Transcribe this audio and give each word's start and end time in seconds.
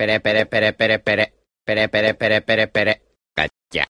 Pere 0.00 0.18
pere 0.18 0.46
pere 0.46 0.72
pere 0.72 0.98
pere. 0.98 1.24
Pere 1.62 1.90
pere 1.90 2.14
pere 2.14 2.40
pere 2.40 2.68
pere. 2.68 2.92
Gotcha. 3.36 3.89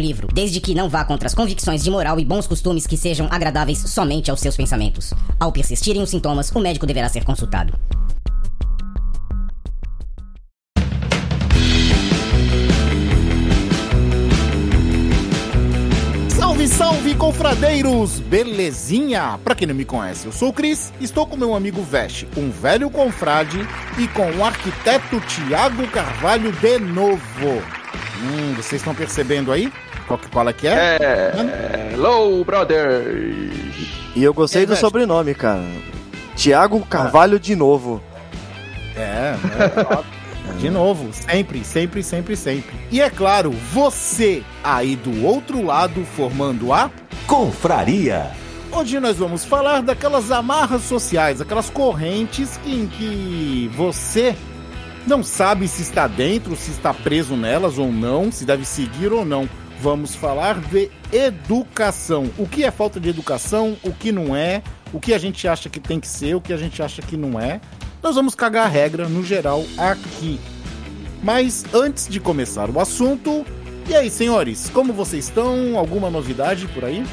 livro, 0.00 0.28
desde 0.32 0.60
que 0.60 0.74
não 0.74 0.88
vá 0.88 1.04
contra 1.04 1.26
as 1.26 1.34
convicções 1.34 1.82
de 1.82 1.90
moral 1.90 2.18
e 2.18 2.24
bons 2.24 2.46
costumes 2.46 2.86
que 2.86 2.96
sejam 2.96 3.28
agradáveis 3.30 3.78
somente 3.78 4.30
aos 4.30 4.40
seus 4.40 4.56
pensamentos. 4.56 5.12
Ao 5.38 5.52
persistirem 5.52 6.02
os 6.02 6.10
sintomas, 6.10 6.50
o 6.50 6.60
médico 6.60 6.86
deverá 6.86 7.08
ser 7.08 7.24
consultado. 7.24 7.72
Salve, 16.58 16.66
salve, 16.66 17.14
confradeiros! 17.14 18.18
Belezinha? 18.18 19.38
Pra 19.44 19.54
quem 19.54 19.68
não 19.68 19.74
me 19.76 19.84
conhece, 19.84 20.26
eu 20.26 20.32
sou 20.32 20.48
o 20.48 20.52
Cris, 20.52 20.92
estou 21.00 21.24
com 21.24 21.36
meu 21.36 21.54
amigo 21.54 21.82
Veste, 21.82 22.26
um 22.36 22.50
velho 22.50 22.90
confrade, 22.90 23.58
e 23.96 24.08
com 24.08 24.28
o 24.32 24.44
arquiteto 24.44 25.20
Tiago 25.20 25.86
Carvalho 25.88 26.50
de 26.50 26.78
novo. 26.80 27.62
Hum, 28.20 28.54
vocês 28.56 28.80
estão 28.80 28.92
percebendo 28.92 29.52
aí? 29.52 29.72
Qual, 30.08 30.18
que- 30.18 30.28
qual 30.28 30.48
é 30.48 30.52
que 30.52 30.66
é? 30.66 30.96
É. 31.00 31.90
Hello, 31.92 32.44
brother! 32.44 33.04
E 34.16 34.24
eu 34.24 34.34
gostei 34.34 34.62
É, 34.64 34.66
do 34.66 34.74
sobrenome, 34.74 35.34
cara. 35.34 35.62
Tiago 36.34 36.80
Carvalho 36.86 37.38
de 37.38 37.54
novo. 37.54 38.02
É, 38.96 39.34
é, 39.36 40.58
de 40.58 40.70
novo, 40.70 41.10
sempre, 41.12 41.62
sempre, 41.62 42.02
sempre, 42.02 42.34
sempre. 42.36 42.74
E 42.90 43.00
é 43.00 43.08
claro, 43.10 43.50
você 43.72 44.42
aí 44.64 44.96
do 44.96 45.24
outro 45.24 45.64
lado 45.64 46.04
formando 46.16 46.72
a 46.72 46.90
Confraria. 47.26 48.30
Hoje 48.72 48.98
nós 48.98 49.16
vamos 49.18 49.44
falar 49.44 49.82
daquelas 49.82 50.30
amarras 50.32 50.82
sociais, 50.82 51.40
aquelas 51.40 51.70
correntes 51.70 52.58
que, 52.64 52.72
em 52.74 52.86
que 52.86 53.70
você 53.76 54.34
não 55.06 55.22
sabe 55.22 55.68
se 55.68 55.82
está 55.82 56.06
dentro, 56.06 56.56
se 56.56 56.70
está 56.70 56.92
preso 56.92 57.36
nelas 57.36 57.78
ou 57.78 57.92
não, 57.92 58.32
se 58.32 58.44
deve 58.44 58.64
seguir 58.64 59.12
ou 59.12 59.24
não. 59.24 59.48
Vamos 59.80 60.14
falar 60.14 60.60
de 60.60 60.90
educação. 61.12 62.30
O 62.36 62.46
que 62.46 62.64
é 62.64 62.70
falta 62.70 62.98
de 62.98 63.08
educação, 63.08 63.76
o 63.82 63.92
que 63.92 64.10
não 64.10 64.34
é, 64.34 64.62
o 64.92 64.98
que 64.98 65.14
a 65.14 65.18
gente 65.18 65.46
acha 65.46 65.68
que 65.68 65.78
tem 65.78 66.00
que 66.00 66.08
ser, 66.08 66.34
o 66.34 66.40
que 66.40 66.52
a 66.52 66.56
gente 66.56 66.82
acha 66.82 67.00
que 67.00 67.16
não 67.16 67.38
é. 67.38 67.60
Nós 68.02 68.16
vamos 68.16 68.34
cagar 68.34 68.66
a 68.66 68.68
regra 68.68 69.08
no 69.08 69.24
geral 69.24 69.64
aqui. 69.76 70.40
Mas 71.22 71.64
antes 71.72 72.08
de 72.08 72.18
começar 72.20 72.70
o 72.70 72.80
assunto, 72.80 73.44
e 73.88 73.94
aí, 73.94 74.10
senhores, 74.10 74.68
como 74.70 74.92
vocês 74.92 75.24
estão? 75.24 75.78
Alguma 75.78 76.10
novidade 76.10 76.66
por 76.68 76.84
aí? 76.84 77.04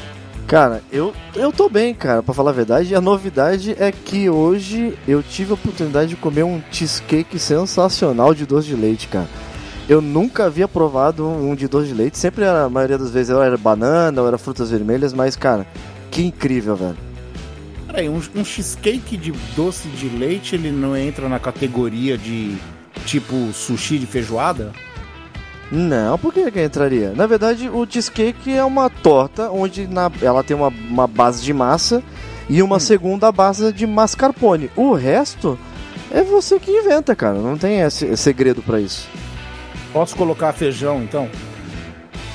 Cara, 0.46 0.82
eu, 0.92 1.12
eu 1.34 1.50
tô 1.52 1.68
bem, 1.68 1.92
cara, 1.92 2.22
pra 2.22 2.34
falar 2.34 2.50
a 2.50 2.54
verdade. 2.54 2.94
A 2.94 3.00
novidade 3.00 3.74
é 3.78 3.90
que 3.90 4.30
hoje 4.30 4.96
eu 5.08 5.22
tive 5.22 5.50
a 5.50 5.54
oportunidade 5.54 6.10
de 6.10 6.16
comer 6.16 6.44
um 6.44 6.62
cheesecake 6.70 7.38
sensacional 7.38 8.32
de 8.32 8.46
doce 8.46 8.68
de 8.68 8.76
leite, 8.76 9.08
cara. 9.08 9.26
Eu 9.88 10.00
nunca 10.00 10.46
havia 10.46 10.66
provado 10.66 11.26
um 11.28 11.54
de 11.54 11.68
doce 11.68 11.88
de 11.88 11.94
leite. 11.94 12.18
Sempre, 12.18 12.44
era, 12.44 12.64
a 12.64 12.68
maioria 12.68 12.98
das 12.98 13.10
vezes, 13.10 13.30
era 13.30 13.56
banana, 13.56 14.20
ou 14.20 14.26
era 14.28 14.36
frutas 14.38 14.70
vermelhas. 14.70 15.12
Mas, 15.12 15.36
cara, 15.36 15.66
que 16.10 16.22
incrível, 16.24 16.74
velho. 16.74 16.96
Peraí, 17.86 18.08
um, 18.08 18.20
um 18.34 18.44
cheesecake 18.44 19.16
de 19.16 19.32
doce 19.54 19.86
de 19.88 20.08
leite, 20.08 20.56
ele 20.56 20.72
não 20.72 20.96
entra 20.96 21.28
na 21.28 21.38
categoria 21.38 22.18
de 22.18 22.56
tipo 23.04 23.34
sushi 23.52 23.98
de 23.98 24.06
feijoada? 24.06 24.72
Não, 25.70 26.18
por 26.18 26.32
que 26.32 26.50
que 26.50 26.62
entraria? 26.62 27.12
Na 27.14 27.26
verdade, 27.26 27.68
o 27.68 27.86
cheesecake 27.88 28.52
é 28.52 28.64
uma 28.64 28.88
torta 28.90 29.50
onde 29.50 29.86
na- 29.86 30.10
ela 30.20 30.42
tem 30.42 30.56
uma, 30.56 30.68
uma 30.68 31.06
base 31.06 31.42
de 31.42 31.52
massa 31.52 32.02
e 32.48 32.62
uma 32.62 32.78
segunda 32.80 33.30
base 33.32 33.72
de 33.72 33.86
mascarpone. 33.86 34.70
O 34.76 34.92
resto 34.94 35.58
é 36.10 36.22
você 36.22 36.58
que 36.58 36.70
inventa, 36.70 37.14
cara. 37.16 37.34
Não 37.38 37.56
tem 37.56 37.80
esse, 37.80 38.16
segredo 38.16 38.62
pra 38.62 38.80
isso. 38.80 39.08
Posso 39.96 40.14
colocar 40.14 40.52
feijão, 40.52 41.02
então? 41.02 41.26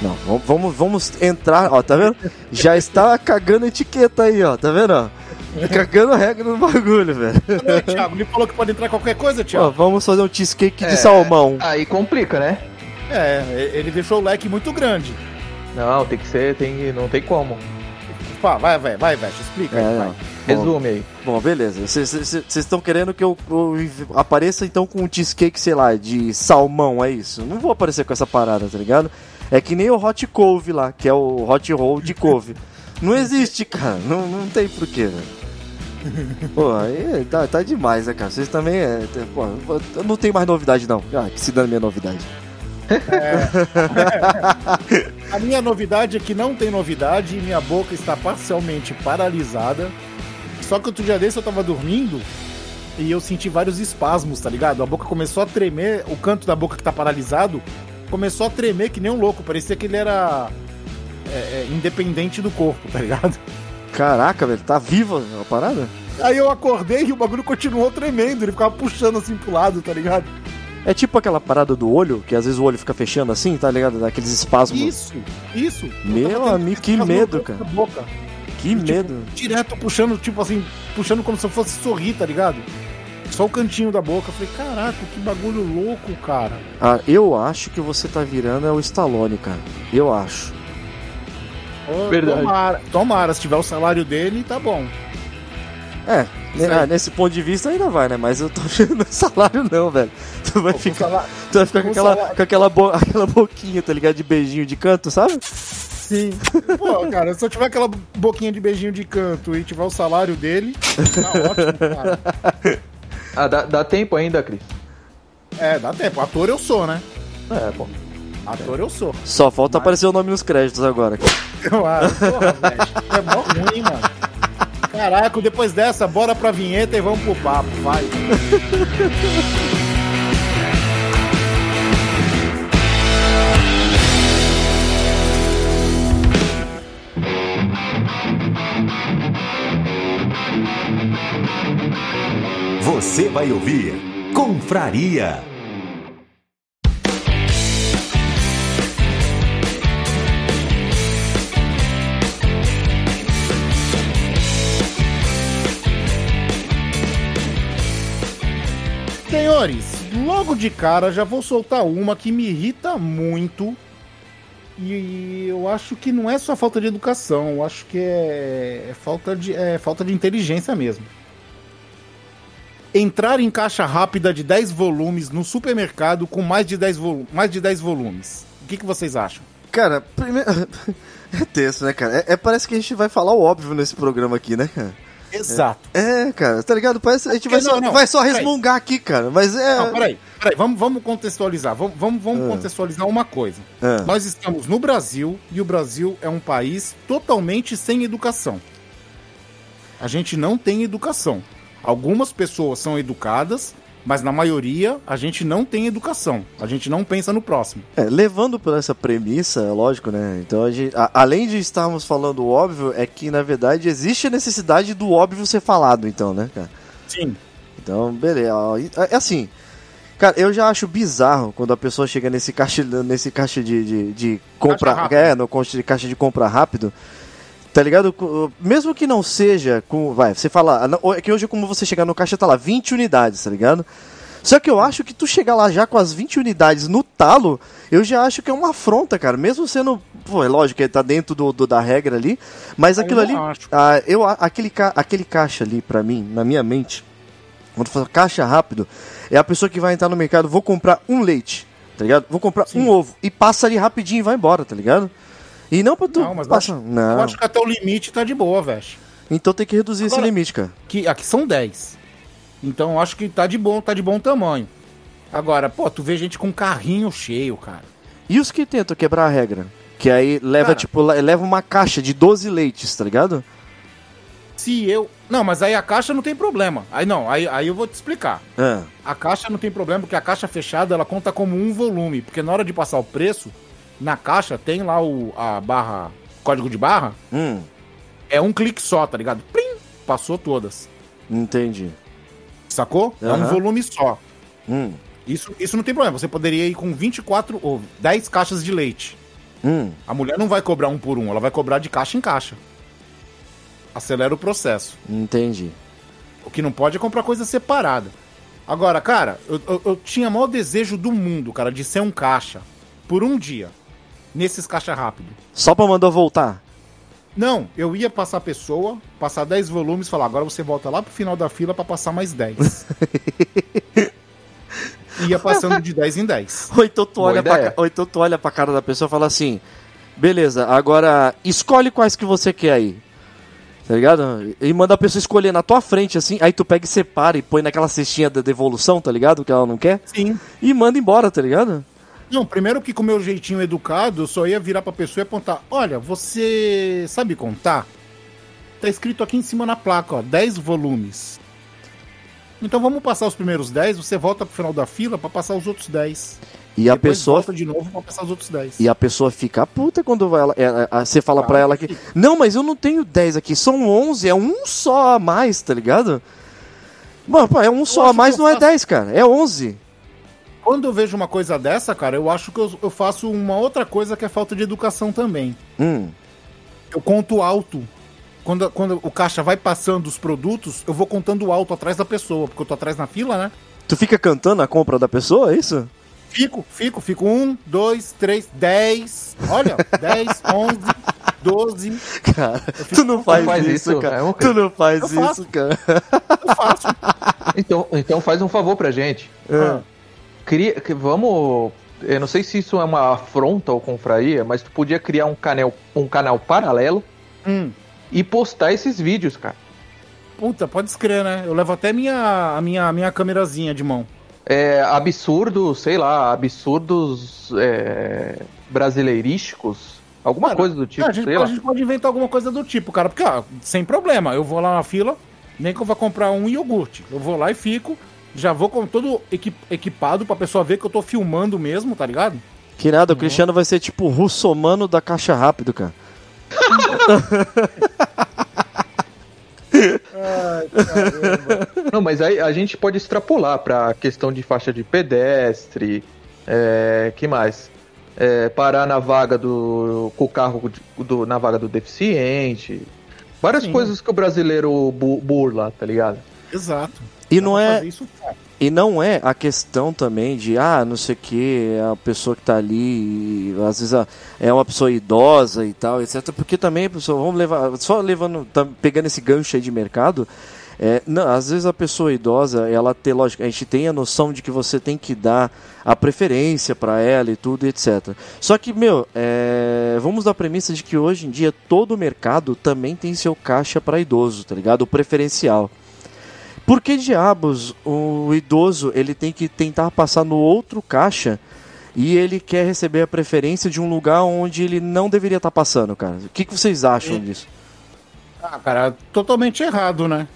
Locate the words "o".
14.19-14.23, 29.89-30.03, 31.13-31.49, 56.07-56.15, 67.11-67.15, 72.59-72.63, 83.45-83.49, 88.71-88.79, 93.55-93.63, 109.83-109.89, 120.07-120.11, 178.63-178.67, 183.31-183.39, 195.61-195.63, 212.43-212.49, 257.59-257.65, 282.99-283.03, 285.01-285.33, 304.33-304.37, 306.45-306.49, 310.29-310.31, 343.03-343.05, 379.03-379.11, 433.13-433.15, 434.05-434.09, 450.25-450.29, 454.09-454.13, 461.15-461.17, 481.93-481.97, 484.83-484.87, 487.85-488.33, 496.17-496.29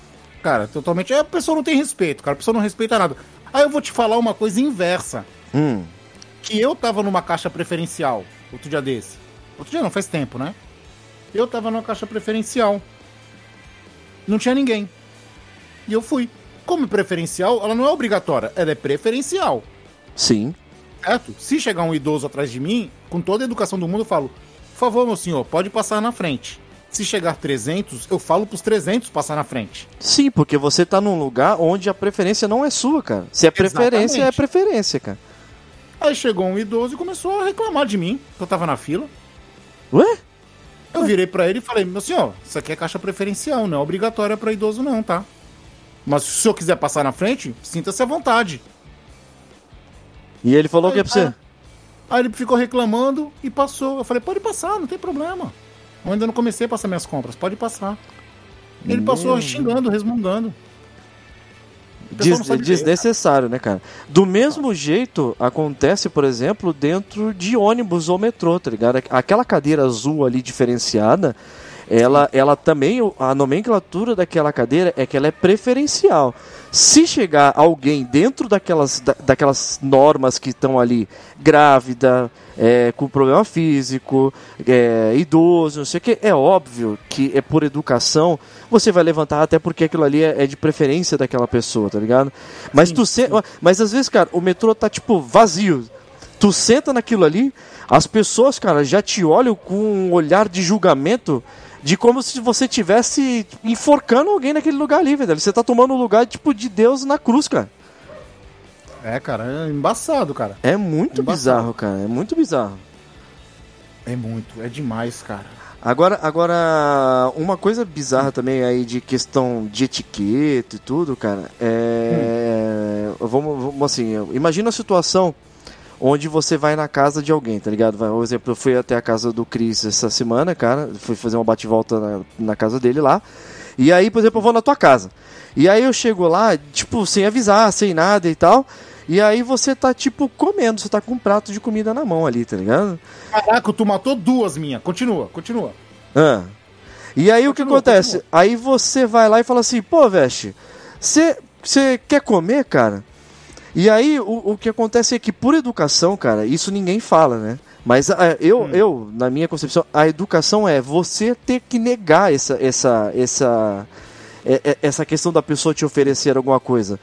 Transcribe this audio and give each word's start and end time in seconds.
Cara, 0.44 0.68
totalmente. 0.68 1.14
A 1.14 1.24
pessoa 1.24 1.56
não 1.56 1.64
tem 1.64 1.76
respeito, 1.78 2.22
cara. 2.22 2.34
A 2.34 2.38
pessoa 2.38 2.54
não 2.54 2.62
respeita 2.62 3.00
nada. 3.00 3.16
Aí 3.54 3.64
eu 3.64 3.70
vou 3.70 3.82
te 3.82 3.92
falar 3.92 4.18
uma 4.18 4.34
coisa 4.34 4.60
inversa. 4.60 5.26
Hum, 5.54 5.84
Que 6.44 6.60
eu 6.60 6.76
tava 6.76 7.02
numa 7.02 7.22
caixa 7.22 7.50
preferencial 7.50 8.24
outro 8.52 8.70
dia 8.70 8.82
desse. 8.82 9.18
Outro 9.58 9.72
dia 9.72 9.82
não, 9.82 9.90
faz 9.90 10.06
tempo, 10.06 10.38
né? 10.38 10.54
Eu 11.34 11.48
tava 11.48 11.72
numa 11.72 11.82
caixa 11.82 12.06
preferencial. 12.06 12.80
Não 14.28 14.38
tinha 14.38 14.54
ninguém. 14.54 14.88
E 15.88 15.94
eu 15.94 16.02
fui. 16.02 16.30
Como 16.66 16.88
preferencial, 16.88 17.64
ela 17.64 17.76
não 17.76 17.86
é 17.86 17.90
obrigatória, 17.90 18.52
ela 18.56 18.72
é 18.72 18.76
preferencial. 18.76 19.64
sim. 20.16 20.54
Certo? 21.04 21.36
Se 21.38 21.60
chegar 21.60 21.84
um 21.84 21.94
idoso 21.94 22.26
atrás 22.26 22.50
de 22.52 22.60
mim, 22.60 22.90
com 23.12 23.22
toda 23.22 23.44
a 23.44 23.46
educação 23.46 23.78
do 23.78 23.88
mundo, 23.88 24.02
eu 24.02 24.06
falo: 24.06 24.30
por 24.74 24.80
favor, 24.80 25.06
meu 25.06 25.16
senhor, 25.16 25.46
pode 25.46 25.70
passar 25.70 26.02
na 26.02 26.12
frente. 26.12 26.60
Se 26.90 27.06
chegar 27.06 27.36
300, 27.36 28.08
eu 28.10 28.18
falo 28.18 28.48
pros 28.48 28.62
300 28.62 29.10
passar 29.10 29.36
na 29.36 29.44
frente. 29.44 29.88
Sim, 30.00 30.32
porque 30.32 30.58
você 30.58 30.84
tá 30.84 31.00
num 31.00 31.20
lugar 31.20 31.58
onde 31.62 31.90
a 31.90 31.94
preferência 31.94 32.48
não 32.48 32.66
é 32.66 32.72
sua, 32.72 33.04
cara. 33.04 33.28
Se 33.32 33.46
é 33.46 33.52
preferência, 33.52 34.16
é 34.18 34.28
Exatamente. 34.28 34.36
preferência, 34.36 35.00
cara. 35.00 35.18
Aí 36.02 36.16
chegou 36.16 36.46
um 36.46 36.58
idoso 36.58 36.96
e 36.96 36.98
começou 36.98 37.40
a 37.42 37.46
reclamar 37.46 37.86
de 37.86 37.98
mim, 37.98 38.20
que 38.38 38.42
eu 38.42 38.48
tava 38.48 38.66
na 38.66 38.76
fila. 38.76 39.06
Ué? 39.94 40.18
Eu 40.94 41.04
virei 41.04 41.28
pra 41.28 41.48
ele 41.48 41.60
e 41.60 41.62
falei: 41.62 41.86
meu 41.86 42.02
senhor, 42.02 42.34
isso 42.44 42.58
aqui 42.58 42.72
é 42.72 42.76
caixa 42.76 42.98
preferencial, 42.98 43.68
não 43.68 43.78
é 43.78 43.82
obrigatória 43.82 44.36
pra 44.36 44.52
idoso, 44.52 44.82
não, 44.82 45.04
tá? 45.04 45.24
Mas 46.06 46.24
se 46.24 46.30
o 46.40 46.42
senhor 46.44 46.54
quiser 46.54 46.76
passar 46.76 47.04
na 47.04 47.12
frente, 47.12 47.56
sinta-se 47.64 48.02
à 48.02 48.06
vontade. 48.06 48.62
E 50.44 50.54
ele 50.56 50.68
falou 50.68 50.92
o 50.92 50.94
que 50.94 51.00
é 51.00 51.04
pra 51.04 51.12
você? 51.12 51.34
Aí 52.10 52.20
ele 52.22 52.30
ficou 52.32 52.56
reclamando 52.56 53.32
e 53.44 53.50
passou. 53.50 53.98
Eu 53.98 54.04
falei: 54.04 54.22
pode 54.22 54.40
passar, 54.40 54.80
não 54.80 54.86
tem 54.88 54.98
problema. 55.00 55.52
Eu 56.06 56.14
ainda 56.14 56.28
não 56.28 56.34
comecei 56.34 56.66
a 56.66 56.70
passar 56.70 56.88
minhas 56.88 57.06
compras, 57.06 57.36
pode 57.36 57.56
passar. 57.56 57.98
Ele 58.88 59.02
passou 59.02 59.42
xingando, 59.42 59.90
resmungando. 59.90 60.54
Des- 62.12 62.38
desnecessário, 62.68 63.50
né, 63.50 63.58
cara? 63.58 63.82
Do 64.08 64.26
mesmo 64.28 64.74
jeito, 64.76 65.36
acontece, 65.40 66.08
por 66.08 66.24
exemplo, 66.24 66.72
dentro 66.72 67.34
de 67.34 67.58
ônibus 67.58 68.08
ou 68.10 68.20
metrô, 68.20 68.60
tá 68.60 68.70
ligado? 68.70 69.02
Aquela 69.10 69.44
cadeira 69.44 69.84
azul 69.84 70.24
ali 70.24 70.40
diferenciada, 70.44 71.36
ela, 71.90 72.30
ela 72.34 72.56
também, 72.56 73.00
a 73.20 73.36
nomenclatura 73.36 74.16
daquela 74.16 74.52
cadeira 74.52 74.94
é 74.98 75.06
que 75.06 75.16
ela 75.16 75.28
é 75.28 75.32
preferencial. 75.32 76.34
Se 76.72 77.06
chegar 77.08 77.54
alguém 77.56 78.04
dentro 78.04 78.50
daquelas, 78.50 79.00
da- 79.00 79.16
daquelas 79.24 79.80
normas 79.82 80.38
que 80.40 80.50
estão 80.50 80.80
ali, 80.80 81.08
grávida, 81.40 82.30
é, 82.58 82.94
com 82.98 83.08
problema 83.08 83.46
físico, 83.46 84.34
é, 84.68 85.14
idoso, 85.16 85.80
não 85.80 85.86
sei 85.86 85.98
o 86.00 86.02
que, 86.02 86.18
é 86.22 86.34
óbvio 86.34 86.98
que 87.10 87.32
é 87.36 87.42
por 87.42 87.64
educação, 87.64 88.38
você 88.70 88.92
vai 88.92 89.04
levantar 89.04 89.42
até 89.42 89.58
porque 89.60 89.86
aquilo 89.86 90.04
ali 90.04 90.24
é, 90.24 90.44
é 90.44 90.48
de 90.48 90.58
preferência 90.58 91.18
daquela 91.18 91.48
pessoa, 91.48 91.90
tá 91.90 92.00
ligado? 92.00 92.32
Mas 92.74 92.92
tu 92.92 93.06
se... 93.06 93.30
mas 93.62 93.80
às 93.80 93.92
vezes, 93.92 94.10
cara, 94.10 94.28
o 94.34 94.42
metrô 94.42 94.74
tá 94.76 94.90
tipo 94.90 95.20
vazio. 95.22 95.86
Tu 96.40 96.52
senta 96.52 96.92
naquilo 96.92 97.24
ali, 97.24 97.54
as 97.90 98.06
pessoas, 98.06 98.60
cara, 98.60 98.84
já 98.84 99.02
te 99.02 99.24
olham 99.24 99.56
com 99.56 99.76
um 99.76 100.12
olhar 100.12 100.50
de 100.50 100.62
julgamento 100.62 101.42
de 101.86 101.96
como 101.96 102.24
se 102.24 102.40
você 102.40 102.68
tivesse 102.68 103.46
enforcando 103.64 104.32
alguém 104.32 104.54
naquele 104.54 104.76
lugar 104.76 105.02
ali, 105.02 105.16
velho. 105.16 105.40
Você 105.40 105.54
tá 105.54 105.64
tomando 105.64 105.94
o 105.94 105.98
lugar 105.98 106.26
tipo 106.26 106.52
de 106.52 106.68
Deus 106.68 107.06
na 107.06 107.20
cruz, 107.20 107.48
cara. 107.48 107.70
É, 109.04 109.20
cara, 109.20 109.68
é 109.68 109.70
embaçado, 109.70 110.34
cara. 110.34 110.58
É 110.64 110.76
muito 110.76 111.22
Embaçado. 111.22 111.58
bizarro, 111.60 111.74
cara. 111.76 112.00
É 112.00 112.08
muito 112.08 112.36
bizarro. 112.36 112.76
É 114.04 114.16
muito, 114.16 114.64
é 114.64 114.68
demais, 114.68 115.22
cara. 115.22 115.46
Agora, 115.80 116.20
agora, 116.24 117.32
uma 117.36 117.56
coisa 117.56 117.86
bizarra 117.86 118.32
também 118.32 118.64
aí 118.64 118.84
de 118.84 119.00
questão 119.00 119.70
de 119.72 119.84
etiqueta 119.84 120.78
e 120.78 120.80
tudo, 120.80 121.16
cara, 121.16 121.52
é. 121.62 123.12
Vamos, 123.20 123.64
vamos 123.64 123.84
assim, 123.84 124.16
imagina 124.34 124.70
a 124.70 124.72
situação 124.72 125.36
onde 126.00 126.28
você 126.28 126.58
vai 126.58 126.76
na 126.76 126.88
casa 126.88 127.22
de 127.22 127.32
alguém, 127.32 127.60
tá 127.60 127.70
ligado? 127.72 127.98
Vai, 127.98 128.10
por 128.10 128.24
exemplo, 128.24 128.52
eu 128.52 128.56
fui 128.56 128.78
até 128.78 128.96
a 128.96 129.02
casa 129.02 129.32
do 129.32 129.46
Cris 129.46 129.86
essa 129.86 130.10
semana, 130.10 130.54
cara, 130.54 130.90
fui 131.00 131.16
fazer 131.16 131.38
uma 131.38 131.44
bate-volta 131.44 132.00
na, 132.00 132.22
na 132.38 132.56
casa 132.56 132.80
dele 132.80 133.02
lá. 133.02 133.22
E 133.78 133.92
aí, 133.92 134.10
por 134.10 134.20
exemplo, 134.20 134.40
eu 134.40 134.44
vou 134.44 134.54
na 134.54 134.62
tua 134.62 134.76
casa. 134.76 135.10
E 135.56 135.68
aí 135.70 135.84
eu 135.84 135.94
chego 135.94 136.28
lá, 136.28 136.58
tipo, 136.74 137.06
sem 137.06 137.26
avisar, 137.26 137.72
sem 137.72 137.94
nada 137.94 138.30
e 138.30 138.36
tal. 138.36 138.66
E 139.08 139.22
aí 139.22 139.44
você 139.44 139.76
tá, 139.76 139.94
tipo, 139.94 140.28
comendo, 140.30 140.82
você 140.82 140.90
tá 140.90 141.00
com 141.00 141.14
um 141.14 141.18
prato 141.18 141.52
de 141.52 141.60
comida 141.60 141.94
na 141.94 142.04
mão 142.04 142.26
ali, 142.26 142.44
tá 142.44 142.58
ligado? 142.58 143.00
Caraca, 143.32 143.72
tu 143.74 143.86
matou 143.86 144.16
duas 144.16 144.58
minhas. 144.58 144.82
Continua, 144.82 145.28
continua. 145.28 145.72
Ah. 146.16 146.42
E 147.16 147.32
aí 147.32 147.48
o 147.48 147.54
que 147.54 147.62
Continua, 147.62 147.80
acontece? 147.80 148.12
continua. 148.18 148.28
Aí 148.32 148.56
você 148.56 149.06
vai 149.06 149.30
lá 149.30 149.40
e 149.40 149.44
fala 149.44 149.60
assim, 149.62 149.82
pô, 149.82 150.10
Veste, 150.10 150.56
você 151.00 152.00
quer 152.08 152.22
comer, 152.22 152.66
cara? 152.66 153.04
E 153.76 153.90
aí 153.90 154.20
o, 154.20 154.52
o 154.54 154.58
que 154.58 154.70
acontece 154.70 155.16
é 155.16 155.20
que 155.20 155.32
por 155.34 155.54
educação, 155.54 156.16
cara, 156.16 156.46
isso 156.46 156.72
ninguém 156.72 157.00
fala, 157.00 157.38
né? 157.38 157.60
Mas 157.86 158.10
ah, 158.10 158.38
eu, 158.40 158.62
Hum. 158.64 158.70
eu, 158.72 159.10
na 159.14 159.30
minha 159.30 159.48
concepção, 159.48 159.86
a 159.94 160.08
educação 160.08 160.68
é 160.68 160.80
você 160.82 161.36
ter 161.36 161.62
que 161.68 161.78
negar 161.78 162.34
essa, 162.34 162.58
essa, 162.60 163.12
essa, 163.16 163.86
é- 164.46 164.62
é- 164.64 164.78
essa 164.82 165.06
questão 165.06 165.32
da 165.32 165.42
pessoa 165.44 165.74
te 165.74 165.84
oferecer 165.86 166.36
alguma 166.38 166.60
coisa. 166.60 167.00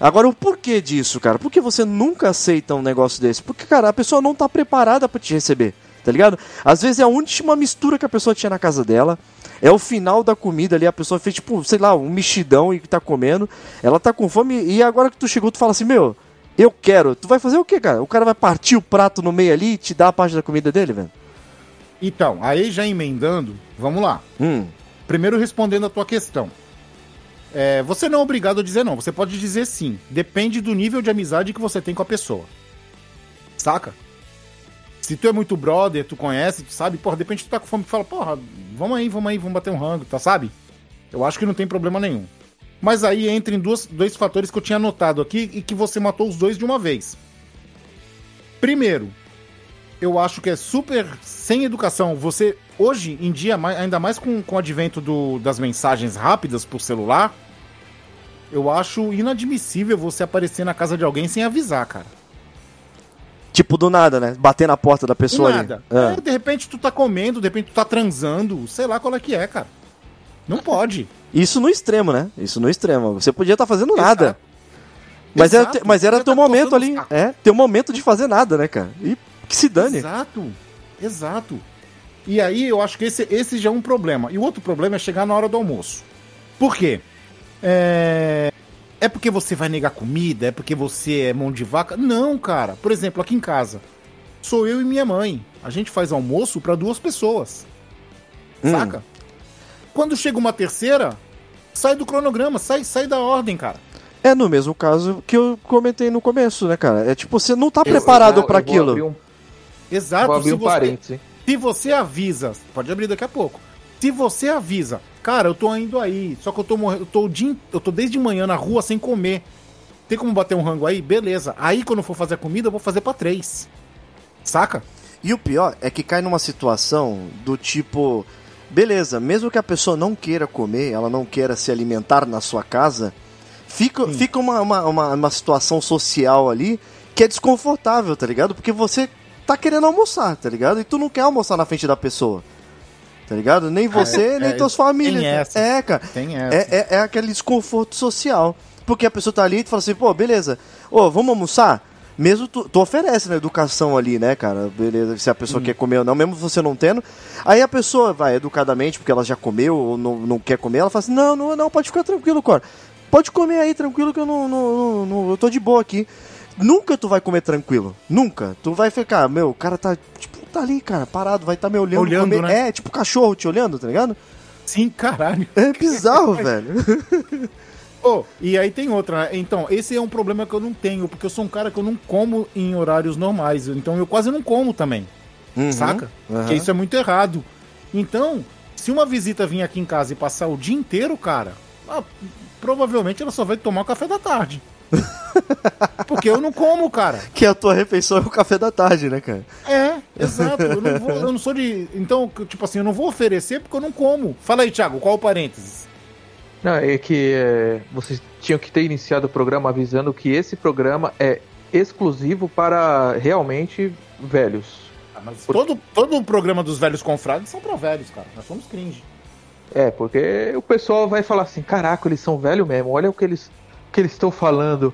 Agora, 0.00 0.26
o 0.28 0.34
porquê 0.34 0.80
disso, 0.80 1.20
cara? 1.20 1.38
Por 1.38 1.52
que 1.52 1.60
você 1.60 1.84
nunca 1.84 2.30
aceita 2.30 2.74
um 2.74 2.82
negócio 2.82 3.20
desse? 3.22 3.42
Porque, 3.42 3.64
cara, 3.66 3.90
a 3.90 3.92
pessoa 3.92 4.20
não 4.20 4.34
tá 4.34 4.48
preparada 4.48 5.08
pra 5.08 5.20
te 5.20 5.34
receber, 5.34 5.72
tá 6.04 6.10
ligado? 6.10 6.38
Às 6.64 6.82
vezes 6.82 6.98
é 6.98 7.02
a 7.02 7.06
última 7.06 7.54
mistura 7.54 7.98
que 7.98 8.04
a 8.04 8.08
pessoa 8.08 8.34
tinha 8.34 8.50
na 8.50 8.58
casa 8.58 8.82
dela, 8.84 9.18
é 9.64 9.70
o 9.70 9.78
final 9.78 10.22
da 10.22 10.36
comida 10.36 10.76
ali, 10.76 10.86
a 10.86 10.92
pessoa 10.92 11.18
fez, 11.18 11.36
tipo, 11.36 11.64
sei 11.64 11.78
lá, 11.78 11.96
um 11.96 12.10
mexidão 12.10 12.74
e 12.74 12.78
tá 12.80 13.00
comendo, 13.00 13.48
ela 13.82 13.98
tá 13.98 14.12
com 14.12 14.28
fome, 14.28 14.62
e 14.62 14.82
agora 14.82 15.10
que 15.10 15.16
tu 15.16 15.26
chegou, 15.26 15.50
tu 15.50 15.56
fala 15.56 15.70
assim, 15.70 15.84
meu, 15.86 16.14
eu 16.58 16.70
quero. 16.70 17.14
Tu 17.14 17.26
vai 17.26 17.38
fazer 17.38 17.56
o 17.56 17.64
quê, 17.64 17.80
cara? 17.80 18.02
O 18.02 18.06
cara 18.06 18.26
vai 18.26 18.34
partir 18.34 18.76
o 18.76 18.82
prato 18.82 19.22
no 19.22 19.32
meio 19.32 19.54
ali 19.54 19.72
e 19.72 19.78
te 19.78 19.94
dar 19.94 20.08
a 20.08 20.12
parte 20.12 20.34
da 20.34 20.42
comida 20.42 20.70
dele, 20.70 20.92
velho? 20.92 21.10
Então, 22.02 22.40
aí 22.42 22.70
já 22.70 22.86
emendando, 22.86 23.56
vamos 23.78 24.02
lá. 24.02 24.20
Hum, 24.38 24.66
Primeiro 25.06 25.38
respondendo 25.38 25.86
a 25.86 25.90
tua 25.90 26.04
questão. 26.04 26.50
É, 27.54 27.82
você 27.84 28.06
não 28.06 28.18
é 28.18 28.22
obrigado 28.22 28.60
a 28.60 28.62
dizer 28.62 28.84
não, 28.84 28.96
você 28.96 29.12
pode 29.12 29.40
dizer 29.40 29.64
sim. 29.64 29.98
Depende 30.10 30.60
do 30.60 30.74
nível 30.74 31.00
de 31.00 31.08
amizade 31.08 31.54
que 31.54 31.60
você 31.60 31.80
tem 31.80 31.94
com 31.94 32.02
a 32.02 32.06
pessoa. 32.06 32.44
Saca? 33.56 33.94
Se 35.00 35.16
tu 35.16 35.28
é 35.28 35.32
muito 35.32 35.56
brother, 35.56 36.04
tu 36.04 36.16
conhece, 36.16 36.64
tu 36.64 36.72
sabe, 36.72 36.98
porra, 36.98 37.16
de 37.16 37.22
repente 37.22 37.44
tu 37.44 37.50
tá 37.50 37.60
com 37.60 37.66
fome 37.66 37.84
e 37.84 37.90
fala, 37.90 38.04
porra, 38.04 38.38
vamos 38.76 38.98
aí, 38.98 39.08
vamos 39.08 39.30
aí, 39.30 39.38
vamos 39.38 39.52
bater 39.54 39.70
um 39.70 39.78
rango, 39.78 40.04
tá, 40.04 40.18
sabe? 40.18 40.50
Eu 41.12 41.24
acho 41.24 41.38
que 41.38 41.46
não 41.46 41.54
tem 41.54 41.66
problema 41.66 41.98
nenhum. 42.00 42.26
Mas 42.80 43.04
aí 43.04 43.28
entra 43.28 43.54
em 43.54 43.58
duas, 43.58 43.86
dois 43.86 44.14
fatores 44.16 44.50
que 44.50 44.58
eu 44.58 44.62
tinha 44.62 44.76
anotado 44.76 45.22
aqui 45.22 45.50
e 45.54 45.62
que 45.62 45.74
você 45.74 45.98
matou 45.98 46.28
os 46.28 46.36
dois 46.36 46.58
de 46.58 46.64
uma 46.64 46.78
vez. 46.78 47.16
Primeiro, 48.60 49.08
eu 50.00 50.18
acho 50.18 50.40
que 50.40 50.50
é 50.50 50.56
super 50.56 51.06
sem 51.22 51.64
educação. 51.64 52.14
Você, 52.16 52.56
hoje 52.78 53.16
em 53.20 53.32
dia, 53.32 53.56
ainda 53.78 53.98
mais 54.00 54.18
com, 54.18 54.42
com 54.42 54.56
o 54.56 54.58
advento 54.58 55.00
do- 55.00 55.38
das 55.38 55.58
mensagens 55.58 56.16
rápidas 56.16 56.64
por 56.64 56.80
celular, 56.80 57.34
eu 58.52 58.70
acho 58.70 59.12
inadmissível 59.12 59.96
você 59.96 60.22
aparecer 60.22 60.64
na 60.64 60.74
casa 60.74 60.96
de 60.96 61.04
alguém 61.04 61.26
sem 61.28 61.42
avisar, 61.42 61.86
cara. 61.86 62.06
Tipo, 63.54 63.78
do 63.78 63.88
nada, 63.88 64.18
né? 64.18 64.36
Bater 64.38 64.66
na 64.66 64.76
porta 64.76 65.06
da 65.06 65.14
Do 65.14 65.16
pessoa 65.16 65.48
nada. 65.48 65.76
ali. 65.76 65.84
Ah. 65.90 66.14
É, 66.18 66.20
de 66.20 66.30
repente 66.30 66.68
tu 66.68 66.76
tá 66.76 66.90
comendo, 66.90 67.40
de 67.40 67.46
repente 67.46 67.66
tu 67.70 67.74
tá 67.74 67.84
transando, 67.84 68.66
sei 68.66 68.86
lá 68.86 68.98
qual 68.98 69.14
é 69.14 69.20
que 69.20 69.34
é, 69.34 69.46
cara. 69.46 69.68
Não 70.46 70.58
pode. 70.58 71.08
Isso 71.32 71.60
no 71.60 71.68
extremo, 71.68 72.12
né? 72.12 72.28
Isso 72.36 72.60
no 72.60 72.68
extremo. 72.68 73.14
Você 73.14 73.32
podia 73.32 73.54
estar 73.54 73.64
fazendo 73.64 73.94
nada. 73.94 74.24
Exato. 74.24 74.40
Mas 75.34 75.54
era, 75.54 75.62
Exato. 75.62 75.80
mas 75.86 76.04
era 76.04 76.16
teu 76.16 76.24
tá 76.24 76.34
momento 76.34 76.76
ali. 76.76 76.94
É, 77.08 77.32
teu 77.42 77.54
momento 77.54 77.92
de 77.92 78.02
fazer 78.02 78.26
nada, 78.26 78.58
né, 78.58 78.68
cara? 78.68 78.90
E 79.00 79.16
que 79.48 79.56
se 79.56 79.68
dane. 79.68 79.98
Exato, 79.98 80.52
exato. 81.00 81.60
E 82.26 82.40
aí 82.40 82.68
eu 82.68 82.80
acho 82.80 82.98
que 82.98 83.04
esse, 83.04 83.26
esse 83.30 83.58
já 83.58 83.68
é 83.68 83.72
um 83.72 83.82
problema. 83.82 84.30
E 84.32 84.38
o 84.38 84.42
outro 84.42 84.60
problema 84.60 84.96
é 84.96 84.98
chegar 84.98 85.26
na 85.26 85.34
hora 85.34 85.48
do 85.48 85.56
almoço. 85.56 86.02
Por 86.58 86.76
quê? 86.76 87.00
É... 87.62 88.52
é 89.04 89.08
porque 89.08 89.30
você 89.30 89.54
vai 89.54 89.68
negar 89.68 89.90
comida? 89.90 90.46
É 90.46 90.50
porque 90.50 90.74
você 90.74 91.22
é 91.22 91.32
mão 91.32 91.50
de 91.52 91.64
vaca? 91.64 91.96
Não, 91.96 92.36
cara. 92.38 92.76
Por 92.82 92.90
exemplo, 92.92 93.22
aqui 93.22 93.34
em 93.34 93.40
casa, 93.40 93.80
sou 94.42 94.66
eu 94.66 94.80
e 94.80 94.84
minha 94.84 95.04
mãe. 95.04 95.44
A 95.62 95.70
gente 95.70 95.90
faz 95.90 96.12
almoço 96.12 96.60
para 96.60 96.74
duas 96.74 96.98
pessoas. 96.98 97.66
Hum. 98.62 98.70
Saca? 98.70 99.02
Quando 99.92 100.16
chega 100.16 100.38
uma 100.38 100.52
terceira, 100.52 101.16
sai 101.72 101.94
do 101.96 102.04
cronograma, 102.06 102.58
sai, 102.58 102.84
sai 102.84 103.06
da 103.06 103.18
ordem, 103.18 103.56
cara. 103.56 103.76
É 104.22 104.34
no 104.34 104.48
mesmo 104.48 104.74
caso 104.74 105.22
que 105.26 105.36
eu 105.36 105.58
comentei 105.62 106.10
no 106.10 106.20
começo, 106.20 106.66
né, 106.66 106.76
cara? 106.76 107.10
É 107.10 107.14
tipo, 107.14 107.38
você 107.38 107.54
não 107.54 107.70
tá 107.70 107.82
Eu 107.84 107.92
preparado 107.92 108.40
abrir 108.40 108.56
aquilo. 108.56 109.08
um- 109.08 109.14
Exato. 109.92 110.26
Vou 110.28 110.36
abrir 110.36 110.48
se 110.48 110.54
um 110.54 110.58
você- 110.58 110.64
parêntese. 110.64 111.20
Se 111.46 111.56
você 111.56 111.92
avisa, 111.92 112.52
pode 112.72 112.90
abrir 112.90 113.06
daqui 113.06 113.22
a 113.22 113.28
pouco. 113.28 113.60
Se 114.00 114.10
você 114.10 114.48
avisa, 114.48 115.00
cara, 115.24 115.48
eu 115.48 115.54
tô 115.54 115.74
indo 115.74 115.98
aí, 115.98 116.38
só 116.40 116.52
que 116.52 116.60
eu 116.60 116.64
tô 116.64 116.76
morrendo, 116.76 117.02
eu 117.02 117.06
tô, 117.06 117.26
in- 117.26 117.58
eu 117.72 117.80
tô 117.80 117.90
desde 117.90 118.18
manhã 118.18 118.46
na 118.46 118.54
rua 118.54 118.82
sem 118.82 118.98
comer. 118.98 119.42
Tem 120.06 120.16
como 120.18 120.32
bater 120.32 120.54
um 120.54 120.62
rango 120.62 120.86
aí? 120.86 121.00
Beleza. 121.00 121.54
Aí 121.58 121.82
quando 121.82 121.98
eu 122.00 122.02
for 122.04 122.14
fazer 122.14 122.34
a 122.34 122.36
comida, 122.36 122.68
eu 122.68 122.70
vou 122.70 122.78
fazer 122.78 123.00
pra 123.00 123.12
três. 123.14 123.66
Saca? 124.44 124.84
E 125.22 125.32
o 125.32 125.38
pior 125.38 125.74
é 125.80 125.90
que 125.90 126.02
cai 126.02 126.20
numa 126.20 126.38
situação 126.38 127.28
do 127.44 127.56
tipo, 127.56 128.26
beleza, 128.68 129.18
mesmo 129.18 129.50
que 129.50 129.56
a 129.56 129.62
pessoa 129.62 129.96
não 129.96 130.14
queira 130.14 130.46
comer, 130.46 130.92
ela 130.92 131.08
não 131.08 131.24
queira 131.24 131.56
se 131.56 131.70
alimentar 131.72 132.26
na 132.26 132.42
sua 132.42 132.62
casa, 132.62 133.14
fica, 133.66 134.06
fica 134.08 134.38
uma, 134.38 134.60
uma, 134.60 134.84
uma, 134.84 135.14
uma 135.14 135.30
situação 135.30 135.80
social 135.80 136.50
ali 136.50 136.78
que 137.14 137.24
é 137.24 137.28
desconfortável, 137.28 138.14
tá 138.14 138.26
ligado? 138.26 138.54
Porque 138.54 138.70
você 138.72 139.08
tá 139.46 139.56
querendo 139.56 139.86
almoçar, 139.86 140.36
tá 140.36 140.50
ligado? 140.50 140.78
E 140.80 140.84
tu 140.84 140.98
não 140.98 141.08
quer 141.08 141.22
almoçar 141.22 141.56
na 141.56 141.64
frente 141.64 141.86
da 141.86 141.96
pessoa. 141.96 142.44
Tá 143.28 143.34
ligado? 143.34 143.70
Nem 143.70 143.88
você, 143.88 144.22
é, 144.22 144.38
nem 144.38 144.50
é, 144.50 144.52
tuas 144.52 144.74
famílias. 144.74 145.22
tem 145.22 145.26
essa. 145.30 145.58
É, 145.58 145.82
cara. 145.82 146.02
Tem 146.12 146.36
essa. 146.36 146.56
É, 146.56 146.60
é, 146.70 146.86
é 146.96 147.00
aquele 147.00 147.28
desconforto 147.28 147.94
social. 147.96 148.54
Porque 148.86 149.06
a 149.06 149.10
pessoa 149.10 149.32
tá 149.32 149.42
ali 149.44 149.58
e 149.58 149.64
tu 149.64 149.70
fala 149.70 149.78
assim, 149.78 149.94
pô, 149.94 150.12
beleza, 150.12 150.58
ô, 150.90 151.10
vamos 151.10 151.30
almoçar? 151.30 151.82
Mesmo 152.18 152.46
tu, 152.46 152.68
tu 152.68 152.80
oferece 152.80 153.28
na 153.28 153.36
educação 153.36 153.96
ali, 153.96 154.18
né, 154.18 154.36
cara? 154.36 154.70
Beleza, 154.78 155.16
se 155.18 155.28
a 155.30 155.34
pessoa 155.34 155.60
quer 155.60 155.74
comer 155.74 155.98
ou 155.98 156.04
não, 156.04 156.14
mesmo 156.14 156.34
você 156.36 156.60
não 156.62 156.76
tendo. 156.76 157.02
Aí 157.44 157.60
a 157.62 157.66
pessoa 157.66 158.12
vai 158.12 158.36
educadamente, 158.36 158.98
porque 158.98 159.10
ela 159.10 159.24
já 159.24 159.34
comeu 159.34 159.74
ou 159.76 159.96
não, 159.98 160.16
não 160.18 160.38
quer 160.38 160.58
comer, 160.58 160.78
ela 160.78 160.90
fala 160.90 161.00
assim, 161.00 161.12
não, 161.14 161.34
não, 161.34 161.56
não, 161.56 161.70
pode 161.70 161.88
ficar 161.88 162.04
tranquilo, 162.04 162.42
Cora. 162.42 162.62
Pode 163.10 163.30
comer 163.32 163.58
aí 163.60 163.74
tranquilo 163.74 164.12
que 164.12 164.20
eu 164.20 164.26
não, 164.26 164.46
não, 164.48 164.76
não- 164.76 165.06
não- 165.06 165.30
eu 165.30 165.36
tô 165.36 165.48
de 165.50 165.58
boa 165.58 165.80
aqui. 165.80 166.06
Nunca 166.58 166.96
tu 166.96 167.08
vai 167.08 167.20
comer 167.20 167.40
tranquilo. 167.40 167.96
Nunca. 168.08 168.56
Tu 168.62 168.72
vai 168.74 168.90
ficar, 168.90 169.28
meu, 169.28 169.50
o 169.50 169.54
cara 169.54 169.76
tá, 169.78 169.96
tipo, 170.18 170.33
tá 170.54 170.62
ali, 170.62 170.80
cara, 170.80 171.06
parado, 171.06 171.44
vai 171.44 171.54
estar 171.54 171.68
tá 171.68 171.72
me 171.72 171.78
olhando. 171.78 172.02
Olhando, 172.02 172.42
né? 172.42 172.68
É, 172.68 172.72
tipo 172.72 172.90
cachorro 172.90 173.34
te 173.34 173.48
olhando, 173.48 173.78
tá 173.78 173.86
ligado? 173.86 174.16
Sim, 174.64 174.88
caralho. 174.88 175.46
É 175.54 175.72
bizarro, 175.72 176.34
velho. 176.42 176.74
Ô, 178.02 178.24
e 178.40 178.58
aí 178.58 178.70
tem 178.70 178.88
outra, 178.90 179.24
né? 179.24 179.30
Então, 179.32 179.66
esse 179.70 179.96
é 179.96 180.00
um 180.00 180.08
problema 180.08 180.46
que 180.46 180.54
eu 180.54 180.60
não 180.60 180.72
tenho, 180.72 181.08
porque 181.08 181.26
eu 181.26 181.30
sou 181.30 181.44
um 181.44 181.48
cara 181.48 181.70
que 181.70 181.78
eu 181.78 181.84
não 181.84 181.96
como 182.06 182.46
em 182.54 182.74
horários 182.74 183.16
normais. 183.16 183.68
Então 183.68 183.96
eu 183.96 184.06
quase 184.06 184.30
não 184.30 184.42
como 184.42 184.72
também. 184.72 185.06
Uhum, 185.56 185.72
saca? 185.72 186.10
uhum. 186.28 186.36
Porque 186.36 186.54
isso 186.54 186.70
é 186.70 186.74
muito 186.74 186.94
errado. 186.96 187.44
Então, 187.92 188.44
se 188.76 188.90
uma 188.90 189.06
visita 189.06 189.46
vir 189.46 189.62
aqui 189.62 189.80
em 189.80 189.84
casa 189.84 190.12
e 190.12 190.16
passar 190.16 190.46
o 190.46 190.56
dia 190.56 190.74
inteiro, 190.74 191.16
cara, 191.16 191.52
ah, 191.88 192.02
provavelmente 192.60 193.22
ela 193.22 193.30
só 193.30 193.44
vai 193.44 193.56
tomar 193.56 193.82
o 193.82 193.84
café 193.84 194.06
da 194.06 194.18
tarde. 194.18 194.60
Porque 196.06 196.28
eu 196.28 196.40
não 196.40 196.52
como, 196.52 196.90
cara. 196.90 197.20
Que 197.34 197.46
a 197.46 197.54
tua 197.54 197.74
refeição 197.74 198.18
é 198.18 198.20
o 198.20 198.30
café 198.30 198.58
da 198.58 198.70
tarde, 198.70 199.08
né, 199.08 199.20
cara? 199.20 199.44
É, 199.66 199.93
exato. 200.18 200.62
Eu 200.62 200.80
não, 200.80 200.98
vou- 200.98 201.10
eu 201.10 201.32
não 201.32 201.38
sou 201.38 201.54
de. 201.54 201.88
Então, 201.94 202.30
tipo 202.48 202.64
assim, 202.64 202.78
eu 202.78 202.84
não 202.84 202.92
vou 202.92 203.08
oferecer 203.08 203.60
porque 203.60 203.76
eu 203.76 203.80
não 203.80 203.92
como. 203.92 204.36
Fala 204.40 204.62
aí, 204.62 204.70
Thiago, 204.70 204.98
qual 205.00 205.14
o 205.14 205.18
parênteses? 205.18 205.86
Não, 206.62 206.76
é 206.76 206.96
que 206.96 207.32
é, 207.34 207.80
vocês 207.92 208.22
tinham 208.40 208.58
que 208.58 208.70
ter 208.72 208.82
iniciado 208.84 209.26
o 209.26 209.28
programa 209.28 209.68
avisando 209.68 210.14
que 210.14 210.30
esse 210.30 210.56
programa 210.56 211.12
é 211.20 211.40
exclusivo 211.72 212.48
para 212.48 213.12
realmente 213.12 213.92
velhos. 214.18 214.64
Ah, 215.14 215.20
mas 215.24 215.44
todo, 215.44 215.78
todo 215.94 216.16
o 216.16 216.24
programa 216.24 216.62
dos 216.62 216.78
velhos 216.78 217.02
confrades 217.02 217.48
são 217.50 217.60
pra 217.60 217.76
velhos, 217.76 218.08
cara. 218.10 218.26
Nós 218.34 218.46
somos 218.46 218.64
cringe. 218.66 219.02
É, 219.74 219.90
porque 219.90 220.52
o 220.56 220.62
pessoal 220.62 221.08
vai 221.08 221.22
falar 221.22 221.42
assim, 221.42 221.60
caraca, 221.60 222.08
eles 222.08 222.20
são 222.20 222.38
velhos 222.38 222.66
mesmo, 222.66 222.90
olha 222.90 223.10
o 223.10 223.12
que 223.12 223.24
eles 223.24 223.50
que 223.92 224.00
eles 224.00 224.12
estão 224.12 224.30
falando. 224.30 224.92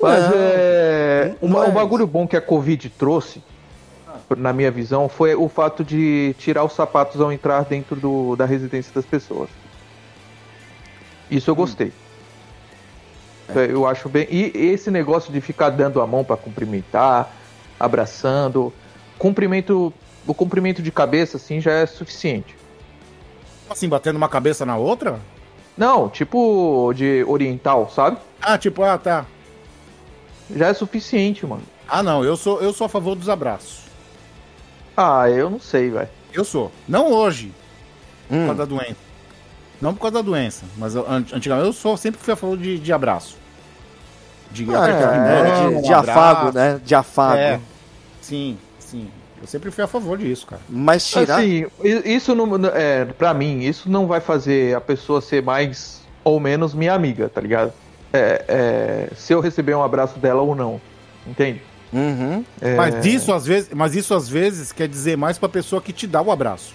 Mas 0.00 0.22
Não, 0.24 0.32
é, 0.36 1.34
mas- 1.40 1.68
um 1.68 1.72
bagulho 1.72 2.06
bom 2.06 2.26
que 2.26 2.36
a 2.36 2.40
Covid 2.40 2.88
trouxe, 2.90 3.42
na 4.36 4.52
minha 4.52 4.70
visão, 4.70 5.08
foi 5.08 5.34
o 5.34 5.48
fato 5.48 5.84
de 5.84 6.34
tirar 6.38 6.64
os 6.64 6.72
sapatos 6.72 7.20
ao 7.20 7.32
entrar 7.32 7.64
dentro 7.64 7.96
do, 7.96 8.36
da 8.36 8.46
residência 8.46 8.92
das 8.94 9.04
pessoas. 9.04 9.48
Isso 11.30 11.50
eu 11.50 11.54
gostei. 11.54 11.92
É, 13.48 13.70
Eu 13.70 13.86
acho 13.86 14.08
bem. 14.08 14.26
E 14.30 14.52
esse 14.54 14.90
negócio 14.90 15.32
de 15.32 15.40
ficar 15.40 15.70
dando 15.70 16.00
a 16.00 16.06
mão 16.06 16.24
para 16.24 16.36
cumprimentar, 16.36 17.30
abraçando, 17.78 18.72
cumprimento, 19.18 19.92
o 20.26 20.34
cumprimento 20.34 20.82
de 20.82 20.90
cabeça 20.90 21.36
assim 21.36 21.60
já 21.60 21.72
é 21.72 21.86
suficiente. 21.86 22.56
Assim, 23.68 23.88
batendo 23.88 24.16
uma 24.16 24.28
cabeça 24.28 24.64
na 24.64 24.76
outra? 24.76 25.18
Não, 25.76 26.08
tipo 26.08 26.92
de 26.94 27.24
oriental, 27.24 27.90
sabe? 27.90 28.18
Ah, 28.40 28.56
tipo, 28.56 28.82
ah, 28.82 28.96
tá. 28.96 29.26
Já 30.54 30.68
é 30.68 30.74
suficiente, 30.74 31.46
mano. 31.46 31.62
Ah, 31.88 32.02
não, 32.02 32.24
eu 32.24 32.36
sou, 32.36 32.60
eu 32.60 32.72
sou 32.72 32.84
a 32.84 32.88
favor 32.88 33.14
dos 33.14 33.28
abraços. 33.28 33.83
Ah, 34.96 35.28
eu 35.28 35.50
não 35.50 35.60
sei, 35.60 35.90
velho. 35.90 36.08
Eu 36.32 36.44
sou. 36.44 36.70
Não 36.88 37.10
hoje, 37.12 37.52
por 38.28 38.34
Hum. 38.36 38.46
causa 38.46 38.58
da 38.58 38.64
doença. 38.64 38.96
Não 39.80 39.92
por 39.94 40.00
causa 40.02 40.14
da 40.14 40.22
doença, 40.22 40.64
mas 40.76 40.94
eu, 40.94 41.02
an- 41.08 41.24
antigamente 41.32 41.66
eu 41.66 41.72
sou, 41.72 41.96
sempre 41.96 42.20
fui 42.20 42.32
a 42.32 42.36
favor 42.36 42.56
de, 42.56 42.78
de 42.78 42.92
abraço. 42.92 43.36
De 44.50 44.64
Ah, 44.74 44.88
é, 44.88 45.18
mão, 45.72 45.74
de, 45.80 45.88
de 45.88 45.92
abraço. 45.92 46.18
afago, 46.18 46.52
né? 46.56 46.80
De 46.84 46.94
afago. 46.94 47.36
É, 47.38 47.60
sim, 48.20 48.56
sim. 48.78 49.08
Eu 49.40 49.46
sempre 49.48 49.70
fui 49.70 49.82
a 49.84 49.86
favor 49.86 50.16
disso, 50.16 50.46
cara. 50.46 50.62
Mas 50.68 51.06
tirar. 51.06 51.38
Assim, 51.40 51.66
isso 52.04 52.34
não, 52.34 52.48
é, 52.72 53.04
pra 53.04 53.34
mim, 53.34 53.60
isso 53.62 53.90
não 53.90 54.06
vai 54.06 54.20
fazer 54.20 54.74
a 54.76 54.80
pessoa 54.80 55.20
ser 55.20 55.42
mais 55.42 56.00
ou 56.22 56.38
menos 56.40 56.72
minha 56.72 56.94
amiga, 56.94 57.28
tá 57.28 57.40
ligado? 57.40 57.72
É, 58.12 58.44
é, 58.48 59.14
se 59.16 59.32
eu 59.34 59.40
receber 59.40 59.74
um 59.74 59.82
abraço 59.82 60.18
dela 60.20 60.40
ou 60.40 60.54
não, 60.54 60.80
entende? 61.26 61.60
Uhum. 61.94 62.44
É, 62.60 62.74
Mas 62.74 63.06
isso 63.06 63.32
às 63.32 63.46
vezes, 63.46 63.70
mas 63.72 63.94
isso 63.94 64.12
às 64.14 64.28
vezes 64.28 64.72
quer 64.72 64.88
dizer 64.88 65.16
mais 65.16 65.38
pra 65.38 65.48
pessoa 65.48 65.80
que 65.80 65.92
te 65.92 66.06
dá 66.06 66.20
o 66.20 66.30
abraço. 66.32 66.74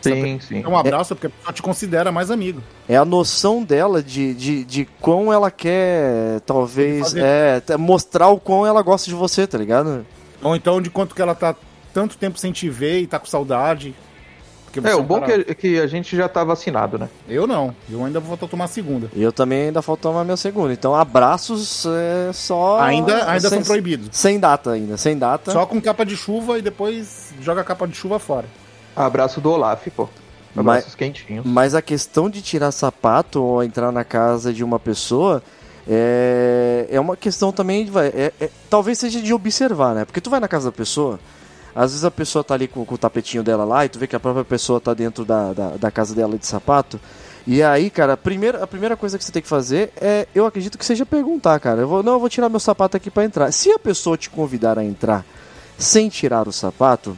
Sim, 0.00 0.40
sim. 0.40 0.62
É 0.64 0.68
um 0.68 0.76
abraço 0.76 1.14
porque 1.14 1.28
a 1.28 1.30
pessoa 1.30 1.52
te 1.52 1.62
considera 1.62 2.10
mais 2.10 2.28
amigo. 2.30 2.60
É 2.88 2.96
a 2.96 3.04
noção 3.04 3.62
dela 3.62 4.02
de, 4.02 4.34
de, 4.34 4.64
de 4.64 4.84
quão 5.00 5.32
ela 5.32 5.48
quer, 5.48 6.40
talvez, 6.40 7.00
Fazer- 7.04 7.22
é, 7.24 7.76
mostrar 7.76 8.28
o 8.28 8.40
quão 8.40 8.66
ela 8.66 8.82
gosta 8.82 9.08
de 9.08 9.14
você, 9.14 9.46
tá 9.46 9.56
ligado? 9.56 10.04
Ou 10.42 10.56
então 10.56 10.82
de 10.82 10.90
quanto 10.90 11.14
que 11.14 11.22
ela 11.22 11.36
tá 11.36 11.54
tanto 11.94 12.16
tempo 12.16 12.36
sem 12.36 12.50
te 12.50 12.68
ver 12.68 13.00
e 13.00 13.06
tá 13.06 13.18
com 13.20 13.26
saudade. 13.26 13.94
Porque 14.72 14.88
É, 14.88 14.94
o 14.94 15.02
bom 15.02 15.20
cara- 15.20 15.44
que, 15.44 15.54
que 15.54 15.78
a 15.80 15.86
gente 15.86 16.16
já 16.16 16.28
tá 16.28 16.42
vacinado, 16.42 16.98
né? 16.98 17.08
Eu 17.28 17.46
não. 17.46 17.74
Eu 17.90 18.04
ainda 18.04 18.18
vou 18.20 18.36
tomar 18.36 18.64
a 18.64 18.68
segunda. 18.68 19.10
E 19.14 19.22
eu 19.22 19.32
também 19.32 19.64
ainda 19.66 19.82
falta 19.82 20.02
tomar 20.02 20.24
meu 20.24 20.36
segundo. 20.36 20.72
Então, 20.72 20.94
abraços 20.94 21.84
é 21.86 22.32
só. 22.32 22.80
ainda 22.80 23.28
ainda 23.30 23.48
sem, 23.50 23.58
são 23.58 23.62
proibidos. 23.66 24.08
Sem 24.12 24.40
data 24.40 24.70
ainda, 24.70 24.96
sem 24.96 25.18
data. 25.18 25.50
Só 25.52 25.66
com 25.66 25.80
capa 25.80 26.04
de 26.06 26.16
chuva 26.16 26.58
e 26.58 26.62
depois 26.62 27.34
joga 27.40 27.60
a 27.60 27.64
capa 27.64 27.86
de 27.86 27.94
chuva 27.94 28.18
fora. 28.18 28.46
Abraço 28.96 29.40
do 29.40 29.50
Olaf, 29.50 29.86
pô. 29.94 30.08
Abraços 30.56 30.94
quentinhos. 30.94 31.46
Mas 31.46 31.74
a 31.74 31.80
questão 31.80 32.28
de 32.28 32.42
tirar 32.42 32.70
sapato 32.72 33.42
ou 33.42 33.62
entrar 33.64 33.90
na 33.92 34.04
casa 34.04 34.52
de 34.52 34.62
uma 34.62 34.78
pessoa 34.78 35.42
é, 35.88 36.86
é 36.90 37.00
uma 37.00 37.16
questão 37.16 37.52
também. 37.52 37.86
vai, 37.86 38.08
é- 38.08 38.32
é- 38.40 38.50
talvez 38.70 38.98
seja 38.98 39.20
de 39.20 39.32
observar, 39.34 39.94
né? 39.94 40.04
Porque 40.04 40.20
tu 40.20 40.30
vai 40.30 40.40
na 40.40 40.48
casa 40.48 40.66
da 40.70 40.72
pessoa, 40.76 41.18
às 41.74 41.90
vezes 41.92 42.04
a 42.04 42.10
pessoa 42.10 42.44
tá 42.44 42.54
ali 42.54 42.68
com, 42.68 42.84
com 42.84 42.94
o 42.94 42.98
tapetinho 42.98 43.42
dela 43.42 43.64
lá 43.64 43.84
e 43.84 43.88
tu 43.88 43.98
vê 43.98 44.06
que 44.06 44.16
a 44.16 44.20
própria 44.20 44.44
pessoa 44.44 44.80
tá 44.80 44.92
dentro 44.92 45.24
da, 45.24 45.52
da, 45.52 45.68
da 45.70 45.90
casa 45.90 46.14
dela 46.14 46.36
de 46.36 46.46
sapato. 46.46 47.00
E 47.46 47.62
aí, 47.62 47.90
cara, 47.90 48.12
a 48.12 48.16
primeira, 48.16 48.62
a 48.62 48.66
primeira 48.66 48.96
coisa 48.96 49.18
que 49.18 49.24
você 49.24 49.32
tem 49.32 49.42
que 49.42 49.48
fazer 49.48 49.92
é, 50.00 50.28
eu 50.34 50.46
acredito 50.46 50.78
que 50.78 50.84
seja 50.84 51.04
perguntar, 51.04 51.58
cara. 51.58 51.80
Eu 51.80 51.88
vou, 51.88 52.02
não, 52.02 52.14
eu 52.14 52.20
vou 52.20 52.28
tirar 52.28 52.48
meu 52.48 52.60
sapato 52.60 52.96
aqui 52.96 53.10
pra 53.10 53.24
entrar. 53.24 53.50
Se 53.52 53.70
a 53.70 53.78
pessoa 53.78 54.16
te 54.16 54.30
convidar 54.30 54.78
a 54.78 54.84
entrar 54.84 55.24
sem 55.76 56.08
tirar 56.08 56.46
o 56.46 56.52
sapato, 56.52 57.16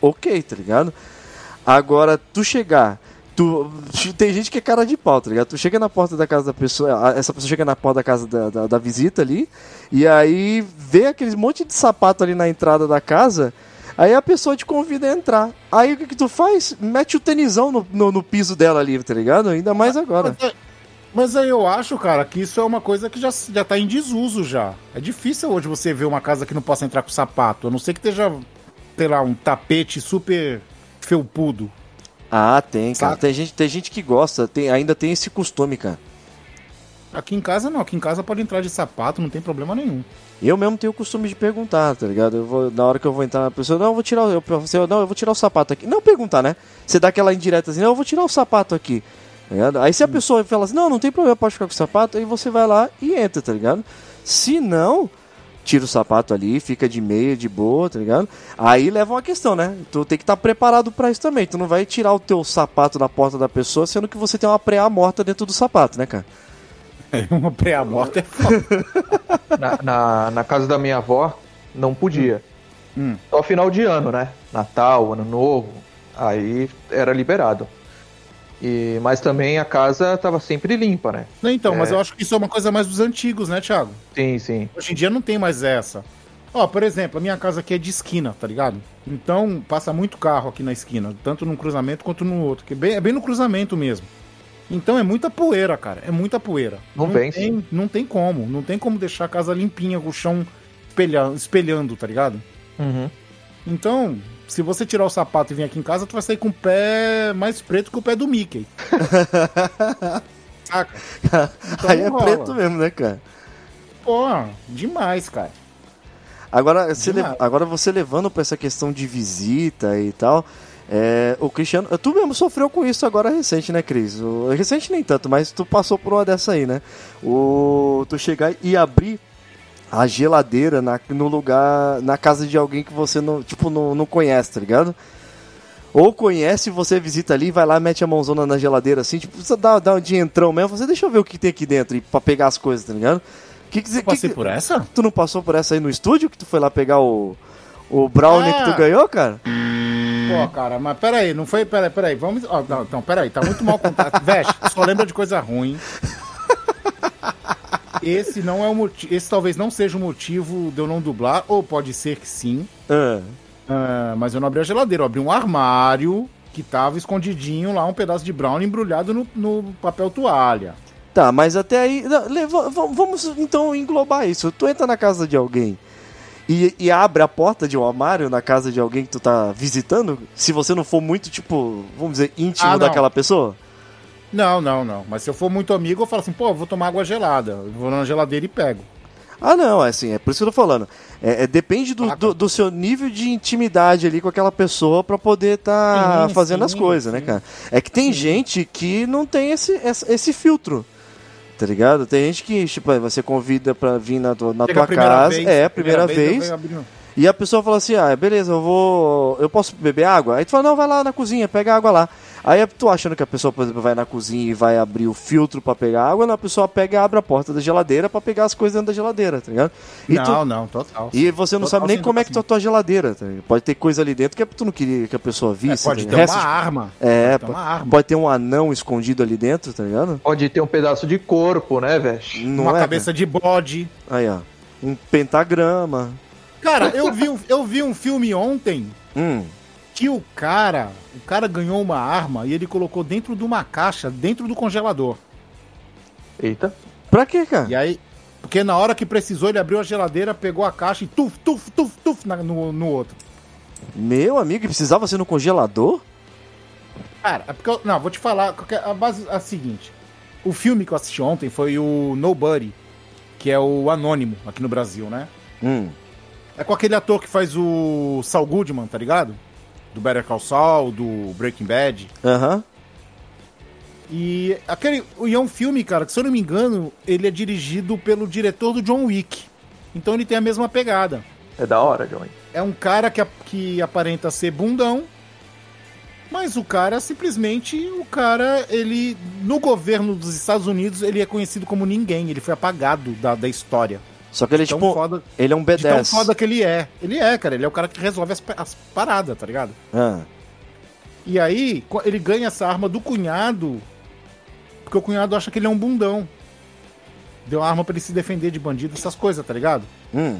ok, 0.00 0.42
tá 0.42 0.54
ligado? 0.54 0.92
Agora, 1.64 2.18
tu 2.18 2.44
chegar. 2.44 3.00
Tu, 3.34 3.70
tem 4.16 4.32
gente 4.32 4.50
que 4.50 4.58
é 4.58 4.60
cara 4.62 4.86
de 4.86 4.96
pau, 4.96 5.20
tá 5.20 5.28
ligado? 5.28 5.48
Tu 5.48 5.58
chega 5.58 5.78
na 5.78 5.90
porta 5.90 6.16
da 6.16 6.26
casa 6.26 6.46
da 6.46 6.54
pessoa, 6.54 7.12
essa 7.16 7.34
pessoa 7.34 7.48
chega 7.48 7.66
na 7.66 7.76
porta 7.76 7.96
da 7.96 8.04
casa 8.04 8.26
da, 8.26 8.48
da, 8.48 8.66
da 8.66 8.78
visita 8.78 9.20
ali, 9.20 9.46
e 9.92 10.06
aí 10.06 10.66
vê 10.78 11.06
aqueles 11.06 11.34
monte 11.34 11.62
de 11.62 11.74
sapato 11.74 12.24
ali 12.24 12.34
na 12.34 12.48
entrada 12.48 12.86
da 12.88 12.98
casa. 12.98 13.52
Aí 13.96 14.12
a 14.12 14.20
pessoa 14.20 14.56
te 14.56 14.66
convida 14.66 15.10
a 15.10 15.12
entrar. 15.16 15.50
Aí 15.72 15.94
o 15.94 15.96
que, 15.96 16.06
que 16.06 16.16
tu 16.16 16.28
faz? 16.28 16.76
Mete 16.78 17.16
o 17.16 17.20
tenisão 17.20 17.72
no, 17.72 17.86
no, 17.90 18.12
no 18.12 18.22
piso 18.22 18.54
dela 18.54 18.80
ali, 18.80 19.02
tá 19.02 19.14
ligado? 19.14 19.48
Ainda 19.48 19.72
mais 19.72 19.96
agora. 19.96 20.36
Mas, 21.14 21.34
é- 21.34 21.40
aí 21.40 21.48
eu 21.48 21.66
acho, 21.66 21.96
cara, 21.96 22.24
que 22.24 22.40
isso 22.40 22.60
é 22.60 22.64
uma 22.64 22.80
coisa 22.80 23.08
que 23.08 23.18
já, 23.18 23.30
já 23.30 23.64
tá 23.64 23.78
em 23.78 23.86
desuso 23.86 24.44
já. 24.44 24.74
É 24.94 25.00
difícil 25.00 25.50
hoje 25.50 25.66
você 25.66 25.94
ver 25.94 26.04
uma 26.04 26.20
casa 26.20 26.44
que 26.44 26.52
não 26.52 26.60
possa 26.60 26.84
entrar 26.84 27.02
com 27.02 27.08
sapato. 27.08 27.68
A 27.68 27.70
não 27.70 27.78
ser 27.78 27.94
que 27.94 28.00
esteja, 28.00 28.30
sei 28.96 29.08
lá, 29.08 29.22
um 29.22 29.32
tapete 29.32 30.00
super 30.00 30.60
felpudo. 31.00 31.70
Ah, 32.30 32.60
tem, 32.60 32.92
cara. 32.92 33.12
Saca? 33.12 33.20
Tem 33.22 33.32
gente, 33.32 33.52
tem 33.54 33.68
gente 33.68 33.90
que 33.90 34.02
gosta, 34.02 34.46
tem, 34.46 34.68
ainda 34.68 34.94
tem 34.94 35.12
esse 35.12 35.30
costume, 35.30 35.76
cara. 35.76 35.98
Aqui 37.16 37.34
em 37.34 37.40
casa 37.40 37.70
não, 37.70 37.80
aqui 37.80 37.96
em 37.96 38.00
casa 38.00 38.22
pode 38.22 38.42
entrar 38.42 38.60
de 38.60 38.68
sapato, 38.68 39.22
não 39.22 39.30
tem 39.30 39.40
problema 39.40 39.74
nenhum. 39.74 40.04
Eu 40.42 40.54
mesmo 40.56 40.76
tenho 40.76 40.90
o 40.90 40.94
costume 40.94 41.28
de 41.30 41.34
perguntar, 41.34 41.96
tá 41.96 42.06
ligado? 42.06 42.36
Eu 42.36 42.44
vou, 42.44 42.70
na 42.70 42.84
hora 42.84 42.98
que 42.98 43.06
eu 43.06 43.12
vou 43.12 43.24
entrar 43.24 43.40
na 43.40 43.50
pessoa, 43.50 43.78
não, 43.78 43.86
eu 43.86 43.94
vou 43.94 44.02
tirar, 44.02 44.24
o- 44.24 44.30
eu, 44.30 44.86
não, 44.86 45.00
eu 45.00 45.06
vou 45.06 45.14
tirar 45.14 45.32
o 45.32 45.34
sapato 45.34 45.72
aqui. 45.72 45.86
Não 45.86 46.02
perguntar, 46.02 46.42
né? 46.42 46.54
Você 46.86 47.00
dá 47.00 47.08
aquela 47.08 47.32
indireta 47.32 47.70
assim, 47.70 47.80
não, 47.80 47.88
eu 47.88 47.94
vou 47.94 48.04
tirar 48.04 48.22
o 48.22 48.28
sapato 48.28 48.74
aqui. 48.74 49.02
tá 49.48 49.54
ligado? 49.54 49.78
Aí 49.80 49.94
se 49.94 50.04
a 50.04 50.08
pessoa 50.08 50.44
fala 50.44 50.64
assim, 50.66 50.74
não, 50.74 50.90
não 50.90 50.98
tem 50.98 51.10
problema, 51.10 51.34
pode 51.34 51.54
ficar 51.54 51.66
com 51.66 51.72
o 51.72 51.74
sapato, 51.76 52.18
aí 52.18 52.24
você 52.26 52.50
vai 52.50 52.66
lá 52.66 52.90
e 53.00 53.14
entra, 53.14 53.40
tá 53.40 53.52
ligado? 53.52 53.82
Se 54.22 54.60
não, 54.60 55.08
tira 55.64 55.84
o 55.84 55.88
sapato 55.88 56.34
ali, 56.34 56.60
fica 56.60 56.86
de 56.86 57.00
meia, 57.00 57.34
de 57.34 57.48
boa, 57.48 57.88
tá 57.88 57.98
ligado? 57.98 58.28
Aí 58.58 58.90
leva 58.90 59.14
uma 59.14 59.22
questão, 59.22 59.56
né? 59.56 59.74
Tu 59.90 60.04
tem 60.04 60.18
que 60.18 60.22
estar 60.24 60.36
preparado 60.36 60.92
pra 60.92 61.10
isso 61.10 61.20
também. 61.22 61.46
Tu 61.46 61.56
não 61.56 61.66
vai 61.66 61.86
tirar 61.86 62.12
o 62.12 62.20
teu 62.20 62.44
sapato 62.44 62.98
da 62.98 63.08
porta 63.08 63.38
da 63.38 63.48
pessoa, 63.48 63.86
sendo 63.86 64.06
que 64.06 64.18
você 64.18 64.36
tem 64.36 64.46
uma 64.48 64.58
preá 64.58 64.90
morta 64.90 65.24
dentro 65.24 65.46
do 65.46 65.52
sapato, 65.52 65.96
né, 65.98 66.04
cara? 66.06 66.26
Uma 67.30 67.50
pré-morte 67.50 68.18
é 68.18 68.22
foda. 68.22 68.84
Na, 69.58 69.78
na, 69.82 70.30
na 70.32 70.44
casa 70.44 70.66
da 70.66 70.78
minha 70.78 70.98
avó, 70.98 71.38
não 71.74 71.94
podia. 71.94 72.42
Hum. 72.96 73.16
Só 73.30 73.42
final 73.42 73.70
de 73.70 73.82
ano, 73.82 74.10
né? 74.12 74.28
Natal, 74.52 75.12
Ano 75.12 75.24
Novo. 75.24 75.68
Aí 76.16 76.68
era 76.90 77.12
liberado. 77.12 77.66
E, 78.60 78.98
mas 79.02 79.20
também 79.20 79.58
a 79.58 79.64
casa 79.64 80.16
tava 80.16 80.40
sempre 80.40 80.76
limpa, 80.76 81.12
né? 81.12 81.26
Então, 81.44 81.74
mas 81.74 81.90
É. 81.90 81.94
eu 81.94 82.00
acho 82.00 82.14
que 82.14 82.22
isso 82.22 82.34
é 82.34 82.38
uma 82.38 82.48
coisa 82.48 82.70
mais 82.72 82.86
dos 82.86 83.00
antigos, 83.00 83.48
né, 83.48 83.60
Thiago? 83.60 83.90
Sim, 84.14 84.38
sim. 84.38 84.68
Hoje 84.76 84.92
em 84.92 84.94
dia 84.94 85.08
não 85.10 85.20
tem 85.22 85.38
mais 85.38 85.62
essa. 85.62 86.04
Ó, 86.52 86.66
por 86.66 86.82
exemplo, 86.82 87.18
a 87.18 87.20
minha 87.20 87.36
casa 87.36 87.60
aqui 87.60 87.74
é 87.74 87.78
de 87.78 87.90
esquina, 87.90 88.34
tá 88.38 88.46
ligado? 88.46 88.80
Então 89.06 89.62
passa 89.68 89.92
muito 89.92 90.16
carro 90.16 90.48
aqui 90.48 90.62
na 90.62 90.72
esquina, 90.72 91.14
tanto 91.22 91.44
num 91.44 91.54
cruzamento 91.56 92.02
quanto 92.02 92.24
no 92.24 92.40
outro, 92.42 92.64
que 92.64 92.72
é 92.72 92.76
bem, 92.76 92.94
é 92.94 93.00
bem 93.00 93.12
no 93.12 93.20
cruzamento 93.20 93.76
mesmo. 93.76 94.06
Então 94.70 94.98
é 94.98 95.02
muita 95.02 95.30
poeira, 95.30 95.76
cara, 95.76 96.02
é 96.06 96.10
muita 96.10 96.40
poeira. 96.40 96.78
Não 96.94 97.06
vence. 97.08 97.38
tem, 97.38 97.64
não 97.70 97.86
tem 97.86 98.04
como, 98.04 98.46
não 98.46 98.62
tem 98.62 98.78
como 98.78 98.98
deixar 98.98 99.26
a 99.26 99.28
casa 99.28 99.54
limpinha 99.54 100.00
com 100.00 100.08
o 100.08 100.12
chão 100.12 100.44
espelha- 100.88 101.32
espelhando, 101.34 101.94
tá 101.96 102.06
ligado? 102.06 102.42
Uhum. 102.78 103.08
Então, 103.66 104.18
se 104.48 104.62
você 104.62 104.84
tirar 104.84 105.04
o 105.04 105.10
sapato 105.10 105.52
e 105.52 105.56
vir 105.56 105.62
aqui 105.64 105.78
em 105.78 105.82
casa, 105.82 106.06
tu 106.06 106.12
vai 106.14 106.22
sair 106.22 106.36
com 106.36 106.48
o 106.48 106.52
pé 106.52 107.32
mais 107.32 107.60
preto 107.62 107.90
que 107.92 107.98
o 107.98 108.02
pé 108.02 108.16
do 108.16 108.26
Mickey. 108.26 108.66
Saca? 110.64 110.94
Então 111.24 111.90
aí 111.90 112.00
é 112.00 112.04
não 112.10 112.18
rola. 112.18 112.24
preto 112.24 112.54
mesmo, 112.54 112.78
né, 112.78 112.90
cara? 112.90 113.20
Pô, 114.02 114.26
demais, 114.68 115.28
cara. 115.28 115.50
Agora, 116.50 116.94
você 116.94 117.12
le- 117.12 117.22
agora 117.38 117.64
você 117.64 117.92
levando 117.92 118.30
pra 118.30 118.40
essa 118.40 118.56
questão 118.56 118.92
de 118.92 119.06
visita 119.06 119.98
e 120.00 120.12
tal, 120.12 120.44
é, 120.90 121.36
o 121.40 121.50
Cristiano, 121.50 121.88
tu 121.98 122.14
mesmo 122.14 122.32
sofreu 122.34 122.70
com 122.70 122.84
isso 122.86 123.04
agora 123.06 123.28
recente, 123.30 123.72
né, 123.72 123.82
Cris? 123.82 124.20
O- 124.20 124.48
recente 124.50 124.92
nem 124.92 125.02
tanto, 125.02 125.28
mas 125.28 125.50
tu 125.50 125.64
passou 125.66 125.98
por 125.98 126.12
uma 126.12 126.24
dessa 126.24 126.52
aí, 126.52 126.64
né? 126.66 126.80
O, 127.22 128.06
tu 128.08 128.18
chegar 128.18 128.54
e 128.62 128.76
abrir 128.76 129.18
a 129.90 130.06
geladeira 130.06 130.80
na, 130.82 131.00
no 131.08 131.28
lugar, 131.28 132.00
na 132.02 132.16
casa 132.16 132.46
de 132.46 132.56
alguém 132.56 132.82
que 132.84 132.92
você 132.92 133.20
não, 133.20 133.42
tipo, 133.42 133.68
não, 133.70 133.94
não 133.94 134.06
conhece, 134.06 134.52
tá 134.52 134.60
ligado? 134.60 134.94
Ou 135.92 136.12
conhece, 136.12 136.68
você 136.70 137.00
visita 137.00 137.32
ali, 137.34 137.50
vai 137.50 137.64
lá, 137.64 137.80
mete 137.80 138.04
a 138.04 138.06
mãozona 138.06 138.44
na 138.46 138.58
geladeira 138.58 139.00
assim, 139.00 139.18
tipo, 139.18 139.36
você 139.42 139.56
dá, 139.56 139.78
dá 139.78 139.94
um 139.94 140.00
de 140.00 140.14
entrão 140.16 140.52
mesmo, 140.52 140.76
você 140.76 140.86
deixa 140.86 141.06
eu 141.06 141.10
ver 141.10 141.18
o 141.18 141.24
que 141.24 141.38
tem 141.38 141.50
aqui 141.50 141.64
dentro 141.64 141.96
e 141.96 142.00
pra 142.00 142.20
pegar 142.20 142.48
as 142.48 142.58
coisas, 142.58 142.84
tá 142.86 142.92
ligado? 142.92 143.20
Que 143.70 143.80
que, 143.82 143.90
Eu 143.90 143.94
que- 144.00 144.02
passei 144.02 144.28
que- 144.28 144.34
por 144.36 144.46
essa? 144.46 144.86
Tu 144.94 145.02
não 145.02 145.10
passou 145.10 145.42
por 145.42 145.54
essa 145.54 145.74
aí 145.74 145.80
no 145.80 145.88
estúdio 145.90 146.28
que 146.30 146.36
tu 146.38 146.44
foi 146.46 146.60
lá 146.60 146.70
pegar 146.70 147.00
o, 147.00 147.34
o 147.90 148.08
brownie 148.08 148.52
que 148.52 148.60
Ah. 148.60 148.72
tu 148.72 148.76
ganhou, 148.76 149.08
cara? 149.08 149.40
Pô, 150.28 150.48
cara, 150.48 150.78
mas 150.78 150.98
peraí, 150.98 151.34
não 151.34 151.46
foi. 151.46 151.64
Peraí, 151.64 151.90
peraí, 151.90 152.14
vamos. 152.14 152.44
Ó, 152.48 152.62
não, 152.68 152.82
então, 152.82 153.02
peraí, 153.02 153.30
tá 153.30 153.40
muito 153.42 153.62
mal 153.64 153.78
contado. 153.78 154.20
Veste, 154.24 154.54
só 154.72 154.82
lembra 154.84 155.06
de 155.06 155.14
coisa 155.14 155.40
ruim. 155.40 155.78
Esse 158.02 158.40
não 158.42 158.64
é 158.64 158.68
o 158.68 158.74
motivo. 158.74 159.12
Esse 159.14 159.28
talvez 159.28 159.56
não 159.56 159.70
seja 159.70 159.96
o 159.96 160.00
motivo 160.00 160.70
de 160.70 160.78
eu 160.78 160.86
não 160.86 161.00
dublar, 161.00 161.44
ou 161.48 161.62
pode 161.62 161.92
ser 161.92 162.16
que 162.16 162.28
sim. 162.28 162.68
Ah, 162.88 163.20
Ah, 163.68 164.14
mas 164.16 164.34
eu 164.34 164.40
não 164.40 164.46
abri 164.48 164.60
a 164.60 164.64
geladeira, 164.64 165.02
eu 165.02 165.06
abri 165.06 165.18
um 165.18 165.30
armário 165.30 166.28
que 166.52 166.62
tava 166.62 166.96
escondidinho 166.96 167.74
lá, 167.74 167.84
um 167.84 167.92
pedaço 167.92 168.24
de 168.24 168.32
brown 168.32 168.62
embrulhado 168.62 169.12
no, 169.12 169.26
no 169.34 169.74
papel 169.82 170.08
toalha. 170.08 170.74
Tá, 171.12 171.32
mas 171.32 171.56
até 171.56 171.80
aí. 171.80 172.04
não, 172.04 172.70
vamos 172.94 173.24
então 173.36 173.74
englobar 173.74 174.28
isso. 174.28 174.52
Tu 174.52 174.68
entra 174.68 174.86
na 174.86 174.96
casa 174.96 175.26
de 175.26 175.36
alguém 175.36 175.78
e, 176.48 176.74
e 176.78 176.90
abre 176.90 177.22
a 177.22 177.28
porta 177.28 177.66
de 177.66 177.76
um 177.76 177.86
armário 177.86 178.30
na 178.30 178.40
casa 178.40 178.70
de 178.70 178.78
alguém 178.80 179.04
que 179.04 179.10
tu 179.10 179.20
tá 179.20 179.52
visitando, 179.52 180.18
se 180.34 180.52
você 180.52 180.74
não 180.74 180.84
for 180.84 181.00
muito, 181.00 181.28
tipo, 181.30 181.84
vamos 181.96 182.12
dizer, 182.12 182.32
íntimo 182.38 182.70
Ah, 182.70 182.76
daquela 182.76 183.10
pessoa? 183.10 183.56
Não, 184.32 184.60
não, 184.60 184.84
não. 184.84 185.04
Mas 185.08 185.22
se 185.22 185.30
eu 185.30 185.34
for 185.34 185.50
muito 185.50 185.72
amigo, 185.72 186.02
eu 186.02 186.06
falo 186.06 186.20
assim, 186.20 186.32
pô, 186.32 186.52
vou 186.52 186.66
tomar 186.66 186.88
água 186.88 187.04
gelada. 187.04 187.52
Eu 187.52 187.72
vou 187.72 187.90
na 187.90 188.04
geladeira 188.04 188.44
e 188.44 188.48
pego. 188.48 188.82
Ah, 189.40 189.54
não, 189.56 189.84
é 189.84 189.90
assim, 189.90 190.12
é 190.12 190.18
por 190.18 190.30
isso 190.30 190.38
que 190.38 190.44
eu 190.44 190.52
tô 190.52 190.52
falando. 190.52 190.88
É, 191.22 191.42
é, 191.42 191.46
depende 191.46 191.94
do, 191.94 192.14
do, 192.16 192.32
do 192.34 192.48
seu 192.48 192.70
nível 192.70 193.10
de 193.10 193.28
intimidade 193.28 194.06
ali 194.06 194.20
com 194.20 194.28
aquela 194.28 194.50
pessoa 194.50 195.04
pra 195.04 195.18
poder 195.18 195.58
tá 195.58 196.26
Sim, 196.28 196.34
fazendo 196.34 196.64
as 196.64 196.72
sim, 196.72 196.78
coisas, 196.78 197.12
né, 197.12 197.20
sim. 197.20 197.26
cara? 197.26 197.42
É 197.70 197.80
que 197.80 197.90
tem 197.90 198.12
gente 198.12 198.68
que 198.70 199.06
não 199.06 199.26
tem 199.26 199.50
esse, 199.50 199.78
esse 200.08 200.32
filtro. 200.32 200.84
Tá 201.58 201.64
ligado? 201.66 202.06
Tem 202.06 202.24
gente 202.26 202.42
que, 202.44 202.66
tipo, 202.66 203.00
você 203.00 203.22
convida 203.22 203.74
pra 203.74 203.96
vir 203.96 204.18
na 204.18 204.34
tua, 204.34 204.52
na 204.52 204.66
tua 204.66 204.86
primeira 204.86 205.10
casa. 205.10 205.28
vez, 205.36 205.46
é, 205.48 205.64
a 205.64 205.70
primeira, 205.70 206.06
vez. 206.06 206.34
eu 206.34 206.40
venho 206.40 206.54
abrir- 206.54 206.78
E 207.16 207.26
a 207.26 207.32
pessoa 207.32 207.62
fala 207.62 207.78
assim: 207.78 207.94
ah, 207.94 208.14
beleza, 208.14 208.52
eu 208.52 208.60
vou. 208.60 209.38
Eu 209.40 209.48
posso 209.48 209.74
beber 209.74 210.04
água? 210.04 210.36
Aí 210.36 210.44
tu 210.44 210.50
fala: 210.50 210.62
não, 210.62 210.76
vai 210.76 210.86
lá 210.86 211.02
na 211.02 211.14
cozinha, 211.14 211.48
pega 211.48 211.74
água 211.74 211.90
lá. 211.90 212.08
Aí 212.46 212.64
tu 212.68 212.88
achando 212.88 213.16
que 213.16 213.22
a 213.24 213.26
pessoa, 213.26 213.52
por 213.52 213.62
exemplo, 213.64 213.82
vai 213.82 213.92
na 213.92 214.06
cozinha 214.06 214.44
e 214.44 214.54
vai 214.54 214.78
abrir 214.78 215.08
o 215.08 215.12
filtro 215.12 215.60
pra 215.60 215.74
pegar 215.74 216.04
água, 216.08 216.24
não, 216.28 216.34
a 216.34 216.38
pessoa 216.38 216.68
pega 216.68 216.94
e 216.94 216.96
abre 216.96 217.18
a 217.18 217.22
porta 217.22 217.52
da 217.52 217.60
geladeira 217.60 218.08
pra 218.08 218.20
pegar 218.20 218.44
as 218.44 218.54
coisas 218.54 218.74
dentro 218.74 218.86
da 218.86 218.92
geladeira, 218.92 219.40
tá 219.40 219.50
ligado? 219.50 219.72
E, 220.08 220.14
Não, 220.14 220.24
tu- 220.24 220.44
não, 220.44 220.66
total. 220.68 221.10
e 221.12 221.28
você 221.32 221.56
não 221.56 221.62
Total 221.66 221.80
sabe 221.80 221.92
nem 221.92 222.00
como 222.00 222.20
é 222.20 222.24
que 222.24 222.30
tá 222.30 222.38
a 222.38 222.42
tua 222.44 222.60
geladeira, 222.60 223.16
tá 223.16 223.26
ligado? 223.26 223.42
Pode 223.48 223.64
ter 223.64 223.74
coisa 223.74 224.00
ali 224.00 224.14
dentro 224.14 224.36
que 224.36 224.46
tu 224.46 224.64
não 224.64 224.70
queria 224.70 225.08
que 225.08 225.16
a 225.16 225.18
pessoa 225.18 225.52
É, 225.54 225.56
visse. 225.56 225.82
pode 225.82 226.04
tá 226.04 226.10
ter 226.10 226.16
ligado? 226.16 226.28
uma 226.28 226.34
Restos- 226.36 226.52
arma. 226.56 226.92
É, 227.00 227.36
pode 227.38 227.52
ter 227.52 227.58
arma. 227.58 227.86
pode 227.90 228.06
ter 228.06 228.14
um 228.14 228.28
anão 228.28 228.72
escondido 228.72 229.24
ali 229.24 229.36
dentro, 229.36 229.72
tá 229.72 229.82
ligado? 229.82 230.20
Pode 230.22 230.48
ter 230.48 230.60
um 230.60 230.66
pedaço 230.68 231.04
de 231.04 231.18
corpo, 231.18 231.80
né, 231.80 231.98
velho? 231.98 232.20
Não 232.44 232.62
uma 232.64 232.78
é, 232.78 232.80
cabeça 232.80 233.12
de 233.12 233.26
bode. 233.26 233.88
Aí, 234.08 234.28
ó. 234.28 234.38
Um 234.80 234.94
pentagrama. 235.10 236.10
Cara, 236.60 236.90
eu 236.94 237.12
vi, 237.12 237.28
um- 237.28 237.38
eu 237.48 237.64
vi 237.64 237.82
um 237.82 237.92
filme 237.92 238.32
ontem 238.34 238.86
Hum. 239.16 239.42
Que 239.96 240.10
o 240.10 240.22
cara, 240.34 240.90
o 241.14 241.20
cara 241.20 241.48
ganhou 241.48 241.80
uma 241.80 241.98
arma 241.98 242.46
e 242.46 242.52
ele 242.52 242.66
colocou 242.66 243.02
dentro 243.02 243.34
de 243.34 243.42
uma 243.42 243.64
caixa, 243.64 244.10
dentro 244.10 244.46
do 244.46 244.54
congelador. 244.54 245.16
Eita. 246.40 246.72
Pra 247.10 247.24
quê, 247.24 247.46
cara? 247.46 247.66
E 247.66 247.74
aí, 247.74 247.98
porque 248.42 248.62
na 248.62 248.76
hora 248.76 248.94
que 248.94 249.06
precisou, 249.06 249.48
ele 249.48 249.58
abriu 249.58 249.80
a 249.80 249.82
geladeira, 249.82 250.34
pegou 250.34 250.66
a 250.66 250.70
caixa 250.70 251.04
e 251.04 251.06
tuf, 251.06 251.38
tuf, 251.38 251.70
tuf, 251.70 251.96
tuf 252.04 252.28
na- 252.28 252.36
no, 252.36 252.72
no 252.74 252.86
outro. 252.88 253.16
Meu 253.94 254.36
amigo, 254.38 254.66
precisava 254.66 255.06
ser 255.06 255.16
no 255.16 255.24
congelador? 255.24 256.00
Cara, 257.22 257.44
é 257.48 257.52
porque 257.54 257.70
eu, 257.70 257.80
não, 257.82 257.98
vou 257.98 258.10
te 258.10 258.18
falar, 258.18 258.52
qualquer- 258.52 258.84
a 258.84 258.92
base 258.92 259.26
é 259.26 259.34
a 259.34 259.40
seguinte. 259.40 259.90
O 260.44 260.52
filme 260.52 260.84
que 260.84 260.92
eu 260.92 260.96
assisti 260.96 261.22
ontem 261.22 261.48
foi 261.48 261.78
o 261.78 262.14
Nobody, 262.16 262.70
que 263.38 263.50
é 263.50 263.58
o 263.58 263.90
Anônimo 263.90 264.36
aqui 264.46 264.60
no 264.62 264.68
Brasil, 264.68 265.06
né? 265.08 265.26
Hum. 265.62 265.88
É 266.58 266.62
com 266.62 266.74
aquele 266.74 266.94
ator 266.94 267.18
que 267.20 267.26
faz 267.28 267.56
o 267.56 268.20
Saul 268.22 268.46
Goodman, 268.46 268.86
tá 268.86 268.98
ligado? 268.98 269.34
Do 269.96 270.00
Better 270.02 270.22
Call 270.22 270.38
Saul, 270.38 270.92
do 270.92 271.32
Breaking 271.38 271.64
Bad. 271.64 272.06
Aham. 272.22 272.62
E 274.10 274.58
aquele 274.68 275.02
e 275.24 275.34
é 275.34 275.38
um 275.38 275.48
filme, 275.48 275.82
cara, 275.82 276.04
que 276.04 276.12
se 276.12 276.20
eu 276.20 276.24
não 276.24 276.30
me 276.30 276.38
engano, 276.38 276.92
ele 277.06 277.26
é 277.26 277.30
dirigido 277.30 277.96
pelo 277.96 278.26
diretor 278.26 278.74
do 278.74 278.82
John 278.82 279.06
Wick. 279.06 279.44
Então 279.94 280.12
ele 280.12 280.26
tem 280.26 280.36
a 280.36 280.40
mesma 280.42 280.68
pegada. 280.68 281.24
É 281.58 281.64
da 281.64 281.80
hora, 281.80 282.06
Johnny. 282.06 282.30
É 282.52 282.60
um 282.60 282.72
cara 282.72 283.10
que, 283.10 283.24
que 283.46 283.80
aparenta 283.80 284.30
ser 284.30 284.50
bundão, 284.50 285.04
mas 286.30 286.58
o 286.58 286.62
cara 286.62 287.00
simplesmente, 287.00 287.78
o 287.98 288.04
cara, 288.04 288.66
ele 288.68 289.16
no 289.40 289.58
governo 289.58 290.14
dos 290.14 290.34
Estados 290.36 290.66
Unidos, 290.66 291.00
ele 291.00 291.22
é 291.22 291.26
conhecido 291.26 291.64
como 291.64 291.86
ninguém, 291.86 292.28
ele 292.28 292.40
foi 292.40 292.52
apagado 292.52 293.12
da, 293.12 293.34
da 293.34 293.48
história. 293.48 293.98
Só 294.36 294.46
que 294.46 294.54
ele 294.54 294.64
é 294.64 294.66
Tão 294.66 294.78
tipo. 294.78 294.92
foda, 294.92 295.22
Ele 295.38 295.54
é 295.54 295.56
um 295.56 295.64
de 295.64 295.78
tão 295.78 295.96
B10. 295.96 296.10
foda 296.10 296.34
que 296.34 296.44
ele 296.44 296.62
é. 296.62 296.86
Ele 297.00 297.16
é, 297.18 297.38
cara, 297.38 297.54
ele 297.54 297.64
é 297.64 297.68
o 297.68 297.70
cara 297.70 297.88
que 297.88 297.98
resolve 297.98 298.34
as, 298.34 298.42
as 298.54 298.74
paradas, 298.94 299.34
tá 299.38 299.46
ligado? 299.46 299.70
Ah. 299.94 300.20
E 301.24 301.40
aí, 301.40 301.82
ele 302.04 302.18
ganha 302.18 302.48
essa 302.48 302.66
arma 302.66 302.86
do 302.86 303.00
cunhado, 303.00 303.80
porque 304.84 304.98
o 304.98 305.00
cunhado 305.00 305.34
acha 305.34 305.50
que 305.50 305.58
ele 305.58 305.64
é 305.66 305.70
um 305.70 305.78
bundão. 305.78 306.28
Deu 307.46 307.62
a 307.62 307.70
arma 307.70 307.82
pra 307.82 307.94
ele 307.94 308.00
se 308.00 308.12
defender 308.12 308.50
de 308.50 308.58
bandido, 308.58 308.92
essas 308.94 309.14
coisas, 309.14 309.44
tá 309.44 309.54
ligado? 309.54 309.84
Hum. 310.14 310.38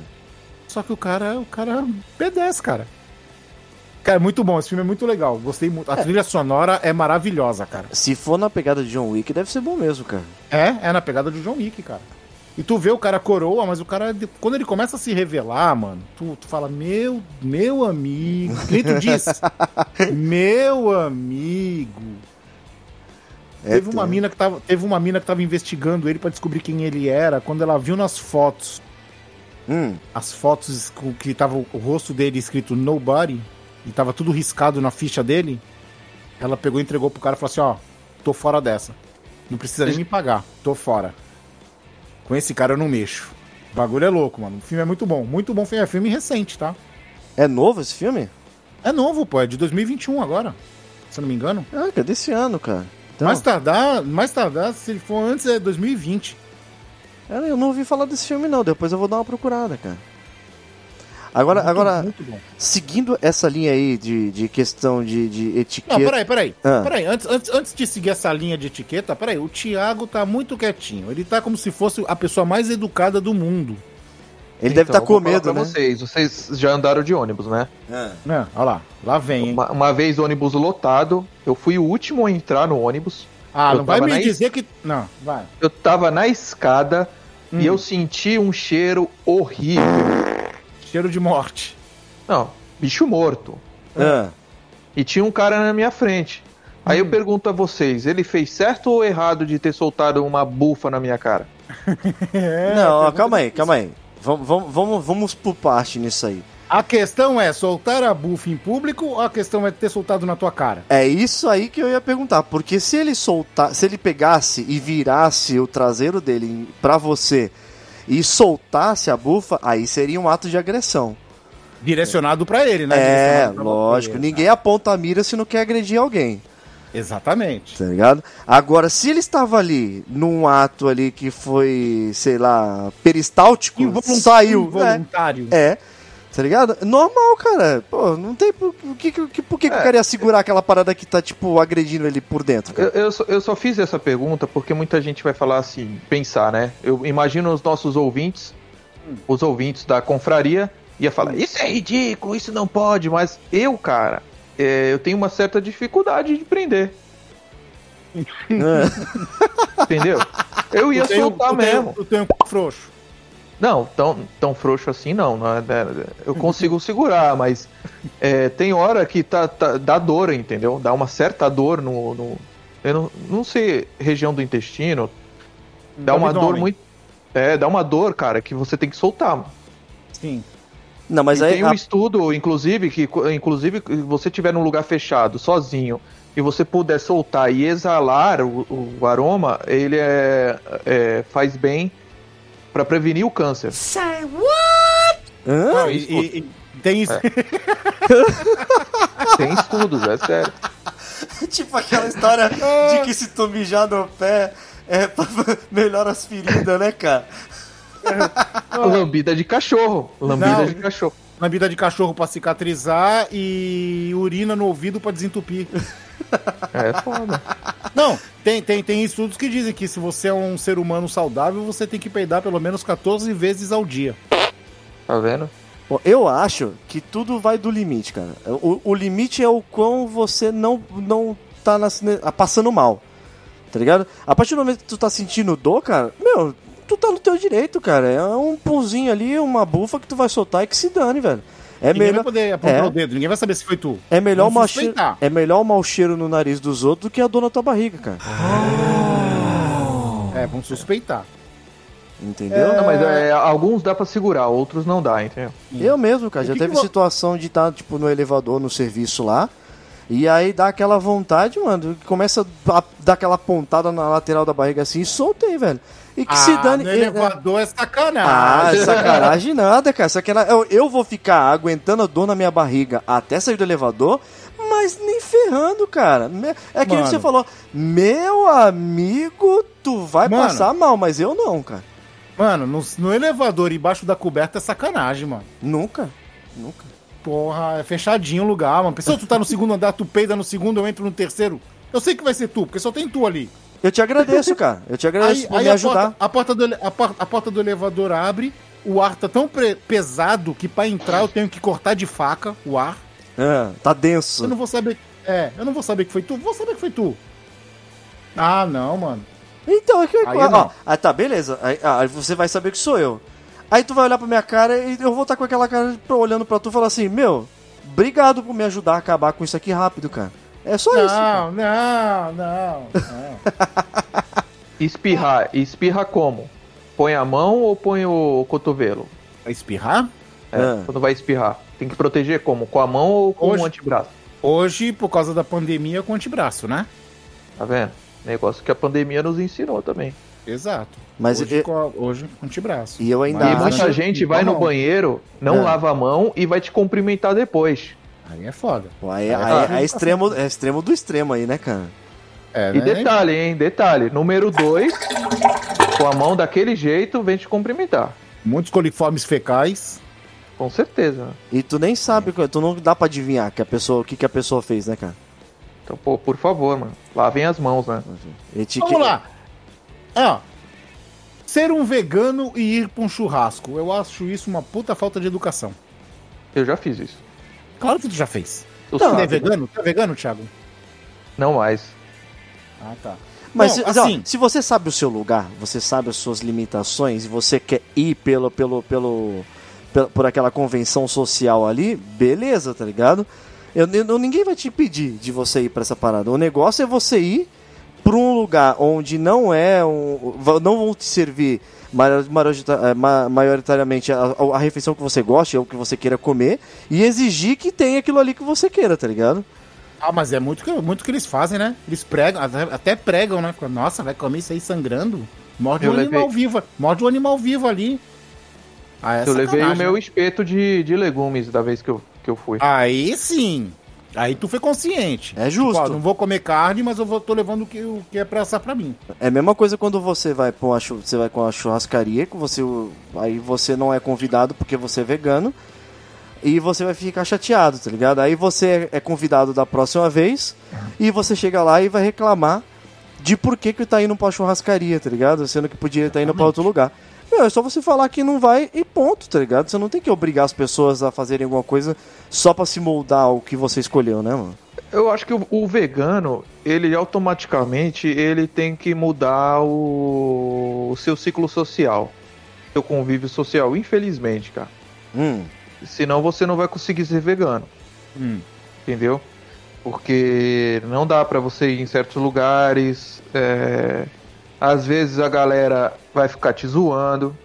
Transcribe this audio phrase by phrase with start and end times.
[0.69, 2.87] Só que o cara, o cara é um B10, cara.
[4.05, 4.59] Cara, é muito bom.
[4.59, 5.39] Esse filme é muito legal.
[5.39, 5.91] Gostei muito.
[5.91, 7.87] A trilha sonora é maravilhosa, cara.
[7.93, 10.23] Se for na pegada de John Wick, deve ser bom mesmo, cara.
[10.51, 12.03] É, é na pegada do John Wick, cara.
[12.59, 15.75] E tu vê o cara coroa, mas o cara, quando ele começa a se revelar,
[15.77, 18.55] mano, tu, tu fala, meu, meu amigo.
[18.71, 19.41] Nem tu disse?
[20.13, 22.03] meu amigo.
[23.65, 26.61] É, teve uma mina que tava, teve uma mina que tava investigando ele pra descobrir
[26.61, 28.81] quem ele era, quando ela viu nas fotos,
[29.69, 33.41] Hum, as fotos com que tava o, o rosto dele escrito nobody
[33.85, 35.61] e tava tudo riscado na ficha dele,
[36.41, 37.77] ela pegou e entregou pro cara e falou assim, ó,
[38.23, 38.95] tô fora dessa.
[39.51, 41.13] Não precisa nem me pagar, tô fora.
[42.27, 43.31] Com esse cara eu não mexo.
[43.73, 44.59] O bagulho é louco, mano.
[44.59, 45.25] O filme é muito bom.
[45.25, 45.85] Muito bom filme.
[45.85, 46.75] É filme recente, tá?
[47.37, 48.29] é novo esse filme?
[48.83, 49.41] É novo, pô.
[49.41, 50.55] É de 2021 agora.
[51.11, 51.65] Se eu não me engano.
[51.73, 52.87] Ah, que é desse ano, cara.
[53.15, 56.37] Então, Mais tardar, mais tardar, se ele for antes, é 2020.
[57.31, 58.63] é, eu não ouvi falar desse filme, não.
[58.63, 59.97] Depois eu vou dar uma procurada, cara.
[61.39, 62.39] Agora, Muito- agora Muito bom.
[62.57, 65.99] seguindo essa linha aí de, de questão de, de etiqueta.
[65.99, 66.55] Não, peraí, peraí.
[66.65, 66.81] Ah.
[66.83, 70.57] Peraí, antes, antes, antes de seguir essa linha de etiqueta, peraí, o Thiago tá muito
[70.57, 71.11] quietinho.
[71.11, 73.77] Ele tá como se fosse a pessoa mais educada do mundo.
[74.63, 75.61] Ele deve estar Então, com medo, pra né?
[75.61, 76.01] Vocês.
[76.01, 77.69] vocês já andaram de ônibus, né?
[78.25, 78.47] Né?
[78.57, 79.53] Olha lá, lá vem, hein?
[79.53, 83.27] Uma, uma vez ônibus lotado, eu fui o último a entrar no ônibus.
[83.53, 84.65] Ah, eu não vai me na dizer que.
[84.83, 85.43] Não, vai.
[85.61, 87.07] Eu tava na escada
[87.53, 87.61] Hum.
[87.61, 89.85] e eu senti um cheiro horrível.
[90.97, 91.77] Cheiro de morte.
[92.27, 92.49] Não,
[92.81, 93.59] bicho morto.
[93.95, 94.29] Ah,
[94.97, 96.43] E tinha um cara na minha frente.
[96.87, 97.05] Aí Hum.
[97.05, 100.99] eu pergunto a vocês, ele fez certo ou errado de ter soltado uma bufa na
[100.99, 101.47] minha cara?
[102.33, 103.91] É, não, calma aí, calma aí.
[104.23, 106.43] Vamos, vamos, vamos, vamos por parte nisso aí.
[106.69, 110.35] A questão é soltar a bufa em público ou a questão é ter soltado na
[110.35, 110.83] tua cara?
[110.89, 114.81] É isso aí que eu ia perguntar, porque se ele soltar, se ele pegasse e
[114.81, 117.53] virasse o traseiro dele pra você
[118.09, 121.17] e soltasse a bufa, aí seria um ato de agressão.
[121.83, 122.97] Direcionado pra ele, né?
[122.99, 124.19] É, lógico.
[124.19, 126.41] Ninguém aponta a mira se não quer agredir alguém,
[126.95, 127.77] Exatamente.
[127.77, 128.25] tá ligado?
[128.47, 134.63] Agora, se ele estava ali num ato ali que foi, sei lá, peristáltico, Involun- saiu,
[134.63, 134.67] né?
[134.69, 135.49] Involuntário.
[135.51, 135.77] É.
[136.37, 136.77] Tá ligado?
[136.85, 137.83] Normal, cara.
[137.91, 139.83] Pô, não tem por que, que, por que, que o É.
[139.83, 143.05] cara ia segurar aquela parada que tá, tipo, agredindo ele por dentro, Eu, cara?
[143.05, 146.73] eu, só, eu só fiz essa pergunta porque muita gente vai falar assim, pensar, né?
[146.83, 148.53] Eu imagino os nossos ouvintes,
[149.27, 150.71] os ouvintes da confraria,
[151.01, 154.23] ia falar, isso é ridículo, isso não pode, mas eu, cara,
[154.59, 156.93] é, eu tenho uma certa dificuldade de prender,
[159.81, 160.19] entendeu?
[160.73, 161.93] Eu ia um- soltar um- mesmo.
[161.95, 162.29] Tu tem um c...
[162.47, 162.96] frouxo.
[163.59, 165.37] Não, tão, tão frouxo assim não.
[165.37, 167.69] não é- é- eu consigo segurar, mas
[168.21, 170.79] é, tem hora que tá, tá- dá dor, entendeu?
[170.83, 172.15] Dá uma certa dor no.
[172.15, 172.39] no-
[172.85, 175.11] eu não, não sei, região do intestino.
[175.97, 176.79] Dá uma dor muito.
[177.35, 179.45] É, dá uma dor, cara, que você tem que soltar.
[180.13, 180.43] Sim.
[181.09, 181.53] Não, mas e aí.
[181.55, 186.01] tem um a- estudo, inclusive, que inclusive se você estiver num lugar fechado, sozinho,
[186.37, 188.67] e você puder soltar e exalar o,
[189.01, 191.91] o aroma, ele é, é, faz bem
[192.77, 193.73] para prevenir o câncer.
[195.49, 195.73] Hã?
[195.73, 196.39] Não, e, e-
[196.75, 197.15] e tem isso.
[199.39, 200.53] Tem estudos, é sério.
[201.49, 204.53] tipo aquela história de que se tu mijar no pé
[204.87, 205.27] é pra
[205.71, 207.27] melhora as feridas, né, cara?
[208.77, 210.11] Lambida de cachorro.
[210.21, 210.67] Lambida Não.
[210.67, 211.15] de cachorro.
[211.41, 215.67] Lambida de cachorro pra cicatrizar e urina no ouvido pra desentupir.
[216.73, 217.41] É foda.
[217.95, 221.65] Não, tem, tem, tem estudos que dizem que se você é um ser humano saudável,
[221.65, 224.15] você tem que peidar pelo menos 14 vezes ao dia.
[225.07, 225.49] Tá vendo?
[225.89, 228.33] Bom, eu acho que tudo vai do limite, cara.
[228.47, 231.89] O, o limite é o quão você não, não tá na-
[232.37, 233.01] passando mal.
[233.73, 234.07] Tá ligado?
[234.27, 236.55] A partir do momento que tu tá sentindo dor, cara, meu,
[236.89, 238.09] tu tá no teu direito, cara.
[238.09, 241.43] É um pulzinho ali, uma bufa que tu vai soltar e que se dane, velho.
[241.81, 242.87] É ninguém melhor, vai poder apontar é.
[242.87, 243.99] o dedo, ninguém vai saber se foi tu.
[244.11, 247.21] é, melhor mau cheiro, é melhor o mau cheiro no nariz dos outros do que
[247.21, 248.19] a dor na tua barriga, cara.
[250.35, 251.25] É, vamos suspeitar.
[252.21, 252.75] Entendeu?
[252.75, 255.53] Não, mas é, alguns dá pra segurar, outros não dá, entendeu?
[255.79, 258.71] Eu mesmo, cara, O já que teve que situação de estar, tipo, no elevador, no
[258.71, 259.51] serviço lá,
[260.09, 264.83] e aí dá aquela vontade, mano, começa a dar aquela pontada na lateral da barriga
[264.83, 265.81] assim e soltei, velho.
[266.17, 266.83] E que se dane...
[266.85, 268.85] no e- elevador é Ah, sacanagem.
[268.85, 270.09] sacanagem nada, cara.
[270.09, 270.51] Sacanagem.
[270.51, 274.21] Eu, eu vou ficar aguentando a dor na minha barriga até sair do elevador,
[274.71, 276.31] mas nem ferrando, cara.
[276.75, 277.07] É que Mano.
[277.07, 280.45] você falou, meu amigo, tu vai Mano.
[280.45, 281.85] passar mal, mas eu não, cara.
[282.39, 285.45] Mano, no, no elevador embaixo da coberta é sacanagem, mano.
[285.61, 286.09] Nunca.
[286.57, 286.85] Nunca.
[287.23, 288.95] Porra, é fechadinho o lugar, mano.
[288.95, 291.61] Pessoal, tu tá no segundo andar, tu peida no segundo, eu entro no terceiro.
[291.93, 293.51] Eu sei que vai ser tu, porque só tem tu ali.
[293.83, 294.83] Eu te agradeço, cara.
[294.89, 295.95] Eu te agradeço Aí, por aí me a, ajudar.
[296.11, 298.53] porta, a, porta do, a, por- a porta do elevador abre,
[298.85, 299.49] o ar tá tão
[299.89, 302.97] pesado que pra entrar eu tenho que cortar de faca o ar.
[303.39, 304.45] Ah, tá denso.
[304.45, 304.97] Eu não vou saber.
[305.25, 306.37] É, eu não vou saber que foi tu.
[306.37, 307.17] Vou saber que foi tu.
[308.37, 309.25] Ah, não, mano.
[309.67, 310.17] Então, é que.
[310.19, 310.59] Aí ó, eu não.
[310.61, 311.59] ó, ah, tá, beleza.
[311.63, 313.21] Aí, ah, aí você vai saber que sou eu.
[313.71, 316.45] Aí tu vai olhar pra minha cara e eu vou estar com aquela cara olhando
[316.45, 317.49] pra tu e falar assim: Meu,
[317.85, 320.31] obrigado por me ajudar a acabar com isso aqui rápido, cara.
[320.67, 321.15] É só isso.
[321.15, 321.51] cara.
[321.51, 324.07] Não, não, não, não.
[324.79, 325.49] Espirrar.
[325.53, 326.49] Espirra como?
[326.97, 329.07] Põe a mão ou põe o cotovelo?
[329.45, 330.09] Vai espirrar?
[330.53, 330.83] É, Ah.
[330.85, 331.59] Quando vai espirrar.
[331.79, 332.67] Tem que proteger como?
[332.67, 334.09] Com a mão ou com Hoje- o antebraço?
[334.43, 336.87] Hoje, por causa da pandemia, com antebraço, né?
[337.59, 337.91] Tá vendo?
[338.25, 340.15] Negócio que a pandemia nos ensinou também.
[340.47, 340.99] Exato.
[341.19, 343.03] Mas hoje, eu- com hoje com antebraço.
[343.03, 345.63] E eu ainda e muita gente vai no banheiro, não É.
[345.63, 347.91] lava a mão e vai te cumprimentar depois.
[348.31, 348.89] Aí é foda.
[349.01, 351.87] Pô, aí, Ah, aí- é, extremo, é extremo do extremo aí, né, cara?
[352.53, 352.81] É, E né?
[352.81, 353.55] detalhe, hein?
[353.57, 354.11] Detalhe.
[354.11, 354.93] Número 2,
[355.99, 358.13] com a mão daquele jeito, vem te cumprimentar.
[358.45, 360.01] Muitos coliformes fecais.
[360.57, 361.29] Com certeza.
[361.53, 364.25] E tu nem sabe, tu não dá pra adivinhar que a pessoa, o que, que
[364.25, 365.15] a pessoa fez, né, cara?
[365.85, 366.93] Então, pô, por favor, mano.
[367.15, 368.03] Lavem as mãos, né?
[368.57, 369.23] Etiqueta- Vamos lá.
[370.17, 370.39] Ó.
[371.45, 373.77] Ser um vegano e ir pra um churrasco.
[373.79, 375.73] Eu acho isso uma puta falta de educação.
[376.55, 377.19] Eu já fiz isso.
[377.79, 378.65] Claro que tu já fez.
[378.91, 379.69] Tu sabe, é vegano?
[379.73, 380.43] Tu é vegano, Thiago?
[381.37, 381.83] Não mais.
[382.83, 383.17] Ah, tá.
[383.55, 387.25] Mas Não, ó, assim- se você sabe o seu lugar, você sabe as suas limitações
[387.25, 389.45] e você quer ir pelo, pelo, pelo,
[389.93, 393.27] pelo- por aquela convenção social ali, beleza, tá ligado?
[393.75, 396.31] Eu, eu- ninguém vai te impedir de você ir pra essa parada.
[396.31, 397.49] O negócio é você ir
[398.05, 401.61] pra um lugar onde não é um, não vão te servir
[402.05, 407.03] eh, ma- maioritariamente a, a- refeição que você goste ou que você queira comer e
[407.03, 409.45] exigir que tenha aquilo ali que você queira, tá ligado?
[410.01, 411.75] Ah, mas é muito que, muito que eles fazem, né?
[411.89, 413.55] Eles pregam, até, pregam, né?
[413.71, 415.27] Nossa, vai comer isso aí sangrando?
[415.59, 416.63] Morde Eu um levei- animal vivo.
[416.79, 417.99] Morde um animal vivo ali.
[419.03, 419.99] Ah, é eu levei o meu né?
[419.99, 422.59] espeto de, de legumes da vez que eu, que eu fui.
[422.61, 423.73] Aí sim.
[424.17, 425.35] Aí tu foi consciente.
[425.37, 425.75] É justo.
[425.75, 428.19] Tipo, ó, não vou comer carne, mas eu vou, tô levando o que, o que
[428.19, 428.97] é pra assar pra mim.
[429.21, 432.37] É a mesma coisa quando você vai pra uma, você vai com a churrascaria, que
[432.37, 432.63] você
[433.17, 435.53] aí você não é convidado porque você é vegano
[436.43, 438.21] e você vai ficar chateado, tá ligado?
[438.21, 440.57] Aí você é convidado da próxima vez
[440.99, 442.63] e você chega lá e vai reclamar
[443.21, 445.47] de por que que tá indo pra churrascaria, tá ligado?
[445.47, 446.93] Sendo que podia estar indo pra outro lugar.
[447.31, 449.69] Meu, é só você falar que não vai e ponto, tá ligado?
[449.69, 451.97] Você não tem que obrigar as pessoas a fazerem alguma coisa
[452.31, 454.57] só pra se moldar ao que você escolheu, né, mano?
[454.93, 461.17] Eu acho que o, o vegano, ele automaticamente, ele tem que mudar o, o seu
[461.17, 462.13] ciclo social.
[462.73, 464.69] Seu convívio social, infelizmente, cara.
[465.15, 465.43] Hum,
[465.85, 467.67] Senão você não vai conseguir ser vegano.
[468.19, 468.39] Hum.
[468.83, 469.21] entendeu?
[469.83, 473.23] Porque não dá pra você ir em certos lugares.
[473.35, 474.07] é,
[474.61, 477.37] Às vezes a galera vai ficar te zoando.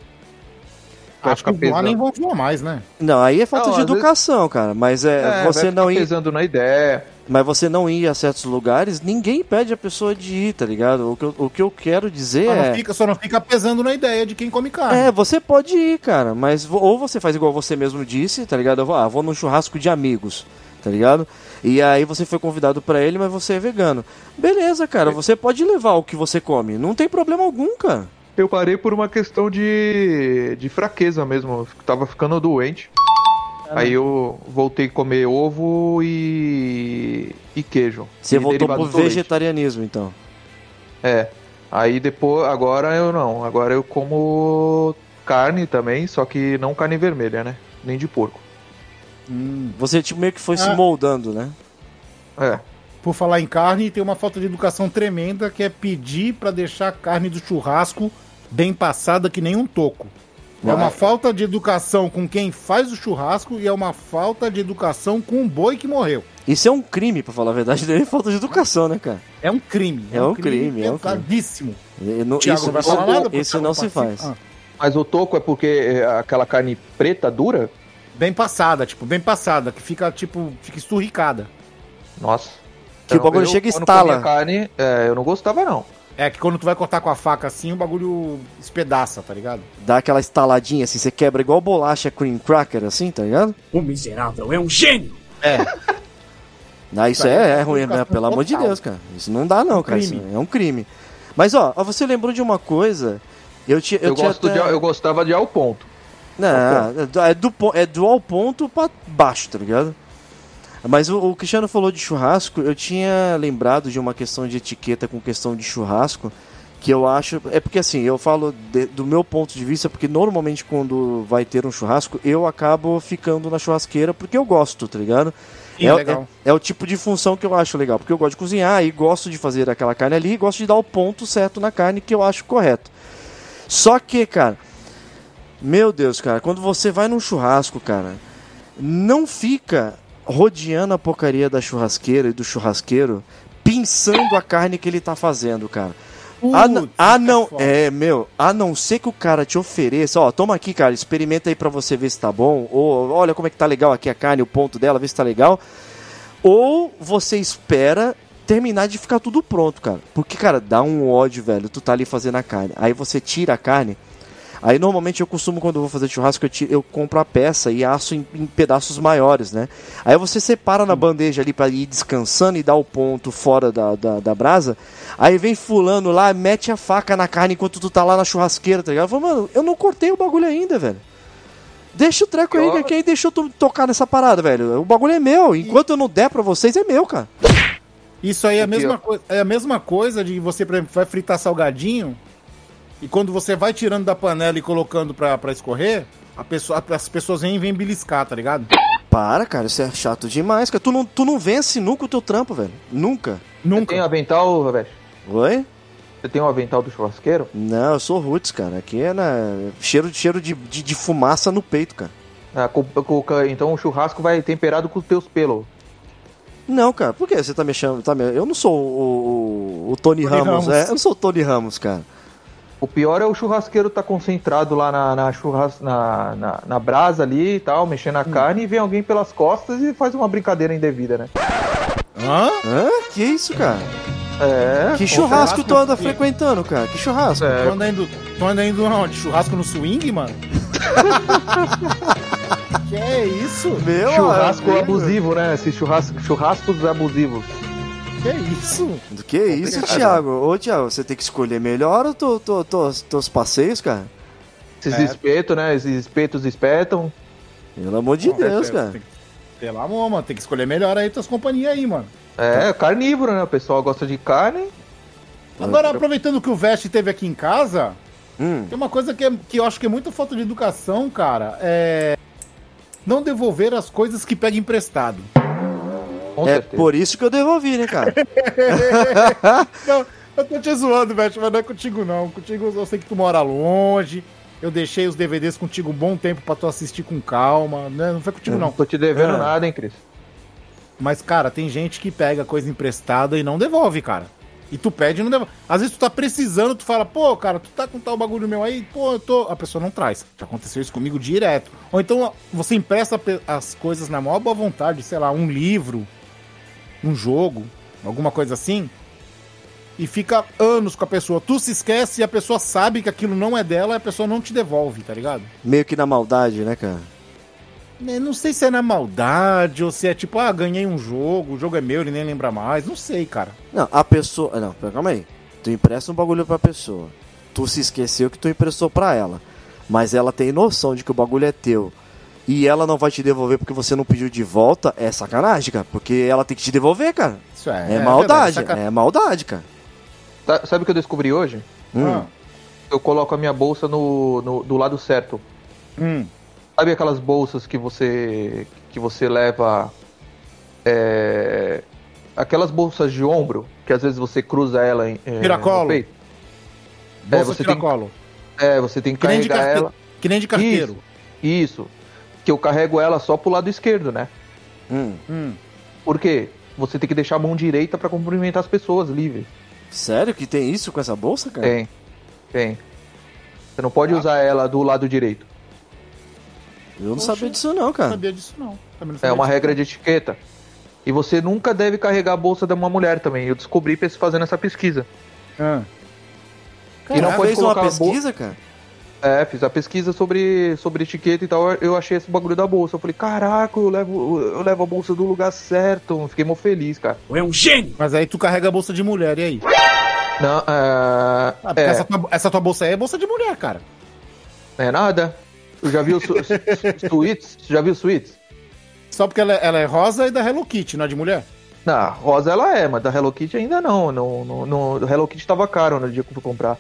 [1.22, 2.12] Vai Acho que ficar lá nem pesando.
[2.18, 2.82] vão voar mais, né?
[3.00, 4.74] Não, aí é falta Não, de às vezes- educação, cara.
[4.74, 5.98] Mas é, É, você vai não ir.
[6.00, 7.06] pesando na ideia.
[7.30, 11.12] Mas você não ir a certos lugares, ninguém pede a pessoa de ir, tá ligado?
[11.12, 12.74] O que eu, o que eu quero dizer Só, não é.
[12.74, 14.98] fica, só não fica pesando na ideia de quem come carne.
[14.98, 18.82] É, você pode ir, cara, mas ou você faz igual você mesmo disse, tá ligado?
[18.82, 20.46] Eu vou, ah, vou num churrasco de amigos,
[20.84, 21.28] tá ligado?
[21.64, 24.04] E aí você foi convidado pra ele, mas você é vegano.
[24.36, 28.08] Beleza, cara, você pode levar o que você come, não tem problema algum, cara.
[28.38, 31.52] Eu parei por uma questão de, de fraqueza mesmo.
[31.52, 32.89] Eu tava ficando doente.
[33.70, 38.08] Aí eu voltei a comer ovo e, e queijo.
[38.22, 39.02] Você E voltou pro do leite.
[39.02, 40.13] vegetarianismo, então.
[41.02, 41.28] É.
[41.72, 43.46] Aí depois, agora eu não.
[43.46, 44.94] Agora eu como
[45.26, 47.56] carne também, só que não carne vermelha, né?
[47.84, 48.39] Nem de porco.
[49.30, 49.72] Hum.
[49.80, 50.76] Você tipo meio que foi se Ah.
[50.76, 51.50] moldando, né?
[52.38, 52.60] É.
[53.02, 56.90] Por falar em carne, tem uma falta de educação tremenda que é pedir pra deixar
[56.90, 58.12] a carne do churrasco
[58.50, 60.08] bem passada que nem um toco.
[60.64, 63.94] É Não, uma é- falta de educação com quem faz o churrasco e é uma
[63.94, 66.24] falta de educação com o boi que morreu.
[66.48, 69.20] Isso é um crime, pra falar a verdade, nem falta de educação, né, cara?
[69.42, 70.06] É um crime.
[70.14, 71.00] É um crime, é um crime.
[71.00, 71.76] pesadíssimo.
[72.00, 73.38] Não- Thiago isso não vai isso- falar nada?
[73.38, 74.24] isso não se faz.
[74.24, 74.36] Ah,
[74.78, 77.70] Mas o toco é porque é aquela carne preta dura?
[78.14, 81.48] bem passada, tipo, bem passada, que fica, tipo, fica esturricada.
[82.20, 82.49] Nossa.
[83.12, 84.09] Que o bagulho eu, chega e estala.
[84.09, 85.86] comia carne, é, eu não gostava não.
[86.18, 89.62] É que quando tu vai cortar com a faca assim, o bagulho espedaça, tá ligado?
[89.86, 93.55] Dá aquela estaladinha assim, você quebra igual bolacha cream cracker, assim, tá ligado?
[93.72, 95.16] O miserável é um gênio!
[96.95, 98.03] Ah, isso Tá, é, é é ruim, né?
[98.03, 98.55] pelo amor de.
[98.57, 98.97] Deus, cara.
[99.16, 99.97] Isso não dá, não, cara.
[99.99, 100.34] Isso crime.
[100.34, 100.86] é um crime.
[101.36, 103.22] Mas, ó, você lembrou de uma coisa.
[103.68, 103.99] Eu tinha.
[104.01, 104.62] Eu, Eu, tinha gosto até...
[104.62, 105.86] de, eu gostava de ao ponto.
[106.38, 109.95] Não, é do- é do, é do ao ponto pra baixo, tá ligado?
[110.88, 115.08] Mas o, o Cristiano falou de churrasco, eu tinha lembrado de uma questão de etiqueta
[115.08, 116.32] com questão de churrasco,
[116.80, 117.40] que eu acho.
[117.52, 121.46] É porque assim, eu falo de- do meu ponto de vista, porque normalmente quando vai
[121.46, 125.32] ter um churrasco, eu acabo ficando na churrasqueira porque eu gosto, tá ligado?
[125.78, 128.32] Sim, é, é- é o tipo de função que eu acho legal, porque eu gosto
[128.32, 131.28] de cozinhar e gosto de fazer aquela carne ali e gosto de dar o ponto
[131.28, 132.90] certo na carne que eu acho correto.
[133.68, 134.58] Só que, cara,
[135.62, 138.16] meu Deus, cara, quando você vai num churrasco, cara,
[138.80, 139.94] não fica
[140.26, 143.24] rodeando a porcaria da churrasqueira e do churrasqueiro
[143.63, 145.95] pinçando a carne que ele tá fazendo, cara.
[146.41, 146.55] Putz,
[146.97, 150.74] ah, não, é, meu, a não ser que o cara te ofereça, ó, toma aqui,
[150.74, 153.67] cara, experimenta aí pra você ver se tá bom, ou olha como é que tá
[153.67, 155.59] legal aqui a carne, o ponto dela, vê se tá legal.
[156.41, 158.15] Ou você espera
[158.47, 159.99] terminar de ficar tudo pronto, cara.
[160.15, 162.74] Porque, cara, dá um ódio, velho, tu tá ali fazendo a carne.
[162.76, 163.95] Aí você tira a carne.
[164.64, 167.72] Aí normalmente eu costumo, quando eu vou fazer churrasco, eu, tiro- eu compro a peça
[167.72, 169.68] e asso em, em pedaços maiores, né?
[170.05, 173.95] Aí você separa na bandeja ali pra ir descansando e dar o ponto fora da,
[173.95, 174.78] da, da brasa.
[175.18, 178.84] Aí vem fulano lá, mete a faca na carne enquanto tu tá lá na churrasqueira,
[178.84, 179.05] tá ligado?
[179.05, 180.97] Eu falo, mano, eu não cortei o bagulho ainda, velho.
[181.93, 184.80] Deixa o treco aí, que quem deixou tu tocar nessa parada, velho?
[184.80, 185.55] O bagulho é meu.
[185.55, 187.28] Enquanto eu não der pra vocês, é meu, cara.
[188.24, 191.39] Isso aí é a, mesma é a mesma coisa de você, por exemplo, vai fritar
[191.39, 192.16] salgadinho
[193.02, 196.06] e quando você vai tirando da panela e colocando pra, pra escorrer,
[196.38, 198.66] a pessoa, as pessoas vêm e vêm beliscar, tá ligado?
[199.10, 200.80] Para, cara, isso é chato demais, cara.
[200.82, 202.72] Tu não, tu não vence nunca o teu trampo, velho.
[202.91, 203.34] Nunca.
[203.62, 203.86] Você Nunca.
[203.88, 204.89] tem um avental, Roberto?
[205.30, 205.66] Oi?
[206.22, 207.47] Você tem um avental do churrasqueiro?
[207.54, 208.78] Não, eu sou roots, cara.
[208.78, 209.70] Aqui é na...
[209.82, 212.12] cheiro, cheiro de, de, de fumaça no peito, cara.
[212.56, 215.66] Ah, com- com- com- então o churrasco vai temperado com os teus pelos.
[216.68, 218.04] Não, cara, por que você tá me chamando?
[218.04, 218.24] Tá me...
[218.24, 220.68] Eu não sou o, o, o Tony, Tony Ramos, Ramos.
[220.70, 220.84] é?
[220.86, 222.02] Eu não sou o Tony Ramos, cara.
[222.82, 227.22] O pior é o churrasqueiro tá concentrado lá na, na, churras, na, na, na brasa
[227.24, 228.20] ali e tal, mexendo Hum.
[228.20, 231.30] na carne, e vem alguém pelas costas e faz uma brincadeira indevida, né?
[232.20, 232.50] Hã?
[232.66, 232.90] Hã?
[233.14, 233.78] Que isso, cara?
[234.40, 234.96] É.
[234.98, 236.88] Que churrasco churrasco tu anda que- frequentando, cara?
[236.88, 237.46] Que churrasco?
[237.46, 237.66] É.
[237.66, 238.08] Tu anda indo,
[238.40, 239.16] tu anda indo onde?
[239.16, 240.34] Churrasco no swing, mano?
[242.90, 243.70] que é isso?
[243.86, 244.80] Meu Churrasco amigo.
[244.80, 245.54] abusivo, né?
[245.54, 247.46] Esses churrasco, churrascos abusivos.
[248.22, 248.99] Que é isso?
[249.09, 250.30] Do que isso, Thiago?
[250.30, 254.05] Ô, Thiago, você tem que escolher melhor os tu, tu, tu, teus passeios, cara?
[254.80, 255.03] Esses É.
[255.05, 255.76] espetos, né?
[255.76, 257.11] Esses espetos espetam.
[257.76, 258.93] Pelo amor de Deus, cara.
[259.59, 260.24] Pelo amor, mano.
[260.24, 262.05] Tem que escolher melhor aí tuas companhias aí, mano.
[262.38, 263.41] É, carnívoro, né?
[263.43, 264.67] O pessoal gosta de carne.
[265.59, 267.93] Agora, aproveitando que o Veste teve aqui em casa,
[268.39, 268.65] Hum.
[268.67, 271.57] tem uma coisa que, é- que eu acho que é muita falta de educação, cara.
[271.61, 272.17] É.
[273.05, 275.17] Não devolver as coisas que pega emprestado.
[276.36, 276.76] Com É certeza.
[276.78, 278.14] por isso que eu devolvi, né, cara?
[279.88, 280.06] Não,
[280.38, 282.30] eu tô te zoando, Veste, mas não é contigo, não.
[282.30, 284.24] Contigo eu sei que tu mora longe.
[284.62, 287.90] Eu deixei os DVDs contigo um bom tempo pra tu assistir com calma.
[287.90, 288.12] Né?
[288.14, 288.72] Não foi contigo, Não não.
[288.72, 289.38] tô te devendo É.
[289.38, 289.92] nada, hein, Cris?
[291.00, 294.28] Mas, cara, tem gente que pega coisa emprestada e não devolve, cara.
[294.72, 295.52] E tu pede e não devolve.
[295.68, 298.64] Às vezes tu tá precisando, tu fala, pô, cara, tu tá com tal bagulho meu
[298.64, 299.42] aí, pô, eu tô.
[299.50, 300.24] A pessoa não traz.
[300.40, 301.72] Já aconteceu isso comigo direto.
[301.92, 306.08] Ou então você empresta as coisas na maior boa vontade, sei lá, um livro,
[307.04, 307.64] um jogo,
[308.04, 308.89] alguma coisa assim.
[309.99, 311.41] E fica anos com a pessoa.
[311.41, 314.28] Tu se esquece e a pessoa sabe que aquilo não é dela e a pessoa
[314.28, 315.43] não te devolve, tá ligado?
[315.64, 317.02] Meio que na maldade, né, cara?
[318.08, 321.54] Eu Não sei se é na maldade ou se é tipo, ah, ganhei um jogo,
[321.54, 322.86] o jogo é meu, ele nem lembra mais.
[322.86, 323.52] Não sei, cara.
[323.72, 324.60] Não, a pessoa.
[324.60, 325.26] Não, pera, calma aí.
[325.62, 327.10] Tu empresta um bagulho pra pessoa.
[327.54, 329.39] Tu se esqueceu que tu emprestou pra ela.
[329.88, 331.91] Mas ela tem noção de que o bagulho é teu.
[332.48, 334.94] E ela não vai te devolver porque você não pediu de volta.
[334.98, 335.86] É sacanagem, cara.
[335.92, 337.38] Porque ela tem que te devolver, cara.
[337.56, 337.96] Isso é.
[337.96, 338.54] É, maldade.
[338.54, 339.64] verdade, saca- É maldade, cara.
[340.46, 341.62] Tá- Sabe o que eu descobri hoje?
[341.96, 342.06] Hum.
[342.08, 342.26] Ah,
[342.89, 345.39] Eu coloco a minha bolsa no, no- do lado certo.
[346.00, 346.26] hum.
[346.78, 349.92] Sabe aquelas bolsas que você que você leva
[350.84, 351.84] é,
[352.36, 355.84] aquelas bolsas de ombro que às vezes você cruza ela em é, Tiracolo.
[355.84, 356.10] no peito?
[357.26, 358.10] Bolsa você tiracolo.
[358.58, 359.78] É, você tem que Que de carregar carte...
[359.80, 359.94] ela.
[360.20, 360.98] que nem de carteiro.
[361.44, 361.88] Isso.
[362.46, 364.28] Que eu carrego ela só pro lado esquerdo, né?
[364.89, 365.14] Hum.
[365.30, 365.54] Hum.
[366.04, 366.50] Por quê?
[366.78, 369.46] Você tem que deixar a mão direita pra cumprimentar as pessoas livre.
[369.92, 371.68] Sério que tem isso com essa bolsa, cara?
[371.68, 371.89] Tem.
[372.52, 372.78] Tem.
[373.76, 373.92] Você não Ah.
[373.92, 375.46] pode usar ela do lado direito.
[377.00, 377.28] Eu não Poxa.
[377.28, 378.10] sabia disso, não, Não cara.
[378.12, 378.78] sabia disso, não.
[379.00, 379.54] Também não É sabia uma disso.
[379.54, 380.38] regra de etiqueta.
[381.06, 383.48] E você nunca deve carregar a bolsa de uma mulher também.
[383.48, 385.06] Eu descobri fazendo essa pesquisa.
[385.60, 385.82] Ah.
[387.10, 388.56] E não Cara, pode fez uma colocar a bol- pesquisa, cara?
[389.22, 391.74] É, fiz a pesquisa sobre, sobre etiqueta e tal.
[391.76, 392.95] Eu achei esse bagulho da bolsa.
[392.95, 396.28] Eu falei, caraca, eu levo, eu levo a bolsa do lugar certo.
[396.28, 397.17] Fiquei mó feliz, cara.
[397.32, 397.93] É um gênio!
[397.99, 399.61] Mas aí tu carrega a bolsa de mulher, e aí?
[400.41, 400.63] Não, é.
[401.63, 403.80] Ah, é, essa, tua, essa tua bolsa aí é bolsa de mulher, cara.
[404.78, 405.36] não é nada.
[405.84, 407.57] Eu já vi os su- su- suítes.
[407.61, 408.34] Você já viu suítes?
[409.11, 411.43] Só porque ela, ela é rosa e da Hello Kitty, não é de mulher?
[411.86, 414.11] Não, rosa ela é, mas da Hello Kitty ainda não.
[414.11, 414.65] No, no,
[414.99, 416.78] no- Hello Kitty tava caro no dia que eu fui comprar.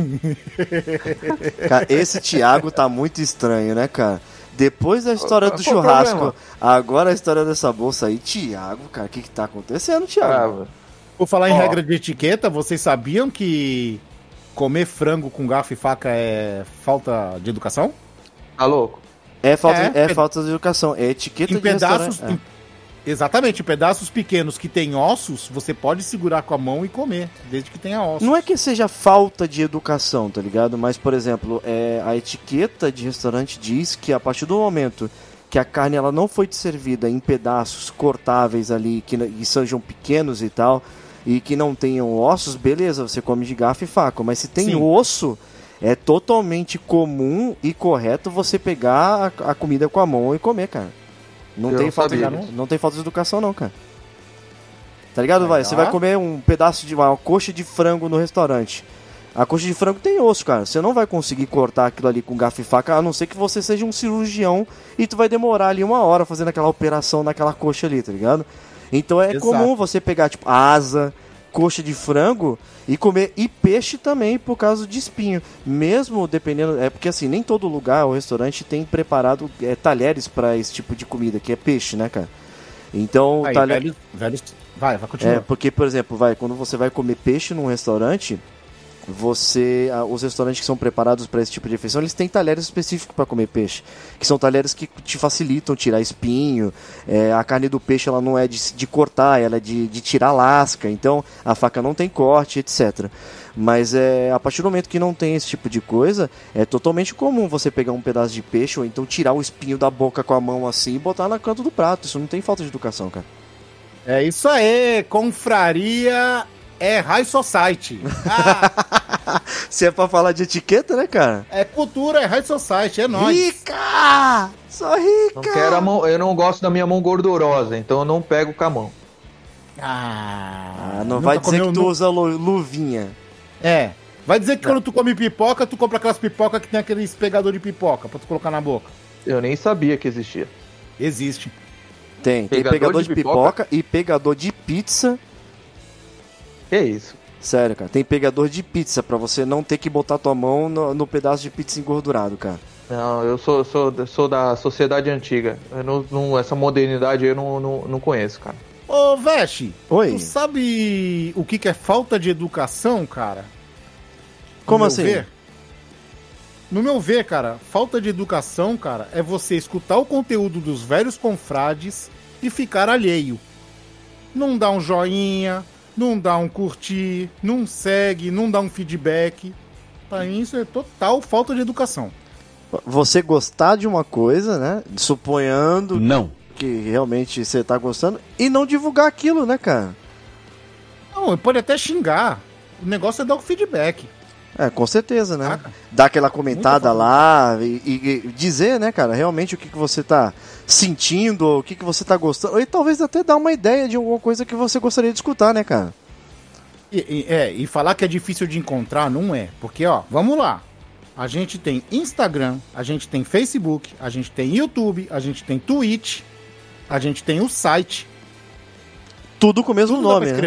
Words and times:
Cara, 1.68 1.86
esse 1.88 2.20
Thiago 2.20 2.70
tá 2.70 2.88
muito 2.88 3.20
estranho, 3.20 3.74
né, 3.74 3.88
cara? 3.88 4.20
Depois 4.56 5.04
da 5.04 5.14
história 5.14 5.48
do 5.50 5.52
qual 5.62 5.76
o 5.76 5.80
churrasco, 5.82 6.16
problema? 6.18 6.34
agora 6.60 7.10
a 7.10 7.12
história 7.12 7.44
dessa 7.44 7.72
bolsa 7.72 8.06
aí, 8.06 8.18
Thiago, 8.18 8.88
cara, 8.90 9.06
o 9.06 9.10
que 9.10 9.22
que 9.22 9.30
tá 9.30 9.44
acontecendo, 9.44 10.06
Thiago? 10.06 10.66
Ah, 10.68 10.74
Por 11.16 11.26
falar 11.26 11.48
em 11.50 11.54
Ó. 11.54 11.56
regra 11.58 11.82
de 11.82 11.94
etiqueta, 11.94 12.50
vocês 12.50 12.80
sabiam 12.80 13.30
que 13.30 13.98
comer 14.54 14.84
frango 14.86 15.30
com 15.30 15.46
garfo 15.46 15.72
e 15.72 15.76
faca 15.76 16.10
é 16.10 16.64
falta 16.84 17.38
de 17.42 17.48
educação? 17.50 17.92
tá 18.56 18.66
louco? 18.66 19.00
É 19.42 19.56
falta, 19.56 19.78
É, 19.80 19.88
de, 19.90 19.98
é 19.98 20.06
pe- 20.08 20.14
falta 20.14 20.42
de 20.42 20.48
educação, 20.50 20.94
é 20.94 21.04
etiqueta 21.04 21.52
Em 21.54 21.56
de 21.56 21.62
pedaços. 21.62 22.06
restaurante. 22.08 22.34
em- 22.34 22.49
Exatamente, 23.06 23.62
pedaços 23.62 24.10
pequenos 24.10 24.58
que 24.58 24.68
têm 24.68 24.94
ossos, 24.94 25.48
você 25.52 25.72
pode 25.72 26.02
segurar 26.02 26.42
com 26.42 26.54
a 26.54 26.58
mão 26.58 26.84
e 26.84 26.88
comer, 26.88 27.30
desde 27.50 27.70
que 27.70 27.78
tenha 27.78 28.02
ossos. 28.02 28.26
Não 28.26 28.36
é 28.36 28.42
que 28.42 28.56
seja 28.56 28.88
falta 28.88 29.48
de 29.48 29.62
educação, 29.62 30.28
tá 30.28 30.40
ligado? 30.40 30.76
Mas, 30.76 30.98
por 30.98 31.14
exemplo, 31.14 31.62
é, 31.64 32.02
a 32.04 32.14
etiqueta 32.14 32.92
de 32.92 33.04
restaurante 33.04 33.58
diz 33.58 33.96
que 33.96 34.12
a 34.12 34.20
partir 34.20 34.44
do 34.44 34.56
momento 34.58 35.10
que 35.48 35.58
a 35.58 35.64
carne 35.64 35.96
ela 35.96 36.12
não 36.12 36.28
foi 36.28 36.46
te 36.46 36.54
servida 36.54 37.08
em 37.08 37.18
pedaços 37.18 37.90
cortáveis 37.90 38.70
ali, 38.70 39.02
que, 39.04 39.16
que 39.16 39.44
sejam 39.44 39.80
pequenos 39.80 40.42
e 40.42 40.48
tal, 40.48 40.82
e 41.26 41.40
que 41.40 41.56
não 41.56 41.74
tenham 41.74 42.16
ossos, 42.16 42.54
beleza, 42.54 43.06
você 43.06 43.20
come 43.20 43.44
de 43.44 43.54
garfo 43.54 43.84
e 43.84 43.86
faca. 43.86 44.22
Mas 44.22 44.38
se 44.38 44.48
tem 44.48 44.66
Sim. 44.66 44.76
osso, 44.76 45.36
é 45.82 45.94
totalmente 45.94 46.78
comum 46.78 47.56
e 47.62 47.74
correto 47.74 48.30
você 48.30 48.58
pegar 48.58 49.32
a, 49.38 49.50
a 49.50 49.54
comida 49.54 49.88
com 49.88 49.98
a 49.98 50.06
mão 50.06 50.34
e 50.34 50.38
comer, 50.38 50.68
cara. 50.68 50.99
Não 51.56 51.70
Eu 51.70 51.76
tem, 51.76 51.86
não 51.86 51.92
falta 51.92 52.16
de, 52.16 52.22
sabia. 52.22 52.44
não 52.52 52.66
tem 52.66 52.78
falta 52.78 52.94
de 52.94 53.00
educação, 53.00 53.40
não, 53.40 53.52
cara. 53.52 53.72
Tá 55.14 55.22
ligado, 55.22 55.46
vai? 55.48 55.58
Legal. 55.58 55.64
Você 55.68 55.76
vai 55.76 55.90
comer 55.90 56.16
um 56.16 56.40
pedaço 56.40 56.86
de 56.86 56.94
uma 56.94 57.16
coxa 57.16 57.52
de 57.52 57.64
frango 57.64 58.08
no 58.08 58.16
restaurante. 58.18 58.84
A 59.34 59.46
coxa 59.46 59.66
de 59.66 59.74
frango 59.74 60.00
tem 60.00 60.20
osso, 60.20 60.44
cara. 60.44 60.66
Você 60.66 60.80
não 60.80 60.92
vai 60.94 61.06
conseguir 61.06 61.46
cortar 61.46 61.86
aquilo 61.86 62.08
ali 62.08 62.22
com 62.22 62.36
garfo 62.36 62.60
e 62.60 62.64
faca, 62.64 62.94
a 62.96 63.02
não 63.02 63.12
ser 63.12 63.26
que 63.26 63.36
você 63.36 63.62
seja 63.62 63.84
um 63.84 63.92
cirurgião 63.92 64.66
e 64.98 65.06
tu 65.06 65.16
vai 65.16 65.28
demorar 65.28 65.68
ali 65.68 65.84
uma 65.84 66.02
hora 66.02 66.24
fazendo 66.24 66.48
aquela 66.48 66.68
operação 66.68 67.22
naquela 67.22 67.52
coxa 67.52 67.86
ali, 67.86 68.02
tá 68.02 68.12
ligado? 68.12 68.44
Então 68.92 69.20
é 69.22 69.30
Exato. 69.30 69.40
comum 69.46 69.76
você 69.76 70.00
pegar, 70.00 70.28
tipo, 70.28 70.48
asa, 70.48 71.12
coxa 71.52 71.82
de 71.82 71.92
frango 71.94 72.58
e 72.88 72.96
comer 72.96 73.32
e 73.36 73.48
peixe 73.48 73.98
também 73.98 74.38
por 74.38 74.56
causa 74.56 74.86
de 74.86 74.98
espinho. 74.98 75.42
Mesmo 75.64 76.26
dependendo, 76.26 76.80
é 76.80 76.88
porque 76.90 77.08
assim, 77.08 77.28
nem 77.28 77.42
todo 77.42 77.68
lugar, 77.68 78.06
o 78.06 78.12
restaurante 78.14 78.64
tem 78.64 78.84
preparado 78.84 79.50
é, 79.62 79.74
talheres 79.76 80.26
pra 80.28 80.56
esse 80.56 80.72
tipo 80.72 80.94
de 80.96 81.04
comida, 81.04 81.38
que 81.40 81.52
é 81.52 81.56
peixe, 81.56 81.96
né, 81.96 82.08
cara? 82.08 82.28
Então, 82.92 83.44
Aí, 83.44 83.54
talher... 83.54 83.80
velho, 83.82 83.96
velho- 84.14 84.40
Vai, 84.76 84.96
vai 84.96 85.08
continuar. 85.08 85.34
É, 85.34 85.40
porque, 85.40 85.70
por 85.70 85.86
exemplo, 85.86 86.16
vai, 86.16 86.34
quando 86.34 86.54
você 86.54 86.76
vai 86.76 86.88
comer 86.90 87.14
peixe 87.16 87.52
num 87.52 87.66
restaurante, 87.66 88.38
você. 89.06 89.90
Os 90.08 90.22
restaurantes 90.22 90.60
que 90.60 90.66
são 90.66 90.76
preparados 90.76 91.26
para 91.26 91.42
esse 91.42 91.52
tipo 91.52 91.68
de 91.68 91.74
refeição, 91.74 92.00
eles 92.00 92.14
têm 92.14 92.28
talheres 92.28 92.64
específicos 92.64 93.14
para 93.14 93.26
comer 93.26 93.46
peixe. 93.48 93.82
Que 94.18 94.26
são 94.26 94.38
talheres 94.38 94.74
que 94.74 94.88
te 95.04 95.18
facilitam 95.18 95.74
tirar 95.76 96.00
espinho. 96.00 96.72
é, 97.06 97.32
a 97.32 97.42
carne 97.44 97.68
do 97.68 97.80
peixe 97.80 98.08
ela 98.08 98.20
não 98.20 98.38
é 98.38 98.46
de, 98.46 98.72
de 98.72 98.86
cortar, 98.86 99.40
ela 99.40 99.56
é 99.56 99.60
de, 99.60 99.86
de 99.86 100.00
tirar 100.00 100.32
lasca. 100.32 100.88
Então 100.88 101.24
a 101.44 101.54
faca 101.54 101.82
não 101.82 101.94
tem 101.94 102.08
corte, 102.08 102.58
etc. 102.58 103.10
Mas 103.56 103.94
é, 103.94 104.30
a 104.32 104.38
partir 104.38 104.62
do 104.62 104.70
momento 104.70 104.88
que 104.88 104.98
não 104.98 105.12
tem 105.12 105.34
esse 105.34 105.46
tipo 105.46 105.68
de 105.68 105.80
coisa, 105.80 106.30
é 106.54 106.64
totalmente 106.64 107.14
comum 107.14 107.48
você 107.48 107.70
pegar 107.70 107.92
um 107.92 108.00
pedaço 108.00 108.32
de 108.32 108.42
peixe 108.42 108.78
ou 108.78 108.86
então 108.86 109.04
tirar 109.04 109.32
o 109.32 109.40
espinho 109.40 109.76
da 109.76 109.90
boca 109.90 110.22
com 110.22 110.34
a 110.34 110.40
mão 110.40 110.66
assim 110.66 110.94
e 110.94 110.98
botar 110.98 111.28
na 111.28 111.38
canto 111.38 111.62
do 111.62 111.70
prato. 111.70 112.06
Isso 112.06 112.18
não 112.18 112.26
tem 112.26 112.40
falta 112.40 112.62
de 112.62 112.68
educação, 112.68 113.10
cara. 113.10 113.26
É 114.06 114.22
isso 114.22 114.48
aí, 114.48 115.04
confraria 115.08 116.46
é 116.80 116.98
High 117.00 117.24
Society. 117.24 118.00
Ah, 118.28 119.40
Se 119.70 119.86
é 119.86 119.90
pra 119.92 120.08
falar 120.08 120.32
de 120.32 120.42
etiqueta, 120.42 120.96
né, 120.96 121.06
cara? 121.06 121.46
é 121.50 121.62
cultura, 121.64 122.20
é 122.22 122.26
High 122.26 122.42
Society, 122.42 123.02
é 123.02 123.06
nóis. 123.08 123.36
Rica! 123.36 124.50
Sou 124.68 124.96
rica! 124.96 125.34
Não 125.36 125.42
quero 125.42 125.76
a 125.76 125.80
mão, 125.80 126.06
eu 126.08 126.18
não 126.18 126.34
gosto 126.34 126.60
da 126.62 126.70
minha 126.70 126.86
mão 126.86 127.00
gordurosa, 127.00 127.76
então 127.76 128.00
eu 128.00 128.04
não 128.04 128.20
pego 128.20 128.52
com 128.52 128.64
a 128.64 128.70
mão. 128.70 128.90
Ah, 129.78 130.98
Ah, 131.00 131.04
não 131.04 131.20
vai 131.20 131.38
dizer 131.38 131.50
comeu 131.58 131.66
que 131.68 131.72
tu 131.74 131.80
nu- 131.82 131.86
usa 131.88 132.08
lu- 132.08 132.36
luvinha. 132.36 133.10
É. 133.62 133.90
Vai 134.26 134.38
dizer 134.38 134.58
que 134.58 134.66
quando 134.66 134.80
tu 134.80 134.92
come 134.92 135.14
pipoca, 135.14 135.66
tu 135.66 135.76
compra 135.76 135.96
aquelas 135.96 136.18
pipoca 136.18 136.60
que 136.60 136.68
tem 136.68 136.78
aqueles 136.78 137.14
pegador 137.14 137.52
de 137.52 137.58
pipoca 137.58 138.08
pra 138.08 138.18
tu 138.18 138.26
colocar 138.26 138.50
na 138.50 138.60
boca. 138.60 138.86
Eu 139.26 139.40
nem 139.40 139.56
sabia 139.56 139.96
que 139.96 140.06
existia. 140.06 140.46
Existe. 140.98 141.50
Tem, 142.22 142.46
tem 142.46 142.62
Pegador 142.62 142.72
pegador 142.78 143.02
de, 143.02 143.08
de 143.08 143.14
pipoca? 143.14 143.64
pipoca? 143.64 143.68
e 143.70 143.82
pegador 143.82 144.34
de 144.34 144.52
pizza. 144.52 145.18
Que 146.70 146.78
isso? 146.80 147.14
Sério, 147.40 147.74
cara, 147.76 147.90
tem 147.90 148.02
pegador 148.04 148.48
de 148.48 148.62
pizza 148.62 149.02
pra 149.02 149.16
você 149.18 149.44
não 149.44 149.62
ter 149.62 149.76
que 149.78 149.90
botar 149.90 150.16
tua 150.18 150.34
mão 150.34 150.68
no, 150.68 150.94
no 150.94 151.06
pedaço 151.06 151.42
de 151.42 151.50
pizza 151.50 151.78
engordurado, 151.80 152.36
cara. 152.36 152.58
Não, 152.88 153.22
eu 153.24 153.36
sou, 153.38 153.64
sou, 153.64 153.94
sou 154.06 154.28
da 154.28 154.56
sociedade 154.56 155.08
antiga. 155.10 155.58
Eu 155.70 155.84
não, 155.84 156.06
não- 156.10 156.38
essa 156.38 156.54
modernidade 156.54 157.24
eu 157.24 157.34
não, 157.34 157.60
não, 157.60 157.82
não 157.88 158.00
conheço, 158.00 158.40
cara. 158.40 158.56
Ô, 158.88 159.16
Veste, 159.16 159.72
Oi, 159.88 160.12
tu 160.12 160.18
sabe 160.18 161.32
o 161.36 161.44
que, 161.44 161.58
que 161.58 161.68
é 161.68 161.72
falta 161.74 162.18
de 162.18 162.28
educação, 162.30 163.06
cara? 163.06 163.42
No 163.42 164.66
como 164.66 164.80
meu 164.80 164.86
assim? 164.88 165.04
ver? 165.04 165.28
No 166.70 166.82
meu 166.82 167.00
ver, 167.00 167.24
cara, 167.24 167.58
falta 167.70 168.00
de 168.00 168.08
educação, 168.08 168.76
cara, 168.76 169.08
é 169.12 169.22
você 169.22 169.56
escutar 169.56 169.96
o 169.98 170.04
conteúdo 170.04 170.60
dos 170.60 170.82
velhos 170.82 171.16
confrades 171.16 172.10
e 172.42 172.50
ficar 172.50 172.88
alheio. 172.88 173.38
Não 174.34 174.58
dá 174.58 174.70
um 174.70 174.80
joinha, 174.80 175.64
não 176.00 176.18
dá 176.18 176.36
um 176.38 176.48
curtir, 176.48 177.28
não 177.42 177.66
segue, 177.66 178.30
não 178.30 178.50
dá 178.50 178.58
um 178.60 178.70
feedback. 178.70 179.54
Pra 180.08 180.20
mim, 180.24 180.40
isso 180.40 180.56
é 180.56 180.64
total 180.64 181.20
falta 181.20 181.54
de 181.54 181.60
educação. 181.60 182.10
Você 182.86 183.20
gostar 183.20 183.76
de 183.76 183.86
uma 183.86 184.02
coisa, 184.02 184.58
né? 184.58 184.82
Suponhando 184.96 186.00
Não. 186.00 186.30
que 186.56 186.80
realmente 186.80 187.44
você 187.44 187.62
tá 187.62 187.76
gostando 187.76 188.20
e 188.38 188.48
não 188.48 188.64
divulgar 188.64 189.06
aquilo, 189.06 189.44
né, 189.44 189.58
cara? 189.58 189.94
Não, 191.14 191.36
pode 191.36 191.58
até 191.58 191.76
xingar. 191.76 192.40
O 192.82 192.86
negócio 192.86 193.22
é 193.22 193.24
dar 193.24 193.34
o 193.34 193.40
feedback. 193.40 194.08
É, 194.58 194.68
com 194.68 194.86
certeza, 194.86 195.36
né? 195.38 195.46
Saca? 195.48 195.72
Dar 195.92 196.04
aquela 196.06 196.28
comentada 196.28 196.92
lá 196.92 197.56
e, 197.60 197.80
e- 197.86 198.22
e 198.24 198.28
dizer, 198.32 198.78
né, 198.80 198.90
cara, 198.92 199.14
realmente 199.14 199.54
o 199.54 199.58
que, 199.58 199.68
que 199.68 199.78
você 199.78 200.02
tá 200.02 200.32
sentindo, 200.66 201.58
o 201.58 201.62
que, 201.62 201.74
que 201.74 201.84
você 201.84 202.04
tá 202.04 202.16
gostando, 202.16 202.60
e 202.60 202.66
talvez 202.66 203.00
até 203.00 203.22
dar 203.24 203.36
uma 203.36 203.52
ideia 203.52 203.88
de 203.88 203.96
alguma 203.96 204.18
coisa 204.18 204.44
que 204.44 204.54
você 204.54 204.78
gostaria 204.78 205.12
de 205.12 205.18
escutar, 205.18 205.54
né, 205.54 205.64
cara? 205.64 205.94
E, 206.92 206.98
e- 206.98 207.26
é, 207.32 207.52
e 207.52 207.66
falar 207.66 207.94
que 207.94 208.04
é 208.04 208.08
difícil 208.08 208.46
de 208.46 208.58
encontrar 208.58 209.08
não 209.10 209.34
é. 209.34 209.48
Porque, 209.60 209.86
ó, 209.86 210.02
vamos 210.10 210.36
lá. 210.36 210.60
A 211.16 211.26
gente 211.26 211.58
tem 211.58 211.82
Instagram, 211.90 212.58
a 212.74 212.82
gente 212.82 213.06
tem 213.06 213.22
Facebook, 213.24 213.92
a 214.00 214.08
gente 214.10 214.30
tem 214.30 214.56
YouTube, 214.56 215.06
a 215.10 215.20
gente 215.20 215.44
tem 215.44 215.58
Twitch, 215.58 216.20
a 216.88 216.98
gente 216.98 217.22
tem 217.22 217.40
o 217.40 217.48
site. 217.48 218.06
Tudo 219.38 219.62
com 219.62 219.72
o 219.72 219.74
mesmo 219.74 219.96
Tudo 219.96 220.08
dá 220.08 220.14
nome, 220.14 220.26
pra 220.26 220.34
né? 220.34 220.40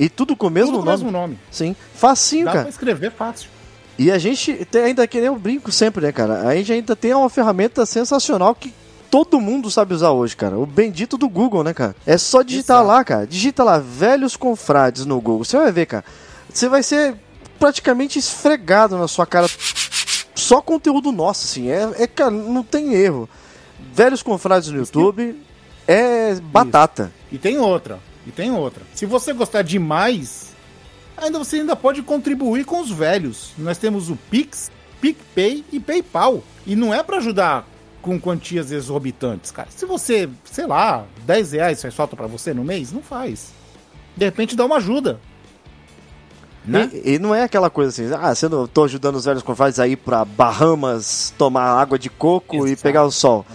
E 0.00 0.08
tudo 0.08 0.34
com 0.34 0.46
o 0.46 0.50
mesmo 0.50 0.72
Tudo 0.72 0.78
com 0.78 0.84
nome. 0.86 0.96
o 0.96 1.04
mesmo 1.04 1.10
nome. 1.12 1.38
Sim, 1.50 1.76
facinho, 1.94 2.46
Dá 2.46 2.52
cara. 2.52 2.62
pra 2.64 2.70
escrever 2.70 3.12
fácil. 3.12 3.50
E 3.98 4.10
a 4.10 4.16
gente 4.16 4.64
tem 4.64 4.84
ainda 4.84 5.06
que 5.06 5.18
nem 5.18 5.26
eu 5.26 5.36
brinco 5.36 5.70
sempre, 5.70 6.06
né, 6.06 6.10
cara? 6.10 6.48
A 6.48 6.54
gente 6.56 6.72
ainda 6.72 6.96
tem 6.96 7.12
uma 7.12 7.28
ferramenta 7.28 7.84
sensacional 7.84 8.54
que 8.54 8.72
todo 9.10 9.38
mundo 9.38 9.70
sabe 9.70 9.92
usar 9.92 10.12
hoje, 10.12 10.34
cara. 10.34 10.58
O 10.58 10.64
bendito 10.64 11.18
do 11.18 11.28
Google, 11.28 11.62
né, 11.62 11.74
cara? 11.74 11.94
É 12.06 12.16
só 12.16 12.40
digitar 12.40 12.78
Exato. 12.78 12.88
lá, 12.88 13.04
cara. 13.04 13.26
Digita 13.26 13.62
lá 13.62 13.78
velhos 13.78 14.36
confrades 14.36 15.04
no 15.04 15.20
Google. 15.20 15.44
Você 15.44 15.58
vai 15.58 15.70
ver, 15.70 15.84
cara. 15.84 16.04
Você 16.48 16.66
vai 16.66 16.82
ser 16.82 17.14
praticamente 17.58 18.18
esfregado 18.18 18.96
na 18.96 19.06
sua 19.06 19.26
cara. 19.26 19.46
Só 20.34 20.62
conteúdo 20.62 21.12
nosso, 21.12 21.44
assim. 21.44 21.68
É, 21.68 22.04
é 22.04 22.06
cara, 22.06 22.30
não 22.30 22.62
tem 22.62 22.94
erro. 22.94 23.28
Velhos 23.92 24.22
confrades 24.22 24.70
no 24.70 24.78
YouTube 24.78 25.36
é 25.86 26.36
batata. 26.36 27.12
E 27.30 27.36
tem 27.36 27.58
outra. 27.58 27.98
E 28.26 28.30
tem 28.30 28.50
outra. 28.50 28.82
Se 28.94 29.06
você 29.06 29.32
gostar 29.32 29.62
demais, 29.62 30.50
ainda 31.16 31.38
você 31.38 31.56
ainda 31.56 31.74
pode 31.74 32.02
contribuir 32.02 32.64
com 32.64 32.80
os 32.80 32.90
velhos. 32.90 33.52
Nós 33.56 33.78
temos 33.78 34.10
o 34.10 34.16
Pix, 34.30 34.70
PicPay 35.00 35.64
e 35.72 35.80
PayPal. 35.80 36.42
E 36.66 36.76
não 36.76 36.92
é 36.92 37.02
pra 37.02 37.18
ajudar 37.18 37.66
com 38.02 38.18
quantias 38.20 38.70
exorbitantes, 38.70 39.50
cara. 39.50 39.68
Se 39.74 39.84
você, 39.86 40.28
sei 40.44 40.66
lá, 40.66 41.04
10 41.24 41.52
reais 41.52 41.78
você 41.78 41.90
solta 41.90 42.16
pra 42.16 42.26
você 42.26 42.54
no 42.54 42.64
mês, 42.64 42.92
não 42.92 43.02
faz. 43.02 43.52
De 44.16 44.24
repente 44.24 44.56
dá 44.56 44.64
uma 44.64 44.76
ajuda. 44.76 45.20
Né? 46.64 46.90
E, 46.92 47.14
e 47.14 47.18
não 47.18 47.34
é 47.34 47.42
aquela 47.42 47.70
coisa 47.70 47.90
assim, 47.90 48.14
ah, 48.14 48.34
você 48.34 48.48
não 48.48 48.66
tô 48.66 48.84
ajudando 48.84 49.16
os 49.16 49.24
velhos 49.24 49.42
confrades 49.42 49.80
a 49.80 49.88
ir 49.88 49.96
pra 49.96 50.24
Bahamas 50.24 51.32
tomar 51.38 51.80
água 51.80 51.98
de 51.98 52.10
coco 52.10 52.66
e 52.66 52.72
Exato. 52.72 52.82
pegar 52.82 53.04
o 53.04 53.10
sol. 53.10 53.46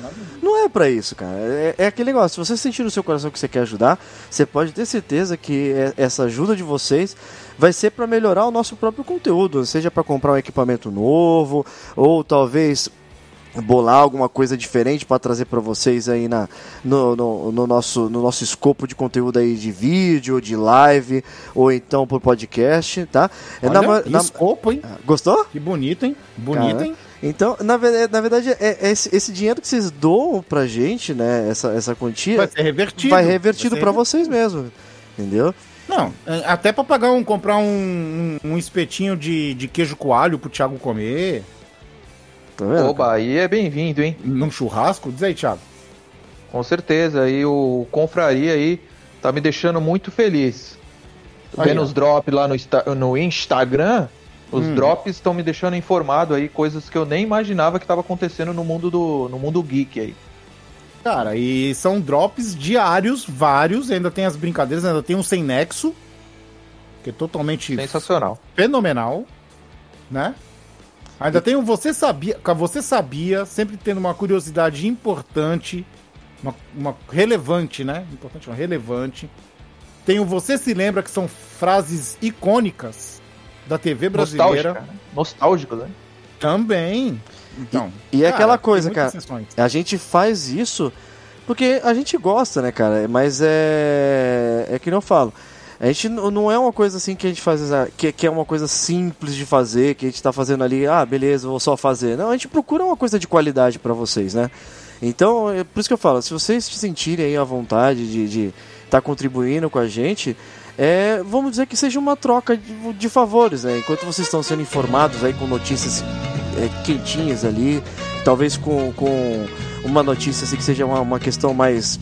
Não 0.45 0.63
é 0.63 0.69
pra 0.69 0.87
isso, 0.87 1.15
cara. 1.15 1.35
É, 1.39 1.75
é 1.79 1.87
aquele 1.87 2.11
negócio. 2.11 2.45
Se 2.45 2.51
você 2.51 2.55
sentir 2.55 2.83
no 2.83 2.91
seu 2.91 3.03
coração 3.03 3.31
que 3.31 3.39
você 3.39 3.47
quer 3.47 3.61
ajudar, 3.61 3.97
você 4.29 4.45
pode 4.45 4.71
ter 4.73 4.85
certeza 4.85 5.35
que 5.35 5.71
é- 5.73 5.93
essa 5.97 6.23
ajuda 6.23 6.55
de 6.55 6.61
vocês 6.61 7.17
vai 7.57 7.73
ser 7.73 7.89
pra 7.89 8.05
melhorar 8.05 8.45
o 8.45 8.51
nosso 8.51 8.75
próprio 8.75 9.03
conteúdo, 9.03 9.65
seja 9.65 9.89
pra 9.89 10.03
comprar 10.03 10.33
um 10.33 10.37
equipamento 10.37 10.91
novo 10.91 11.65
ou 11.95 12.23
talvez 12.23 12.89
bolar 13.63 13.95
alguma 14.01 14.27
coisa 14.27 14.57
diferente 14.57 15.05
pra 15.05 15.17
trazer 15.17 15.45
pra 15.45 15.61
vocês 15.61 16.09
aí 16.09 16.27
na, 16.27 16.49
no, 16.83 17.15
no, 17.15 17.51
no 17.53 17.65
nosso, 17.65 18.09
no 18.09 18.21
nosso 18.21 18.43
escopo 18.43 18.85
de 18.85 18.93
conteúdo 18.93 19.39
aí 19.39 19.55
de 19.55 19.71
vídeo, 19.71 20.41
de 20.41 20.57
live 20.57 21.23
ou 21.55 21.71
então 21.71 22.05
por 22.05 22.19
podcast, 22.19 23.05
tá? 23.05 23.31
É 23.61 23.67
Olha, 23.69 23.81
na 23.81 24.01
na- 24.09 24.19
escopo, 24.19 24.73
hein? 24.73 24.81
Gostou? 25.05 25.45
Que 25.45 25.57
bonito, 25.59 26.05
hein? 26.05 26.17
Bonito, 26.37 26.73
Cara, 26.75 26.85
hein? 26.87 26.95
Então, 27.27 27.57
na, 27.59 27.77
na 28.11 28.21
verdade, 28.21 28.51
é, 28.51 28.77
é 28.81 28.91
esse, 28.91 29.13
esse 29.15 29.31
dinheiro 29.31 29.59
que 29.59 29.67
vocês 29.67 29.89
doam 29.89 30.43
pra 30.43 30.67
gente, 30.67 31.11
né? 31.13 31.49
Essa, 31.49 31.69
essa 31.71 31.95
quantia, 31.95 32.37
Vai 32.37 32.47
ser 32.47 32.61
revertido. 32.61 33.09
vai 33.09 33.25
revertido 33.25 33.71
Vai 33.71 33.79
ser 33.79 33.83
pra 33.83 33.91
vocês 33.91 34.27
mesmo. 34.27 34.71
Entendeu? 35.17 35.53
Não, 35.89 36.13
é, 36.27 36.43
até 36.45 36.71
pra 36.71 36.83
pagar 36.83 37.11
um, 37.11 37.23
comprar 37.23 37.57
um, 37.57 38.37
um, 38.43 38.51
um 38.51 38.57
espetinho 38.57 39.17
de, 39.17 39.55
de 39.55 39.67
queijo 39.67 39.95
coalho 39.95 40.37
pro 40.37 40.49
Thiago 40.49 40.77
comer 40.77 41.43
Tá 42.55 42.65
vendo? 42.65 42.85
Oba, 42.89 43.13
aí 43.13 43.37
é 43.37 43.47
bem-vindo, 43.47 44.01
hein? 44.01 44.15
num 44.23 44.49
churrasco. 44.49 45.11
Diz 45.11 45.23
aí, 45.23 45.33
Thiago. 45.33 45.59
Com 46.51 46.63
certeza. 46.63 47.29
E 47.29 47.43
o 47.43 47.85
Confraria 47.91 48.53
aí 48.53 48.79
tá 49.21 49.31
me 49.31 49.41
deixando 49.41 49.81
muito 49.81 50.09
feliz. 50.09 50.77
Aí, 51.57 51.69
Vendo 51.69 51.81
ó. 51.81 51.83
os 51.83 51.91
drops 51.91 52.33
lá 52.33 52.47
no, 52.47 52.55
no 52.95 53.17
Instagram, 53.17 54.07
os 54.55 54.65
Hum. 54.65 54.75
drops 54.75 55.07
estão 55.15 55.33
me 55.33 55.43
deixando 55.43 55.75
informado 55.75 56.33
aí, 56.33 56.47
coisas 56.49 56.89
que 56.89 56.97
eu 56.97 57.05
nem 57.05 57.23
imaginava 57.23 57.79
que 57.79 57.85
tava 57.85 58.01
acontecendo 58.01 58.53
no 58.53 58.63
mundo 58.63 58.89
do 58.89 59.27
no 59.29 59.37
mundo 59.37 59.61
geek 59.61 59.99
aí. 59.99 60.15
Cara, 61.03 61.35
e 61.35 61.75
são 61.75 61.99
drops 62.01 62.55
diários, 62.55 63.25
vários. 63.27 63.91
Ainda 63.91 64.09
tem 64.09 64.25
as 64.25 64.35
brincadeiras, 64.35 64.83
ainda 64.85 65.03
tem 65.03 65.15
um 65.15 65.21
sem 65.21 65.43
nexo. 65.43 65.93
Que 67.03 67.11
é 67.11 67.13
totalmente 67.13 67.75
Sensacional. 67.75 68.39
fenomenal, 68.55 69.25
né? 70.09 70.33
Ainda 71.19 71.39
tem 71.39 71.55
o 71.55 71.61
Você 71.61 71.93
Sabia, 71.93 72.39
Você 72.57 72.81
Sabia, 72.81 73.45
sempre 73.45 73.77
tendo 73.77 73.99
uma 73.99 74.13
curiosidade 74.15 74.87
importante, 74.87 75.85
uma, 76.41 76.55
uma 76.75 76.95
relevante, 77.11 77.83
né? 77.83 78.05
Importante, 78.11 78.49
não, 78.49 78.55
relevante. 78.55 79.29
Tem 80.05 80.19
o 80.19 80.25
Você 80.25 80.57
Se 80.57 80.73
Lembra, 80.73 81.03
que 81.03 81.09
são 81.11 81.27
frases 81.27 82.17
icônicas 82.21 83.14
da 83.67 83.77
TV 83.77 84.09
brasileira. 84.09 84.53
Nostálgica, 84.53 84.81
né? 84.81 84.99
Nostálgico, 85.15 85.75
né? 85.75 85.87
Também. 86.39 87.21
Então, 87.57 87.91
E 88.11 88.23
é 88.23 88.29
aquela 88.29 88.57
coisa, 88.57 88.91
cara. 88.91 89.09
sessões. 89.09 89.47
A 89.55 89.67
gente 89.67 89.97
faz 89.97 90.49
isso 90.49 90.91
porque 91.45 91.79
a 91.83 91.93
gente 91.93 92.17
gosta, 92.17 92.61
né, 92.61 92.71
cara? 92.71 93.07
Mas 93.07 93.39
é. 93.41 94.67
É 94.71 94.79
que 94.79 94.89
não 94.89 94.97
eu 94.97 95.01
falo. 95.01 95.33
A 95.79 95.87
gente 95.87 96.07
não 96.07 96.49
é 96.49 96.57
uma 96.57 96.71
coisa 96.71 96.97
assim 96.97 97.15
que 97.15 97.27
a 97.27 97.29
gente 97.29 97.41
faz, 97.41 97.61
que, 97.97 98.11
que 98.11 98.25
é 98.25 98.29
uma 98.29 98.45
coisa 98.45 98.65
simples 98.65 99.35
de 99.35 99.45
fazer, 99.45 99.95
que 99.95 100.05
a 100.05 100.09
gente 100.09 100.23
tá 100.23 100.31
fazendo 100.31 100.63
ali, 100.63 100.87
ah, 100.87 101.05
beleza, 101.05 101.49
vou 101.49 101.59
só 101.59 101.75
fazer. 101.75 102.17
Não, 102.17 102.29
a 102.29 102.31
gente 102.31 102.47
procura 102.47 102.83
uma 102.83 102.95
coisa 102.95 103.19
de 103.19 103.27
qualidade 103.27 103.77
pra 103.77 103.93
vocês, 103.93 104.33
né? 104.33 104.49
Então, 105.01 105.49
é 105.51 105.65
por 105.65 105.81
isso 105.81 105.89
que 105.89 105.93
eu 105.93 105.97
falo, 105.97 106.21
se 106.21 106.31
vocês 106.31 106.63
se 106.63 106.79
sentirem 106.79 107.25
aí 107.25 107.37
à 107.37 107.43
vontade 107.43 108.29
de 108.29 108.45
estar 108.45 108.53
tá 108.89 109.01
contribuindo 109.01 109.69
com 109.69 109.77
a 109.77 109.85
gente, 109.85 110.35
é, 110.77 111.21
vamos 111.23 111.51
dizer 111.51 111.65
que 111.67 111.77
seja 111.77 111.97
uma 111.99 112.15
troca 112.15 112.57
de, 112.57 112.93
de 112.93 113.09
favores, 113.09 113.63
né? 113.63 113.77
Enquanto 113.79 114.05
vocês 114.05 114.27
estão 114.27 114.43
sendo 114.43 114.61
informados 114.61 115.23
aí 115.23 115.33
com 115.33 115.47
notícias 115.47 116.03
é, 116.57 116.83
quentinhas 116.83 117.45
ali, 117.45 117.81
talvez 118.23 118.57
com, 118.57 118.91
com 118.93 119.45
uma 119.83 120.03
notícia 120.03 120.43
assim 120.43 120.57
que 120.57 120.63
seja 120.63 120.85
uma, 120.85 120.99
uma 120.99 121.19
questão 121.19 121.53
mais 121.53 121.99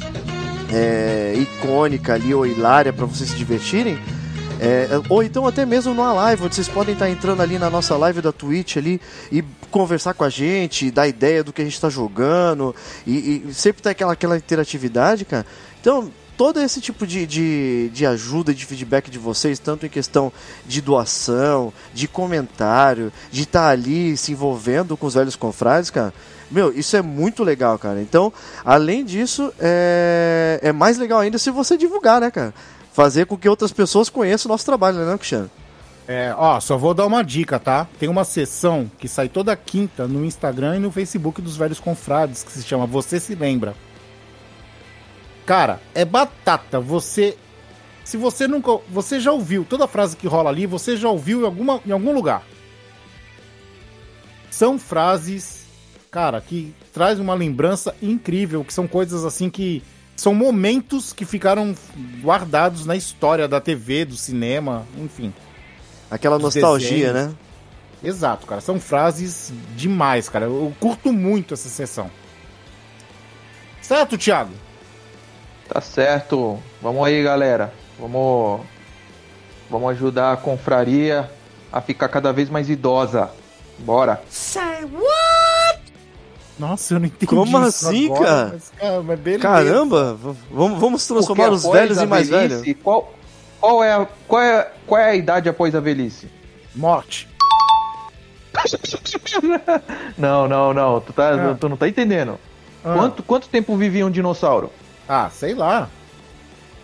é, 0.71 1.35
icônica 1.37 2.13
ali 2.13 2.33
ou 2.33 2.47
hilária 2.47 2.91
para 2.91 3.05
vocês 3.05 3.29
se 3.29 3.35
divertirem. 3.35 3.99
É, 4.59 4.87
ou 5.09 5.21
então 5.21 5.45
até 5.45 5.65
mesmo 5.65 5.93
numa 5.93 6.13
live, 6.13 6.43
onde 6.43 6.55
vocês 6.55 6.69
podem 6.69 6.93
estar 6.93 7.09
entrando 7.09 7.41
ali 7.41 7.59
na 7.59 7.69
nossa 7.69 7.97
live 7.97 8.21
da 8.21 8.31
Twitch 8.31 8.77
ali 8.77 9.01
e 9.31 9.43
conversar 9.69 10.13
com 10.13 10.23
a 10.23 10.29
gente, 10.29 10.89
dar 10.89 11.07
ideia 11.07 11.43
do 11.43 11.51
que 11.51 11.61
a 11.61 11.65
gente 11.65 11.73
está 11.73 11.89
jogando, 11.89 12.73
e, 13.05 13.43
e 13.49 13.53
sempre 13.53 13.81
ter 13.81 13.89
aquela, 13.89 14.13
aquela 14.13 14.37
interatividade, 14.37 15.25
cara. 15.25 15.45
Então, 15.81 16.09
todo 16.37 16.59
esse 16.59 16.81
tipo 16.81 17.05
de, 17.05 17.25
de, 17.25 17.89
de 17.93 18.05
ajuda, 18.05 18.53
de 18.53 18.65
feedback 18.65 19.09
de 19.09 19.19
vocês, 19.19 19.59
tanto 19.59 19.85
em 19.85 19.89
questão 19.89 20.31
de 20.65 20.81
doação, 20.81 21.73
de 21.93 22.07
comentário, 22.07 23.11
de 23.31 23.43
estar 23.43 23.69
ali 23.69 24.15
se 24.17 24.31
envolvendo 24.31 24.97
com 24.97 25.05
os 25.05 25.13
velhos 25.13 25.35
confrades, 25.35 25.89
cara. 25.89 26.13
Meu, 26.49 26.71
isso 26.71 26.95
é 26.95 27.01
muito 27.01 27.43
legal, 27.43 27.79
cara. 27.79 28.01
Então, 28.01 28.31
além 28.63 29.03
disso, 29.03 29.51
é, 29.59 30.59
é 30.61 30.71
mais 30.71 30.97
legal 30.97 31.19
ainda 31.19 31.37
se 31.37 31.49
você 31.49 31.77
divulgar, 31.77 32.21
né, 32.21 32.29
cara? 32.29 32.53
Fazer 32.93 33.25
com 33.25 33.37
que 33.37 33.49
outras 33.49 33.71
pessoas 33.71 34.09
conheçam 34.09 34.49
o 34.49 34.53
nosso 34.53 34.65
trabalho, 34.65 34.99
né, 34.99 35.17
Cristiano? 35.17 35.49
É, 36.07 36.33
ó, 36.37 36.59
só 36.59 36.77
vou 36.77 36.93
dar 36.93 37.05
uma 37.05 37.23
dica, 37.23 37.57
tá? 37.57 37.87
Tem 37.97 38.09
uma 38.09 38.23
sessão 38.25 38.91
que 38.99 39.07
sai 39.07 39.29
toda 39.29 39.55
quinta 39.55 40.07
no 40.07 40.25
Instagram 40.25 40.75
e 40.75 40.79
no 40.79 40.91
Facebook 40.91 41.41
dos 41.41 41.55
velhos 41.55 41.79
confrades, 41.79 42.43
que 42.43 42.51
se 42.51 42.61
chama 42.63 42.85
Você 42.85 43.19
Se 43.19 43.33
Lembra. 43.33 43.73
Cara, 45.45 45.81
é 45.93 46.05
batata. 46.05 46.79
Você. 46.79 47.37
Se 48.03 48.17
você 48.17 48.47
nunca. 48.47 48.79
Você 48.89 49.19
já 49.19 49.31
ouviu 49.31 49.65
toda 49.65 49.85
a 49.85 49.87
frase 49.87 50.15
que 50.15 50.27
rola 50.27 50.49
ali, 50.49 50.65
você 50.65 50.95
já 50.97 51.09
ouviu 51.09 51.41
em, 51.41 51.45
alguma, 51.45 51.81
em 51.85 51.91
algum 51.91 52.13
lugar. 52.13 52.43
São 54.49 54.77
frases, 54.77 55.65
cara, 56.11 56.39
que 56.39 56.73
traz 56.93 57.19
uma 57.19 57.33
lembrança 57.33 57.95
incrível, 58.01 58.63
que 58.63 58.73
são 58.73 58.87
coisas 58.87 59.25
assim 59.25 59.49
que. 59.49 59.83
São 60.15 60.35
momentos 60.35 61.11
que 61.11 61.25
ficaram 61.25 61.75
guardados 62.21 62.85
na 62.85 62.95
história 62.95 63.47
da 63.47 63.59
TV, 63.59 64.05
do 64.05 64.15
cinema, 64.15 64.85
enfim. 64.95 65.33
Aquela 66.09 66.37
Os 66.37 66.43
nostalgia, 66.43 67.11
desenhos. 67.11 67.29
né? 67.29 67.35
Exato, 68.03 68.45
cara. 68.45 68.61
São 68.61 68.79
frases 68.79 69.51
demais, 69.75 70.29
cara. 70.29 70.45
Eu 70.45 70.71
curto 70.79 71.11
muito 71.11 71.55
essa 71.55 71.67
sessão. 71.67 72.11
Certo, 73.81 74.15
Thiago? 74.15 74.51
Tá 75.73 75.81
certo. 75.81 76.59
Vamos 76.79 77.03
aí, 77.07 77.23
galera. 77.23 77.73
Vamos 77.99 78.61
vamos 79.67 79.89
ajudar 79.91 80.33
a 80.33 80.37
confraria 80.37 81.27
a 81.71 81.81
ficar 81.81 82.07
cada 82.09 82.31
vez 82.31 82.47
mais 82.47 82.69
idosa. 82.69 83.31
Bora. 83.79 84.21
Nossa, 86.59 86.93
eu 86.93 86.99
não 86.99 87.07
entendi 87.07 87.25
Como 87.25 87.45
isso 87.67 87.87
assim, 87.87 88.05
agora, 88.05 88.23
cara? 88.25 88.49
mas, 88.53 88.71
cara, 88.77 89.01
mas. 89.01 89.41
Caramba, 89.41 90.17
vamos, 90.51 90.79
vamos 90.79 91.07
transformar 91.07 91.49
os 91.49 91.63
velhos 91.65 91.97
em 91.97 92.05
mais 92.05 92.29
velhos. 92.29 92.61
Qual, 92.83 93.11
qual, 93.59 93.83
é 93.83 93.93
a, 93.93 94.07
qual, 94.27 94.41
é, 94.43 94.71
qual 94.85 95.01
é 95.01 95.09
a 95.09 95.15
idade 95.15 95.49
após 95.49 95.73
a 95.73 95.79
velhice? 95.79 96.29
Morte. 96.75 97.27
Não, 100.15 100.47
não, 100.47 100.71
não. 100.75 101.01
Tu, 101.01 101.11
tá, 101.11 101.33
Ah. 101.33 101.57
tu 101.59 101.67
não 101.67 101.75
tá 101.75 101.87
entendendo. 101.89 102.39
Ah. 102.85 102.93
Quanto, 102.93 103.23
quanto 103.23 103.49
tempo 103.49 103.75
vivia 103.75 104.05
um 104.05 104.11
dinossauro? 104.11 104.69
Ah, 105.07 105.29
sei 105.29 105.53
lá. 105.53 105.89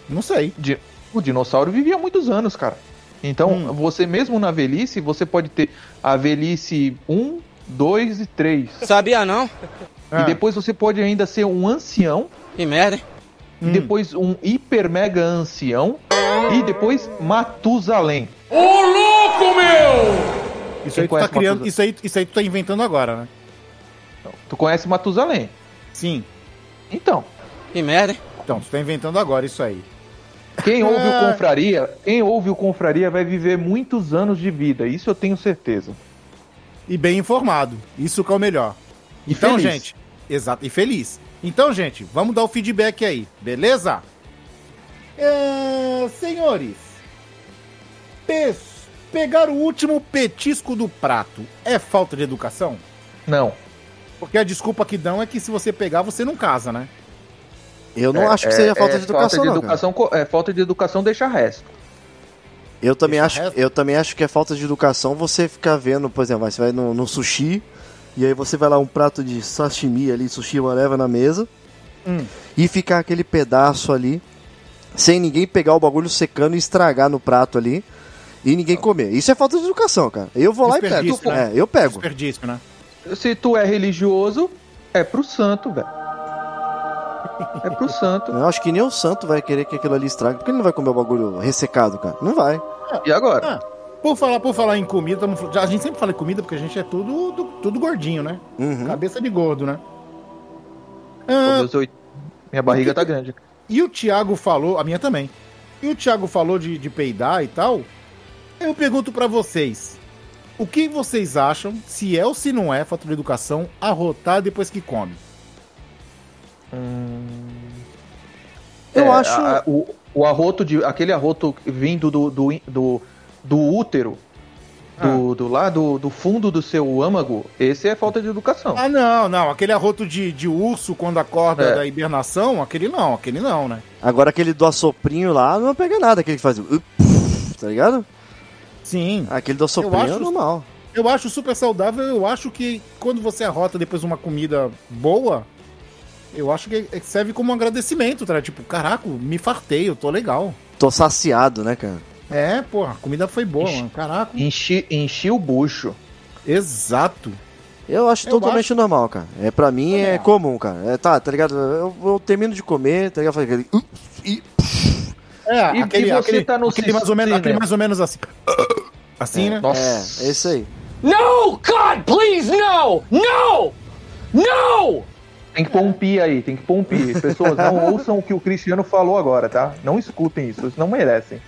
Não 0.07 0.21
sei. 0.21 0.53
Di- 0.57 0.77
O 1.13 1.21
dinossauro 1.21 1.71
vivia 1.71 1.97
muitos 1.97 2.29
anos, 2.29 2.55
cara. 2.55 2.77
Então, 3.23 3.51
Hum. 3.51 3.73
você 3.73 4.05
mesmo 4.05 4.37
na 4.39 4.51
velhice, 4.51 5.01
você 5.01 5.25
pode 5.25 5.49
ter 5.49 5.69
a 6.03 6.15
velhice 6.15 6.95
1, 7.09 7.39
2 7.67 8.19
e 8.21 8.25
3. 8.27 8.69
Sabia 8.83 9.25
não? 9.25 9.49
Ah, 10.11 10.21
E 10.21 10.25
depois 10.25 10.55
você 10.55 10.73
pode 10.73 10.99
ainda 11.01 11.25
ser 11.27 11.45
um 11.45 11.67
ancião, 11.67 12.27
Que 12.55 12.65
merda, 12.65 12.95
hein? 12.95 13.03
hum. 13.61 13.69
e 13.69 13.71
depois 13.71 14.13
um 14.15 14.35
hiper 14.41 14.89
mega 14.89 15.23
ancião, 15.23 15.97
e 16.51 16.63
depois 16.63 17.07
Matusalém. 17.19 18.27
isso 20.85 21.01
aí 21.01 21.07
tu 21.07 21.17
tá 21.17 21.27
criando. 21.27 21.67
Isso 21.67 21.81
aí, 21.81 21.95
isso 22.03 22.17
aí 22.19 22.25
tu 22.25 22.33
tá 22.33 22.41
inventando 22.41 22.81
agora, 22.83 23.15
né? 23.17 23.27
Tu 24.49 24.57
conhece 24.57 24.87
Matusalém? 24.87 25.49
Sim. 25.93 26.23
Então, 26.91 27.23
Que 27.71 27.81
merda, 27.81 28.13
hein? 28.13 28.19
Então, 28.43 28.59
tu 28.59 28.67
tá 28.69 28.79
inventando 28.79 29.19
agora 29.19 29.45
isso 29.45 29.61
aí. 29.61 29.81
quem 30.63 30.83
ouve 30.83 30.99
Ah. 31.07 31.21
o 31.21 31.31
Confraria, 31.31 31.89
quem 32.03 32.21
ouve 32.21 32.49
o 32.49 32.55
Confraria 32.55 33.09
vai 33.09 33.23
viver 33.23 33.57
muitos 33.57 34.13
anos 34.13 34.37
de 34.37 34.51
vida, 34.51 34.85
isso 34.87 35.09
eu 35.09 35.15
tenho 35.15 35.37
certeza. 35.37 35.93
E 36.87 36.97
bem 36.97 37.17
informado. 37.19 37.77
Isso 37.97 38.23
que 38.23 38.31
é 38.31 38.35
o 38.35 38.39
melhor. 38.39 38.75
E 39.25 39.31
Então, 39.33 39.51
feliz. 39.57 39.61
gente. 39.71 39.95
Exato. 40.29 40.65
E 40.65 40.69
feliz. 40.69 41.19
Então, 41.43 41.71
gente, 41.71 42.03
vamos 42.13 42.35
dar 42.35 42.43
o 42.43 42.47
feedback 42.47 43.05
aí, 43.05 43.25
beleza? 43.39 44.01
É, 45.17 46.09
senhores, 46.19 46.75
pes- 48.27 48.87
pegar 49.11 49.49
o 49.49 49.53
último 49.53 50.01
petisco 50.01 50.75
do 50.75 50.89
prato 50.89 51.45
é 51.63 51.77
falta 51.79 52.17
de 52.17 52.23
educação? 52.23 52.77
Não. 53.27 53.53
Porque 54.19 54.37
a 54.37 54.43
desculpa 54.43 54.85
que 54.85 54.97
dão 54.97 55.21
é 55.21 55.25
que 55.25 55.39
se 55.39 55.51
você 55.51 55.71
pegar, 55.71 56.01
você 56.01 56.25
não 56.25 56.35
casa, 56.35 56.71
né? 56.73 56.87
Eu 57.95 58.13
não 58.13 58.23
É- 58.23 58.27
acho 58.27 58.47
que 58.47 58.53
seja 58.53 58.71
é- 58.71 58.75
falta 58.75 58.95
é 58.95 58.97
de 58.97 59.03
educação, 59.03 59.29
falta 59.29 59.39
de 59.41 59.45
não, 59.47 59.57
educação, 59.57 59.93
co- 59.93 60.09
é, 60.13 60.25
falta 60.25 60.53
de 60.53 60.61
educação 60.61 61.03
deixa 61.03 61.27
resto. 61.27 61.63
Eu 62.81 62.95
também, 62.95 63.19
Deixa 63.19 63.25
acho, 63.25 63.41
resto. 63.41 63.59
eu 63.59 63.69
também 63.69 63.95
acho 63.97 64.15
que 64.15 64.23
é 64.23 64.27
falta 64.27 64.55
de 64.55 64.63
educação 64.63 65.13
você 65.15 65.47
ficar 65.49 65.75
vendo, 65.75 66.09
por 66.09 66.21
exemplo, 66.23 66.49
você 66.49 66.61
vai 66.61 66.71
no, 66.71 66.93
no 66.93 67.05
sushi, 67.07 67.61
e 68.15 68.25
aí 68.25 68.33
você 68.33 68.55
vai 68.55 68.69
lá 68.69 68.77
um 68.79 68.85
prato 68.85 69.21
de 69.23 69.41
sashimi 69.41 70.09
ali, 70.11 70.29
sushi 70.29 70.59
whatever 70.59 70.97
na 70.97 71.07
mesa, 71.07 71.47
Hum. 72.07 72.23
e 72.57 72.67
ficar 72.69 72.99
aquele 72.99 73.23
pedaço 73.25 73.91
ali, 73.91 74.21
sem 74.95 75.19
ninguém 75.19 75.45
pegar 75.45 75.73
o 75.75 75.79
bagulho 75.79 76.07
secando 76.07 76.55
e 76.55 76.57
estragar 76.57 77.09
no 77.09 77.19
prato 77.19 77.57
ali, 77.57 77.83
e 78.45 78.55
ninguém 78.55 78.77
comer. 78.77 79.11
Isso 79.11 79.29
é 79.29 79.35
falta 79.35 79.57
de 79.57 79.65
educação, 79.65 80.09
cara. 80.09 80.29
Eu 80.33 80.53
vou 80.53 80.67
lá 80.69 80.77
e 80.77 80.81
pego. 80.81 81.19
Né? 81.25 81.51
É, 81.53 81.59
eu 81.59 81.67
pego. 81.67 81.89
Desperdício, 81.99 82.47
né? 82.47 82.57
Se 83.15 83.35
tu 83.35 83.57
é 83.57 83.65
religioso, 83.65 84.49
é 84.93 85.03
pro 85.03 85.21
santo, 85.23 85.69
velho. 85.73 85.87
É 87.63 87.69
pro 87.69 87.89
santo. 87.89 88.31
Eu 88.31 88.47
acho 88.47 88.61
que 88.61 88.71
nem 88.71 88.81
o 88.81 88.91
santo 88.91 89.25
vai 89.27 89.41
querer 89.41 89.65
que 89.65 89.75
aquilo 89.75 89.93
ali 89.95 90.05
estrague, 90.07 90.37
porque 90.37 90.51
ele 90.51 90.57
não 90.57 90.63
vai 90.63 90.73
comer 90.73 90.89
o 90.89 90.93
bagulho 90.93 91.37
ressecado, 91.39 91.97
cara. 91.97 92.15
Não 92.21 92.35
vai. 92.35 92.61
E 93.05 93.11
agora? 93.11 93.59
Por 94.01 94.15
falar, 94.15 94.39
por 94.39 94.53
falar 94.53 94.77
em 94.77 94.85
comida, 94.85 95.25
a 95.61 95.65
gente 95.65 95.83
sempre 95.83 95.99
fala 95.99 96.11
em 96.11 96.15
comida 96.15 96.41
porque 96.41 96.55
a 96.55 96.59
gente 96.59 96.77
é 96.79 96.83
tudo, 96.83 97.31
do- 97.33 97.45
tudo 97.61 97.79
gordinho, 97.79 98.23
né? 98.23 98.39
Uhum. 98.57 98.85
Cabeça 98.85 99.19
de 99.21 99.29
gordo, 99.29 99.65
né? 99.65 99.77
Ah, 101.27 101.61
oito- 101.77 101.93
Minha 102.51 102.61
barriga 102.63 102.93
tá 102.93 103.03
grande. 103.03 103.35
e 103.67 103.81
o 103.83 103.89
Thiago 103.89 104.35
falou, 104.35 104.77
a 104.79 104.83
minha 104.83 104.97
também. 104.99 105.29
E 105.81 105.89
o 105.89 105.95
Thiago 105.95 106.27
falou 106.27 106.57
de, 106.57 106.77
de 106.77 106.89
peidar 106.89 107.43
e 107.43 107.47
tal. 107.47 107.81
Eu 108.59 108.73
pergunto 108.73 109.11
pra 109.11 109.27
vocês: 109.27 109.97
o 110.57 110.65
que 110.65 110.87
vocês 110.89 111.37
acham, 111.37 111.73
se 111.87 112.17
é 112.17 112.25
ou 112.25 112.33
se 112.33 112.51
não 112.51 112.73
é 112.73 112.83
falta 112.83 113.05
de 113.07 113.13
educação, 113.13 113.69
arrotar 113.79 114.41
depois 114.41 114.69
que 114.69 114.81
come? 114.81 115.15
Eu 118.93 119.03
É, 119.05 119.09
acho. 119.09 119.31
a- 119.31 119.63
o, 119.65 119.87
o 120.13 120.25
arroto 120.25 120.65
de. 120.65 120.83
Aquele 120.83 121.13
arroto 121.13 121.55
vindo 121.65 122.09
do, 122.09 122.29
do, 122.29 122.49
do, 122.67 123.01
do 123.43 123.57
útero. 123.59 124.17
Do, 125.01 125.33
do 125.33 125.47
lá, 125.47 125.69
do, 125.69 125.97
do 125.97 126.09
fundo 126.09 126.51
do 126.51 126.61
seu 126.61 127.01
âmago, 127.01 127.45
esse 127.57 127.87
é 127.87 127.95
falta 127.95 128.21
de 128.21 128.27
educação. 128.27 128.75
Ah, 128.77 128.89
não, 128.89 129.29
não. 129.29 129.49
Aquele 129.49 129.71
arroto 129.71 130.05
de, 130.05 130.29
de 130.29 130.45
urso 130.45 130.93
quando 130.93 131.17
acorda 131.19 131.63
É. 131.63 131.75
da 131.75 131.85
hibernação, 131.85 132.61
aquele 132.61 132.89
não, 132.89 133.13
aquele 133.13 133.39
não, 133.39 133.69
né? 133.69 133.81
Agora 134.01 134.29
aquele 134.29 134.51
do 134.51 134.65
assoprinho 134.65 135.31
lá 135.31 135.57
não 135.57 135.73
pega 135.73 135.97
nada, 135.99 136.19
aquele 136.19 136.35
que 136.35 136.43
faz. 136.43 136.59
o- 136.59 136.83
Tá 137.57 137.67
ligado? 137.67 138.05
Sim. 138.83 139.25
Aquele 139.29 139.57
do 139.57 139.63
assoprinho 139.63 140.03
acho- 140.03 140.15
é 140.15 140.19
normal. 140.19 140.65
Eu 140.93 141.07
acho 141.07 141.29
super 141.29 141.55
saudável. 141.55 142.03
Eu 142.03 142.25
acho 142.27 142.51
que 142.51 142.81
quando 142.99 143.21
você 143.21 143.45
arrota 143.45 143.79
depois 143.79 144.03
uma 144.03 144.17
comida 144.17 144.69
boa, 144.89 145.45
eu 146.35 146.51
acho 146.51 146.69
que 146.69 146.85
serve 147.03 147.33
como 147.33 147.51
um 147.51 147.55
agradecimento, 147.55 148.25
tá? 148.25 148.41
Tipo, 148.41 148.63
caraca, 148.63 149.07
me 149.07 149.37
fartei, 149.37 149.89
eu 149.89 149.95
tô 149.95 150.09
legal. 150.09 150.53
Tô 150.77 150.89
saciado, 150.91 151.63
né, 151.63 151.75
cara? 151.75 151.97
É, 152.31 152.61
porra, 152.61 152.91
a 152.91 152.95
comida 152.95 153.27
foi 153.27 153.43
boa, 153.45 153.65
Ixi. 153.65 153.77
mano. 153.77 153.89
Caraca. 153.89 154.31
Enchi, 154.35 154.85
enchi 154.89 155.31
o 155.31 155.39
bucho. 155.39 155.95
Exato. 156.45 157.31
Eu 157.87 158.07
acho 158.07 158.27
Eu 158.27 158.31
totalmente 158.31 158.71
normal, 158.75 159.09
cara. 159.09 159.25
É, 159.41 159.49
pra 159.49 159.71
mim 159.71 159.89
Também 159.91 160.05
é 160.05 160.15
acho. 160.15 160.23
comum, 160.23 160.57
cara. 160.59 160.77
É, 160.85 160.97
tá, 160.97 161.19
tá 161.19 161.31
ligado? 161.31 161.55
Eu, 161.55 161.95
eu 162.03 162.19
termino 162.23 162.53
de 162.53 162.61
comer, 162.61 163.09
tá 163.09 163.21
ligado? 163.21 163.33
Faz 163.33 163.45
aquele. 163.51 163.67
É, 165.47 165.75
E- 165.77 165.81
aquele, 165.81 166.05
e 166.07 166.09
você 166.11 166.17
aquele, 166.19 166.43
tá 166.45 166.57
no 166.59 166.67
aquele 166.69 166.93
mais 166.93 167.09
ou 167.09 167.15
menos, 167.15 167.33
aquele 167.35 167.57
mais 167.57 167.71
ou 167.71 167.77
menos 167.79 167.99
assim. 167.99 168.19
Assim, 169.19 169.49
né? 169.49 169.59
Nossa. 169.59 169.79
É, 170.23 170.27
é 170.27 170.29
isso 170.31 170.47
aí. 170.47 170.67
No! 171.01 171.51
God, 171.53 172.03
please, 172.05 172.51
no! 172.51 173.03
No! 173.09 173.73
No! 174.33 175.03
Tem 175.53 175.65
que 175.65 175.71
pôr 175.71 175.81
um 175.81 175.91
pi 175.91 176.19
aí, 176.21 176.41
tem 176.41 176.55
que 176.55 176.63
pôr 176.63 176.75
um 176.77 176.83
pi. 176.83 177.19
Pessoas, 177.19 177.57
não 177.57 177.75
ouçam 177.93 178.17
o 178.17 178.21
que 178.21 178.33
o 178.33 178.39
Cristiano 178.39 178.83
falou 178.83 179.17
agora, 179.17 179.49
tá? 179.49 179.73
Não 179.83 179.97
escutem 179.99 180.49
isso, 180.49 180.61
eles 180.61 180.77
não 180.77 180.87
merecem. 180.87 181.41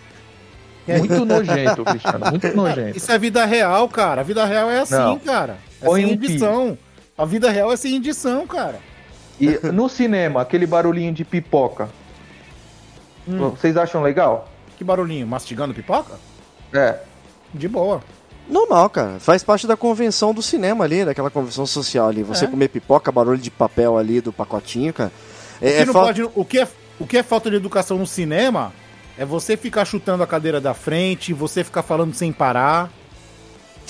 Muito 0.88 1.24
nojento, 1.26 1.86
Cristiano, 1.86 2.26
muito 2.32 2.56
nojento. 2.56 2.98
Isso 2.98 3.12
é 3.12 3.18
vida 3.18 3.46
real, 3.46 3.88
cara. 3.88 4.22
A 4.22 4.24
vida 4.24 4.44
real 4.46 4.70
é 4.70 4.80
assim, 4.80 4.96
Não. 4.96 5.20
cara. 5.20 5.58
É 5.82 5.86
Põe 5.86 6.02
sem 6.02 6.10
um 6.10 6.14
edição. 6.14 6.78
A 7.18 7.26
vida 7.26 7.50
real 7.52 7.72
é 7.72 7.78
sem 7.78 7.96
edição, 7.96 8.46
cara. 8.48 8.80
E 9.40 9.48
no 9.72 9.88
cinema, 9.88 10.42
aquele 10.42 10.66
barulhinho 10.66 11.14
de 11.14 11.24
pipoca, 11.24 11.90
Hum. 13.28 13.50
vocês 13.50 13.78
acham 13.78 14.02
legal? 14.02 14.50
Que 14.78 14.84
barulhinho? 14.84 15.28
Mastigando 15.28 15.74
pipoca? 15.74 16.16
É. 16.74 16.98
De 17.54 17.68
boa. 17.68 18.02
Normal, 18.52 18.90
cara. 18.90 19.20
Faz 19.20 19.44
parte 19.44 19.66
da 19.66 19.78
convenção 19.78 20.34
do 20.34 20.42
cinema 20.42 20.84
ali, 20.84 21.06
daquela 21.06 21.30
convenção 21.32 21.66
social 21.66 22.10
ali. 22.10 22.22
Você 22.22 22.46
É. 22.46 22.48
comer 22.48 22.68
pipoca, 22.68 23.12
barulho 23.12 23.38
de 23.38 23.50
papel 23.50 23.98
ali 23.98 24.20
do 24.20 24.34
pacotinho, 24.34 24.94
cara. 24.94 25.12
O 25.62 25.66
É, 25.66 25.70
que, 25.72 25.78
é 25.78 25.86
não 25.86 25.94
fa- 25.94 26.02
pode- 26.02 26.24
o, 26.24 26.46
que 26.46 26.60
é, 26.60 26.68
o 27.00 27.08
que 27.08 27.18
é 27.18 27.24
falta 27.24 27.50
de 27.50 27.56
educação 27.56 27.98
no 27.98 28.06
cinema 28.06 28.74
é 29.18 29.24
você 29.26 29.56
ficar 29.56 29.86
chutando 29.86 30.22
a 30.24 30.28
cadeira 30.28 30.60
da 30.60 30.74
frente, 30.74 31.34
você 31.34 31.64
ficar 31.64 31.82
falando 31.84 32.14
sem 32.14 32.32
parar. 32.32 32.90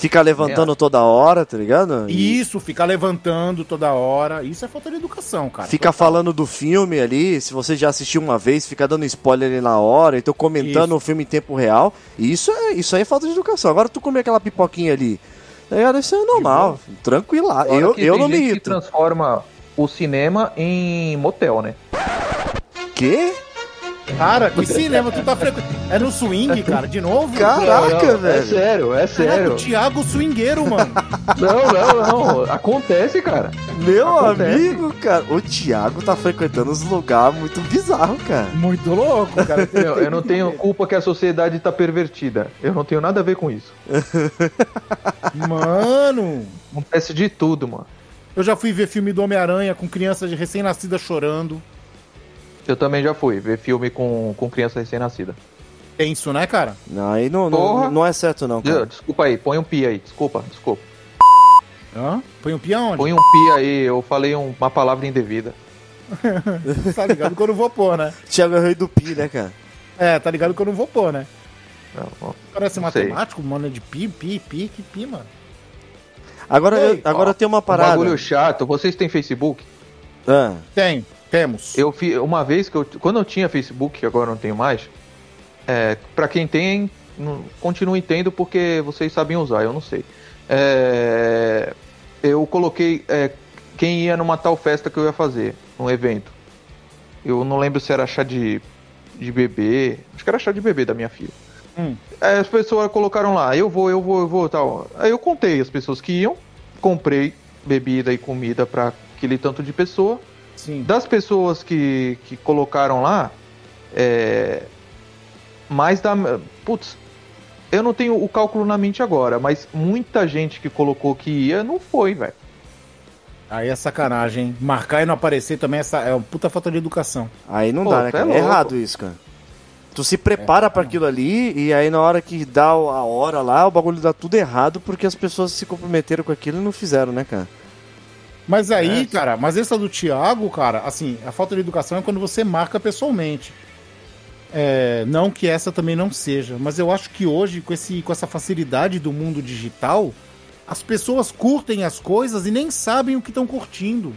Ficar 0.02 0.24
levantando 0.24 0.76
toda 0.76 1.00
hora, 1.04 1.46
tá 1.46 1.56
ligado? 1.56 2.10
E 2.10 2.40
Isso, 2.40 2.60
ficar 2.60 2.86
levantando 2.86 3.64
toda 3.64 3.94
hora. 3.94 4.42
Isso 4.42 4.66
é 4.66 4.68
falta 4.68 4.90
de 4.90 4.96
educação, 4.96 5.48
cara. 5.48 5.68
Fica 5.68 5.92
falando 5.92 6.34
do 6.34 6.48
filme 6.48 7.00
ali, 7.00 7.40
se 7.40 7.54
você 7.54 7.76
já 7.76 7.90
assistiu 7.90 8.20
uma 8.20 8.36
vez, 8.36 8.66
fica 8.66 8.88
dando 8.88 9.06
spoiler 9.06 9.52
ali 9.52 9.62
na 9.62 9.78
hora, 9.78 10.18
então 10.18 10.34
comentando 10.34 10.90
Isso. 10.90 10.96
o 10.96 11.00
filme 11.00 11.22
em 11.22 11.28
tempo 11.28 11.54
real. 11.54 11.94
Isso 12.18 12.52
é 12.52 12.72
isso 12.72 12.96
aí 12.96 13.04
é 13.04 13.06
falta 13.06 13.28
de 13.28 13.34
educação. 13.34 13.70
Agora 13.70 13.88
tu 13.88 14.02
comer 14.02 14.22
aquela 14.22 14.40
pipoquinha 14.40 14.92
ali, 14.94 15.20
tá 15.70 15.76
ligado? 15.76 16.00
Isso 16.00 16.16
é 16.16 16.26
normal, 16.26 16.80
tranquila. 17.04 17.68
Eu, 17.68 17.94
eu 17.96 18.18
não 18.18 18.28
me 18.28 18.38
irrito. 18.38 18.72
transforma 18.72 19.44
o 19.78 19.88
cinema 19.88 20.52
em 20.58 21.16
motel, 21.16 21.62
né? 21.62 21.76
Quê? 22.96 23.36
Cara, 24.18 24.50
que 24.50 24.66
cinema 24.66 25.12
tu 25.12 25.24
tá 25.24 25.36
frequentando? 25.36 25.76
É 25.90 25.98
no 26.00 26.12
swing, 26.12 26.62
cara, 26.64 26.88
de 26.88 27.00
novo? 27.00 27.36
Caraca, 27.38 28.06
Não, 28.06 28.12
não, 28.14 28.18
velho. 28.20 28.40
É 28.40 28.42
sério, 28.46 28.94
é 28.94 29.08
Caraca, 29.08 29.08
sério. 29.08 29.52
o 29.54 29.56
Thiago 29.56 30.04
swingueiro, 30.04 30.70
mano. 30.70 30.92
Não, 31.38 31.68
não, 31.72 32.44
não. 32.46 32.54
Acontece, 32.54 33.22
cara. 33.22 33.52
Meu 33.78 34.08
Acontece. 34.18 34.56
amigo, 34.56 34.94
cara, 35.02 35.24
o 35.30 35.42
Thiago 35.42 36.02
tá 36.02 36.16
frequentando 36.16 36.72
uns 36.72 36.82
lugares 36.84 37.38
muito 37.38 37.60
bizarros, 37.62 38.22
cara. 38.24 38.48
Muito 38.54 38.90
louco, 38.94 39.34
cara. 39.46 39.68
Eu, 39.74 39.98
eu 40.00 40.12
não 40.12 40.22
tenho 40.22 40.52
culpa 40.54 40.86
que 40.86 40.96
a 40.96 41.02
sociedade 41.02 41.60
tá 41.60 41.72
pervertida. 41.72 42.48
Eu 42.62 42.74
não 42.74 42.84
tenho 42.84 43.02
nada 43.02 43.20
a 43.22 43.24
ver 43.24 43.36
com 43.36 43.50
isso. 43.50 43.72
Mano, 45.34 46.46
Acontece 46.72 47.14
de 47.14 47.30
tudo, 47.30 47.68
mano. 47.68 47.86
eu 48.36 48.44
já 48.44 48.56
fui 48.56 48.72
ver 48.72 48.88
filme 48.88 49.12
do 49.14 49.22
Homem-Aranha 49.24 49.74
com 49.76 49.88
crianças 49.88 50.30
de 50.30 50.36
recém-nascida 50.36 50.98
chorando. 50.98 51.62
Eu 52.72 52.76
também 52.78 53.04
já 53.04 53.14
fui 53.14 53.40
ver 53.40 53.58
filme 53.58 53.90
com, 53.90 54.34
com 54.38 54.50
criança 54.50 54.80
recém-nascida. 54.80 55.36
Tenso, 55.98 56.32
né, 56.32 56.48
cara? 56.48 56.76
Não, 56.88 57.12
aí 57.12 57.30
não, 57.30 57.50
não, 57.50 57.92
não 57.92 58.06
é 58.06 58.14
certo 58.14 58.48
não, 58.48 58.62
cara. 58.62 58.86
Desculpa 58.86 59.26
aí, 59.26 59.38
põe 59.38 59.58
um 59.58 59.64
pi 59.64 59.86
aí. 59.86 60.00
Desculpa, 60.00 60.44
desculpa. 60.50 60.82
Hã? 61.96 62.24
Põe 62.42 62.54
um 62.54 62.60
pião 62.60 62.88
onde? 62.92 62.98
Põe 62.98 63.12
um 63.12 63.18
pi 63.18 63.52
aí, 63.58 63.82
eu 63.82 64.02
falei 64.02 64.34
um- 64.36 64.56
uma 64.58 64.70
palavra 64.72 65.06
indevida. 65.06 65.54
Tá 66.96 67.06
ligado 67.06 67.36
que 67.36 67.42
eu 67.42 67.48
não 67.48 67.54
vou 67.54 67.70
pôr, 67.70 67.98
né? 67.98 68.14
Thiago 68.30 68.56
é 68.56 68.60
o 68.60 68.64
rei 68.64 68.76
do 68.76 68.88
pi, 68.88 69.14
né, 69.16 69.28
cara? 69.28 69.52
É, 70.00 70.18
tá 70.18 70.32
ligado 70.32 70.54
que 70.54 70.62
eu 70.62 70.66
não 70.66 70.74
vou 70.74 70.88
pôr, 70.88 71.12
né? 71.12 71.28
Não. 71.94 72.34
Parece 72.54 72.80
Não 72.80 72.90
sei. 72.90 73.04
matemático, 73.10 73.44
mano, 73.44 73.68
é 73.68 73.70
de 73.70 73.82
pi, 73.82 74.08
pi, 74.08 74.40
pi, 74.40 74.72
que 74.74 74.82
pi, 74.82 75.06
mano. 75.06 75.26
Agora, 76.50 76.80
Ei, 76.80 76.92
eu- 76.94 77.02
agora 77.10 77.32
ó, 77.32 77.34
tem 77.34 77.46
uma 77.48 77.58
Um 77.60 77.62
parada. 77.62 77.90
bagulho 77.92 78.18
chato. 78.18 78.66
Vocês 78.66 78.96
têm 78.96 79.10
Facebook? 79.10 79.64
Ah, 80.28 80.54
Tem, 80.74 81.06
temos. 81.32 81.78
Eu 81.78 81.92
fi, 81.92 82.18
uma 82.18 82.44
vez 82.44 82.68
que 82.70 82.76
eu. 82.76 82.86
Quando 83.00 83.18
eu 83.18 83.26
tinha 83.26 83.48
Facebook, 83.48 84.00
que 84.00 84.06
agora 84.06 84.30
não 84.30 84.38
tenho 84.38 84.56
mais. 84.56 84.88
É, 85.66 85.98
pra 86.16 86.28
quem 86.28 86.46
tem, 86.46 86.92
continue 87.60 88.02
tendo 88.02 88.32
porque 88.32 88.82
vocês 88.86 89.14
sabem 89.14 89.38
usar, 89.38 89.64
eu 89.64 89.72
não 89.72 89.82
sei. 89.82 90.04
É, 90.50 91.74
eu 92.22 92.46
coloquei 92.46 93.06
é, 93.08 93.32
quem 93.78 94.02
ia 94.02 94.18
numa 94.18 94.38
tal 94.38 94.58
festa 94.58 94.90
que 94.90 94.98
eu 94.98 95.06
ia 95.06 95.14
fazer, 95.14 95.56
num 95.80 95.90
evento. 95.90 96.32
Eu 97.24 97.46
não 97.46 97.58
lembro 97.58 97.80
se 97.80 97.94
era 97.94 98.06
chá 98.06 98.24
de, 98.24 98.62
de 99.16 99.32
bebê. 99.32 100.00
Acho 100.14 100.24
que 100.24 100.30
era 100.30 100.40
chá 100.40 100.52
de 100.52 100.60
bebê 100.60 100.84
da 100.84 100.94
minha 100.94 101.10
filha. 101.10 101.32
Hum. 101.78 101.96
Aí 102.20 102.40
as 102.40 102.48
pessoas 102.48 102.92
colocaram 102.92 103.34
lá, 103.34 103.56
eu 103.56 103.70
vou, 103.70 103.90
eu 103.90 104.02
vou, 104.02 104.20
eu 104.20 104.28
vou, 104.28 104.50
tal. 104.50 104.88
Aí 104.98 105.12
eu 105.12 105.18
contei 105.18 105.62
as 105.62 105.70
pessoas 105.70 106.02
que 106.02 106.12
iam, 106.12 106.36
comprei 106.82 107.34
bebida 107.66 108.12
e 108.12 108.18
comida 108.18 108.66
pra 108.66 108.92
aquele 109.16 109.38
tanto 109.38 109.64
de 109.64 109.72
pessoa. 109.72 110.20
Sim. 110.56 110.84
Das 110.84 111.06
pessoas 111.06 111.64
que, 111.64 112.18
que 112.26 112.38
colocaram 112.38 113.02
lá, 113.02 113.32
é, 113.96 114.64
mais 115.70 116.00
da. 116.00 116.16
Putz, 116.64 116.98
eu 117.72 117.82
não 117.82 117.94
tenho 117.94 118.22
o 118.22 118.28
cálculo 118.28 118.66
na 118.66 118.78
mente 118.78 119.02
agora, 119.02 119.40
mas 119.40 119.68
muita 119.74 120.28
gente 120.28 120.60
que 120.60 120.70
colocou 120.70 121.16
que 121.16 121.32
ia 121.32 121.64
não 121.64 121.80
foi, 121.80 122.14
velho. 122.14 122.34
Aí 123.50 123.68
é 123.68 123.76
sacanagem, 123.76 124.46
hein? 124.46 124.58
Marcar 124.62 125.02
e 125.02 125.06
não 125.06 125.14
aparecer 125.14 125.58
também 125.58 125.80
é, 125.80 126.10
é 126.10 126.14
uma 126.14 126.22
puta 126.22 126.50
falta 126.50 126.72
de 126.72 126.78
educação. 126.78 127.30
aí 127.50 127.74
não 127.74 127.84
Pô, 127.84 127.90
dá, 127.90 128.04
né, 128.04 128.10
é 128.10 128.12
cara? 128.12 128.24
É, 128.24 128.28
louco. 128.28 128.40
errado 128.40 128.76
isso, 128.78 128.98
cara. 128.98 129.14
Tu 129.94 130.06
se 130.06 130.18
prepara 130.18 130.70
pra 130.70 130.84
aquilo 130.84 131.06
ali 131.06 131.52
e 131.58 131.74
aí 131.74 131.90
na 131.90 132.00
hora 132.00 132.22
que 132.22 132.46
dá 132.46 132.68
a 132.68 133.04
hora 133.04 133.42
lá, 133.42 133.68
o 133.68 133.72
bagulho 133.72 134.00
dá 134.00 134.14
tudo 134.14 134.36
errado 134.36 134.80
porque 134.80 135.06
as 135.06 135.16
pessoas 135.16 135.52
se 135.52 135.66
comprometeram 135.66 136.24
com 136.24 136.32
aquilo 136.32 136.60
e 136.60 136.64
não 136.64 136.72
fizeram, 136.72 137.12
né, 137.12 137.26
cara? 137.26 137.46
Mas 138.48 138.72
aí, 138.72 139.04
É. 139.04 139.06
cara, 139.06 139.38
mas 139.38 139.56
essa 139.56 139.78
do 139.78 139.88
Thiago, 139.88 140.50
cara, 140.50 140.80
assim, 140.80 141.18
a 141.26 141.32
falta 141.32 141.56
de 141.56 141.62
educação 141.62 141.98
é 141.98 142.02
quando 142.02 142.20
você 142.20 142.44
marca 142.44 142.80
pessoalmente. 142.80 143.54
É, 144.54 145.06
não 145.08 145.32
que 145.32 145.48
essa 145.48 145.72
também 145.72 145.96
não 145.96 146.12
seja, 146.12 146.58
mas 146.60 146.78
eu 146.78 146.92
acho 146.92 147.10
que 147.12 147.26
hoje, 147.26 147.62
com, 147.62 147.72
esse, 147.74 148.02
com 148.02 148.12
essa 148.12 148.28
facilidade 148.28 149.00
do 149.00 149.14
mundo 149.14 149.42
digital, 149.42 150.14
as 150.68 150.84
pessoas 150.84 151.32
curtem 151.32 151.86
as 151.86 152.00
coisas 152.00 152.46
e 152.46 152.52
nem 152.52 152.70
sabem 152.70 153.16
o 153.16 153.22
que 153.22 153.30
estão 153.30 153.48
curtindo. 153.48 154.14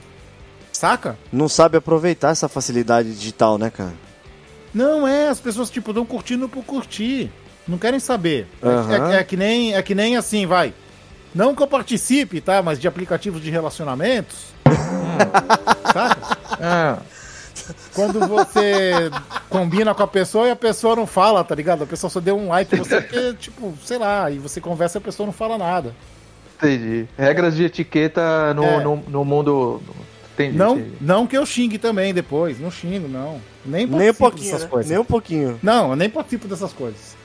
Saca? 0.73 1.17
Não 1.33 1.49
sabe 1.49 1.77
aproveitar 1.77 2.31
essa 2.31 2.49
facilidade 2.49 3.15
digital, 3.15 3.59
né, 3.59 3.71
cara? 3.71 3.95
Não 4.73 5.07
é, 5.07 5.29
as 5.29 5.39
pessoas, 5.39 5.71
tipo, 5.71 5.93
estão 5.93 6.05
curtindo 6.05 6.49
por 6.49 6.65
curtir. 6.65 7.31
Não 7.67 7.79
querem 7.79 8.01
saber. 8.01 8.49
É- 8.61 8.67
Aham. 8.67 9.13
É, 9.13 9.17
é 9.21 9.25
que 9.25 9.37
nem, 9.37 9.75
é 9.75 9.83
que 9.83 9.95
nem 9.95 10.17
assim, 10.17 10.47
vai. 10.47 10.75
Não 11.35 11.55
que 11.55 11.63
eu 11.63 11.67
participe, 11.67 12.41
tá? 12.41 12.63
Mas 12.63 12.79
de 12.79 12.87
aplicativos 12.87 13.43
de 13.43 13.51
relacionamentos. 13.51 14.53
Saca? 15.93 16.39
Ah, 16.61 16.99
Quando 17.95 18.21
você 18.27 19.11
combina 19.49 19.95
com 19.95 20.03
a 20.03 20.07
pessoa 20.07 20.47
e 20.47 20.51
a 20.51 20.57
pessoa 20.57 20.97
não 20.97 21.07
fala, 21.07 21.43
tá 21.45 21.55
ligado? 21.55 21.85
A 21.85 21.87
pessoa 21.87 22.11
só 22.11 22.21
deu 22.21 22.37
um 22.37 22.49
like 22.49 22.75
você 22.77 23.01
porque, 23.01 23.35
tipo, 23.35 23.75
sei 23.85 23.99
lá, 23.99 24.31
e 24.31 24.39
você 24.39 24.61
conversa 24.61 24.99
e 24.99 25.01
a 25.01 25.03
pessoa 25.03 25.27
não 25.27 25.33
fala 25.33 25.57
nada. 25.59 25.95
Entendi. 26.57 27.07
Regras 27.19 27.57
de 27.57 27.65
etiqueta 27.65 28.55
no, 28.55 28.65
É. 28.65 28.83
no, 28.83 28.97
no 28.97 29.25
mundo. 29.25 29.83
Entendi. 30.35 30.57
Não, 30.57 30.77
entendi. 30.79 30.97
não 31.01 31.27
que 31.27 31.37
eu 31.37 31.47
xingue 31.47 31.79
também 31.79 32.13
depois, 32.15 32.59
não 32.61 32.71
xingo, 32.71 33.09
não. 33.09 33.41
Nem 33.65 33.87
Nem 33.87 34.11
um 34.11 34.31
dessas 34.31 34.63
né? 34.63 34.69
coisas. 34.69 34.91
Nem 34.91 34.99
um 34.99 35.05
pouquinho. 35.05 35.59
Não, 35.63 35.91
eu 35.91 35.97
nem 35.97 36.11
participo 36.11 36.49
dessas 36.49 36.73
coisas. 36.73 37.17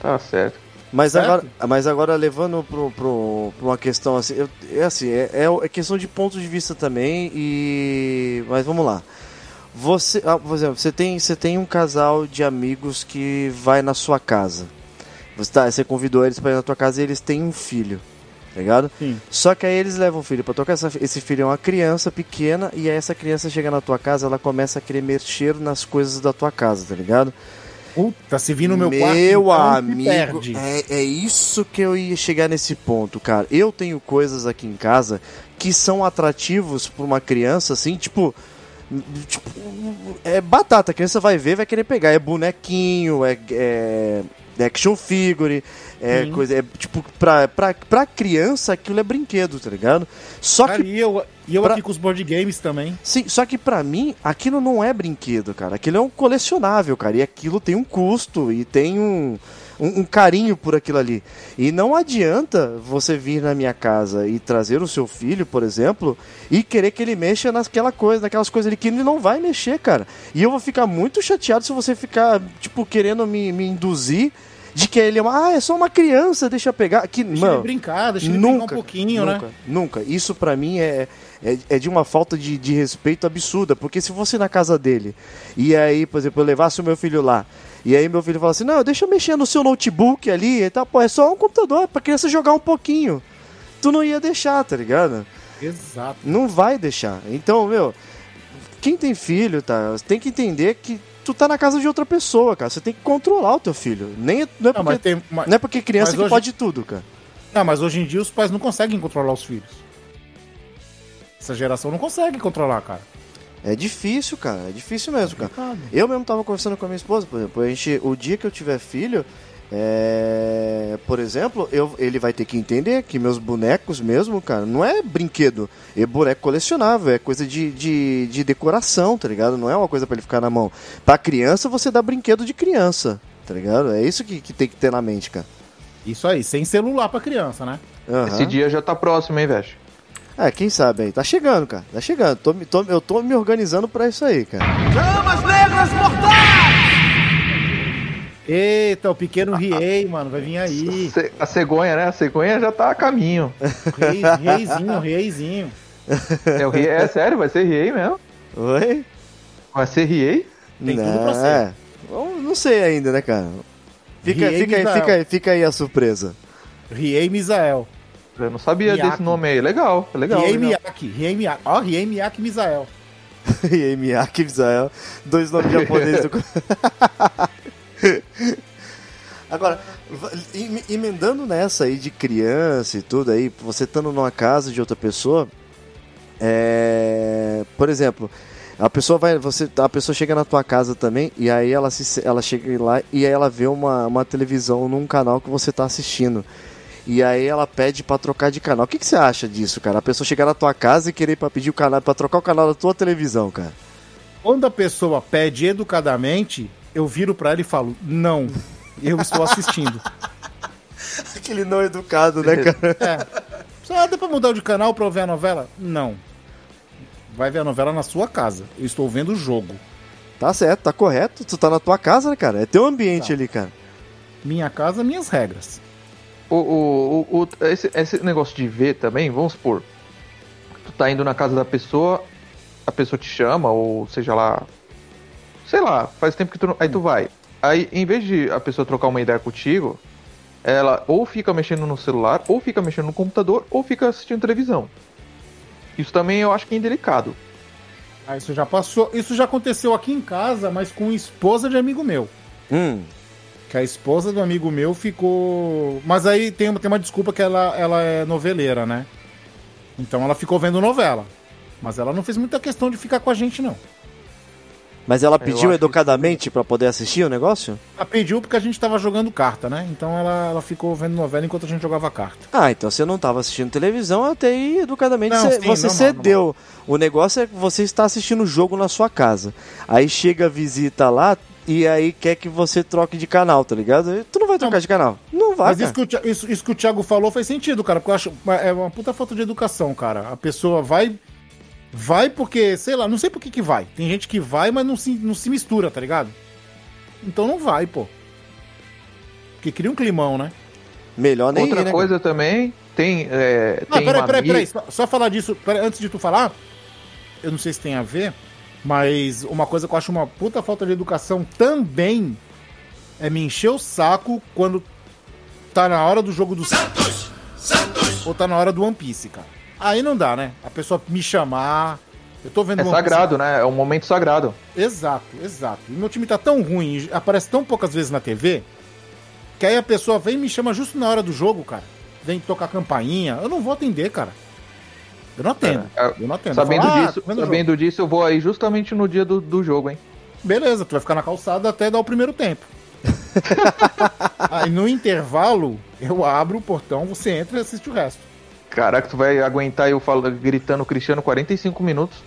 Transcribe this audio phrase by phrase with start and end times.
[0.00, 0.58] Tá certo.
[0.92, 1.24] Mas Certo?
[1.24, 3.06] agora, mas agora levando pra
[3.66, 5.30] uma questão assim, eu- é assim, é,
[5.62, 8.44] é questão de ponto de vista também e.
[8.48, 9.02] Mas vamos lá.
[9.74, 13.94] Você, ah, por exemplo, você tem, você tem um casal de amigos que vai na
[13.94, 14.66] sua casa.
[15.34, 17.98] Você, tá, você convidou eles para ir na tua casa e eles têm um filho.
[18.54, 18.90] Tá ligado?
[18.98, 19.18] Sim.
[19.30, 20.92] Só que aí eles levam o filho pra tua casa.
[21.00, 24.38] Esse filho é uma criança pequena e aí essa criança chega na tua casa, ela
[24.38, 27.32] começa a querer mexer nas coisas da tua casa, tá ligado?
[27.94, 32.16] Puta, se vir no meu, quarto, Meu então, amigo, é, é isso que eu ia
[32.16, 33.46] chegar nesse ponto, cara.
[33.50, 35.20] Eu tenho coisas aqui em casa
[35.58, 38.34] que são atrativos pra uma criança, assim, tipo.
[39.26, 39.50] Tipo,
[40.24, 42.10] é batata, a criança vai ver, vai querer pegar.
[42.10, 44.22] É bonequinho, é, é
[44.64, 45.64] action figure,
[46.00, 46.32] é Sim.
[46.32, 46.58] coisa.
[46.58, 50.06] É, tipo, pra, pra, pra criança aquilo é brinquedo, tá ligado?
[50.40, 52.96] Só Cara, que e eu, e eu pra- aqui com os board games também.
[53.02, 55.76] Sim, só que pra mim aquilo não é brinquedo, cara.
[55.76, 57.16] Aquilo é um colecionável, cara.
[57.16, 59.38] E aquilo tem um custo e tem um,
[59.82, 61.20] um, um carinho por aquilo ali.
[61.58, 66.16] E não adianta você vir na minha casa e trazer o seu filho, por exemplo,
[66.48, 69.80] e querer que ele mexa naquela coisa, naquelas coisas ali que ele não vai mexer,
[69.80, 70.06] cara.
[70.32, 74.30] E eu vou ficar muito chateado se você ficar, tipo, querendo me, me induzir
[74.72, 77.06] de que ele é uma, ah, é só uma criança, deixa pegar.
[77.08, 79.52] Que, Deixa mano, ele brincar, deixa ele brincar Nunca, um pouquinho, nunca, né?
[79.66, 80.02] Nunca.
[80.02, 81.08] Isso pra mim é,
[81.44, 83.76] é, é de uma falta de, de respeito absurda.
[83.76, 85.14] Porque se fosse na casa dele
[85.56, 87.44] e aí, por exemplo, eu levasse o meu filho lá.
[87.84, 90.70] E aí meu filho fala assim, não, deixa eu mexer no seu notebook ali e
[90.70, 90.86] tal.
[90.86, 93.22] Pô, é só um computador, é pra criança jogar um pouquinho.
[93.80, 95.26] Tu não ia deixar, tá ligado?
[95.60, 96.18] Exato.
[96.24, 97.20] Não vai deixar.
[97.28, 97.92] Então, meu,
[98.80, 99.96] quem tem filho, tá?
[100.06, 102.70] Tem que entender que tu tá na casa de outra pessoa, cara.
[102.70, 104.14] Você tem que controlar o teu filho.
[104.16, 106.52] Nem, não, é Não, mas porque, tem, mas, não é porque criança que hoje- pode
[106.52, 107.02] tudo, cara.
[107.52, 109.70] não, mas hoje em dia os pais não conseguem controlar os filhos.
[111.40, 113.00] Essa geração não consegue controlar, cara.
[113.64, 114.68] É difícil, cara.
[114.68, 115.76] É difícil mesmo, cara.
[115.92, 118.46] Eu mesmo tava conversando com a minha esposa, por exemplo, a gente, o dia que
[118.46, 119.24] eu tiver filho,
[119.74, 124.84] é, por exemplo, eu, ele vai ter que entender que meus bonecos mesmo, cara, não
[124.84, 129.56] é brinquedo, é boneco colecionável, é coisa de, de, de decoração, tá ligado?
[129.56, 130.70] Não é uma coisa pra ele ficar na mão.
[131.06, 133.92] Pra criança, você dá brinquedo de criança, tá ligado?
[133.92, 135.46] É isso que, que tem que ter na mente, cara.
[136.04, 137.78] Isso aí, sem celular pra criança, né?
[138.08, 138.26] Aham.
[138.28, 139.81] Esse dia já tá próximo, hein, velho?
[140.38, 141.12] É, quem sabe aí.
[141.12, 141.84] Tá chegando, cara.
[141.92, 142.36] Tá chegando.
[142.36, 144.64] Tô, me- tô- eu tô me organizando pra isso aí, cara.
[148.48, 151.12] Eita, o pequeno Riei, mano, vai vir aí.
[151.38, 152.06] A cegonha, né?
[152.08, 153.52] A cegonha já tá a caminho.
[153.96, 155.72] Rei, reizinho, reizinho.
[156.58, 158.18] É, o Riei, é sério, vai ser Riei mesmo?
[158.56, 159.04] Oi?
[159.72, 160.46] Vai ser Riei?
[160.84, 161.46] Tem tudo pra ser.
[161.46, 161.72] É.
[162.42, 163.46] Não sei ainda, né, cara?
[164.24, 164.94] Fica, Riei fica, Misael.
[165.00, 166.34] fica, aí, fica aí a surpresa.
[166.90, 167.86] Riei Misael.
[168.38, 169.10] Eu não sabia Miyake.
[169.10, 169.60] desse nome aí.
[169.60, 170.40] Legal, legal.
[170.40, 170.58] Riei.
[170.58, 171.62] Miyake, Riei Miyake.
[171.64, 172.86] Ó, Riei Miyake Misael.
[173.64, 174.92] aí, Miyake Misael,
[175.24, 176.30] dois nomes japoneses do.
[179.50, 179.80] Agora,
[180.88, 185.46] emendando nessa aí de criança e tudo aí, você estando numa casa de outra pessoa,
[186.40, 188.30] é, por exemplo,
[188.78, 192.26] a pessoa vai, você, a pessoa chega na tua casa também e aí ela se,
[192.26, 195.84] ela chega lá e aí ela vê uma, uma televisão num canal que você tá
[195.84, 196.42] assistindo.
[197.06, 198.84] E aí ela pede pra trocar de canal.
[198.84, 199.98] O que, que você acha disso, cara?
[199.98, 202.42] A pessoa chegar na tua casa e querer pra pedir o canal para trocar o
[202.42, 203.72] canal da tua televisão, cara.
[204.42, 208.46] Quando a pessoa pede educadamente, eu viro pra ela e falo, não,
[209.02, 210.00] eu estou assistindo.
[211.36, 212.96] Aquele não educado, né, cara?
[213.00, 213.26] É.
[213.82, 215.68] Só dá pra mudar de canal pra eu ver a novela?
[215.76, 216.14] Não.
[217.36, 218.64] Vai ver a novela na sua casa.
[218.78, 219.74] Eu estou vendo o jogo.
[220.38, 221.44] Tá certo, tá correto.
[221.44, 222.62] Tu tá na tua casa, né, cara?
[222.62, 223.72] É teu ambiente ali, cara.
[224.44, 225.80] Minha casa, minhas regras.
[226.52, 229.82] O, o, o, o- esse, esse negócio de ver também, vamos supor.
[230.84, 232.22] Tu tá indo na casa da pessoa,
[232.86, 234.62] a pessoa te chama, ou seja lá.
[235.66, 236.66] Sei lá, faz tempo que tu.
[236.66, 237.28] não- Aí tu vai.
[237.62, 239.98] Aí, em vez de a pessoa trocar uma ideia contigo,
[240.62, 244.90] ela ou fica mexendo no celular, ou fica mexendo no computador, ou fica assistindo televisão.
[245.96, 247.34] Isso também eu acho que é indelicado.
[248.28, 249.10] Ah, isso já passou.
[249.14, 252.28] Isso já aconteceu aqui em casa, mas com esposa de amigo meu.
[252.70, 253.00] Hum.
[253.72, 256.02] Que a esposa do amigo meu ficou.
[256.04, 259.06] Mas aí tem, uma- tem uma desculpa que ela, ela é noveleira, né?
[259.98, 261.24] Então ela ficou vendo novela.
[261.80, 263.74] Mas ela não fez muita questão de ficar com a gente, não.
[265.06, 267.76] Mas ela pediu educadamente pra poder assistir o negócio?
[267.96, 269.88] Ela pediu porque a gente tava jogando carta, né?
[269.90, 272.46] Então ela, ela ficou vendo novela enquanto a gente jogava carta.
[272.52, 275.90] Ah, então você não estava assistindo televisão, até aí educadamente Não, você, sim, você normal,
[276.14, 276.56] cedeu.
[276.86, 279.52] O negócio é que você está assistindo o jogo na sua casa.
[279.88, 281.36] Aí chega a visita lá
[281.66, 284.24] e aí quer que você troque de canal, tá ligado?
[284.30, 285.18] Tu não vai trocar de canal.
[285.32, 285.84] Não vai, Mas cara.
[285.84, 288.00] isso que, o, isso, isso que o Thiago falou faz sentido, cara.
[288.00, 288.32] Porque eu acho.
[288.62, 290.28] É uma puta falta de educação, cara.
[290.28, 291.18] A pessoa vai.
[291.92, 293.86] Vai porque, sei lá, não sei por que que vai.
[293.94, 296.30] Tem gente que vai, mas não se, não se mistura, tá ligado?
[297.22, 298.06] Então não vai, pô.
[299.56, 300.50] Porque cria um climão, né?
[301.16, 303.28] Melhor nem Outra ir, né, coisa também, tem.
[303.30, 304.66] É, Ah, tem peraí, peraí, peraí.
[304.66, 306.50] Só, só falar disso, peraí, antes de tu falar,
[307.42, 308.32] eu não sei se tem a ver,
[308.84, 312.36] mas uma coisa que eu acho uma puta falta de educação também
[313.20, 314.82] é me encher o saco quando
[315.72, 317.30] tá na hora do jogo do Santos,
[318.26, 319.46] ou tá na hora do One Piece, cara.
[319.78, 320.52] Aí não dá, né?
[320.64, 321.98] A pessoa me chamar.
[322.44, 323.60] Eu tô vendo É One Piece- sagrado, né?
[323.60, 324.52] É um momento sagrado.
[324.76, 325.80] Exato, exato.
[325.88, 328.62] E meu time tá tão ruim, e aparece tão poucas vezes na TV,
[329.58, 331.84] que aí a pessoa vem e me chama justo na hora do jogo, cara.
[332.24, 333.38] Vem tocar campainha.
[333.42, 334.32] Eu não vou atender, cara.
[335.36, 335.84] Eu não atendo.
[335.96, 336.54] É, eu não atendo.
[336.54, 337.40] Sabendo falo, ah, disso, jogo.
[337.40, 339.98] sabendo disso, eu vou aí justamente no dia do, do jogo, hein?
[340.44, 342.64] Beleza, tu vai ficar na calçada até dar o primeiro tempo.
[344.50, 348.20] aí no intervalo, eu abro o portão, você entra e assiste o resto.
[348.68, 352.18] Caraca, tu vai aguentar eu falo, gritando Cristiano 45 minutos.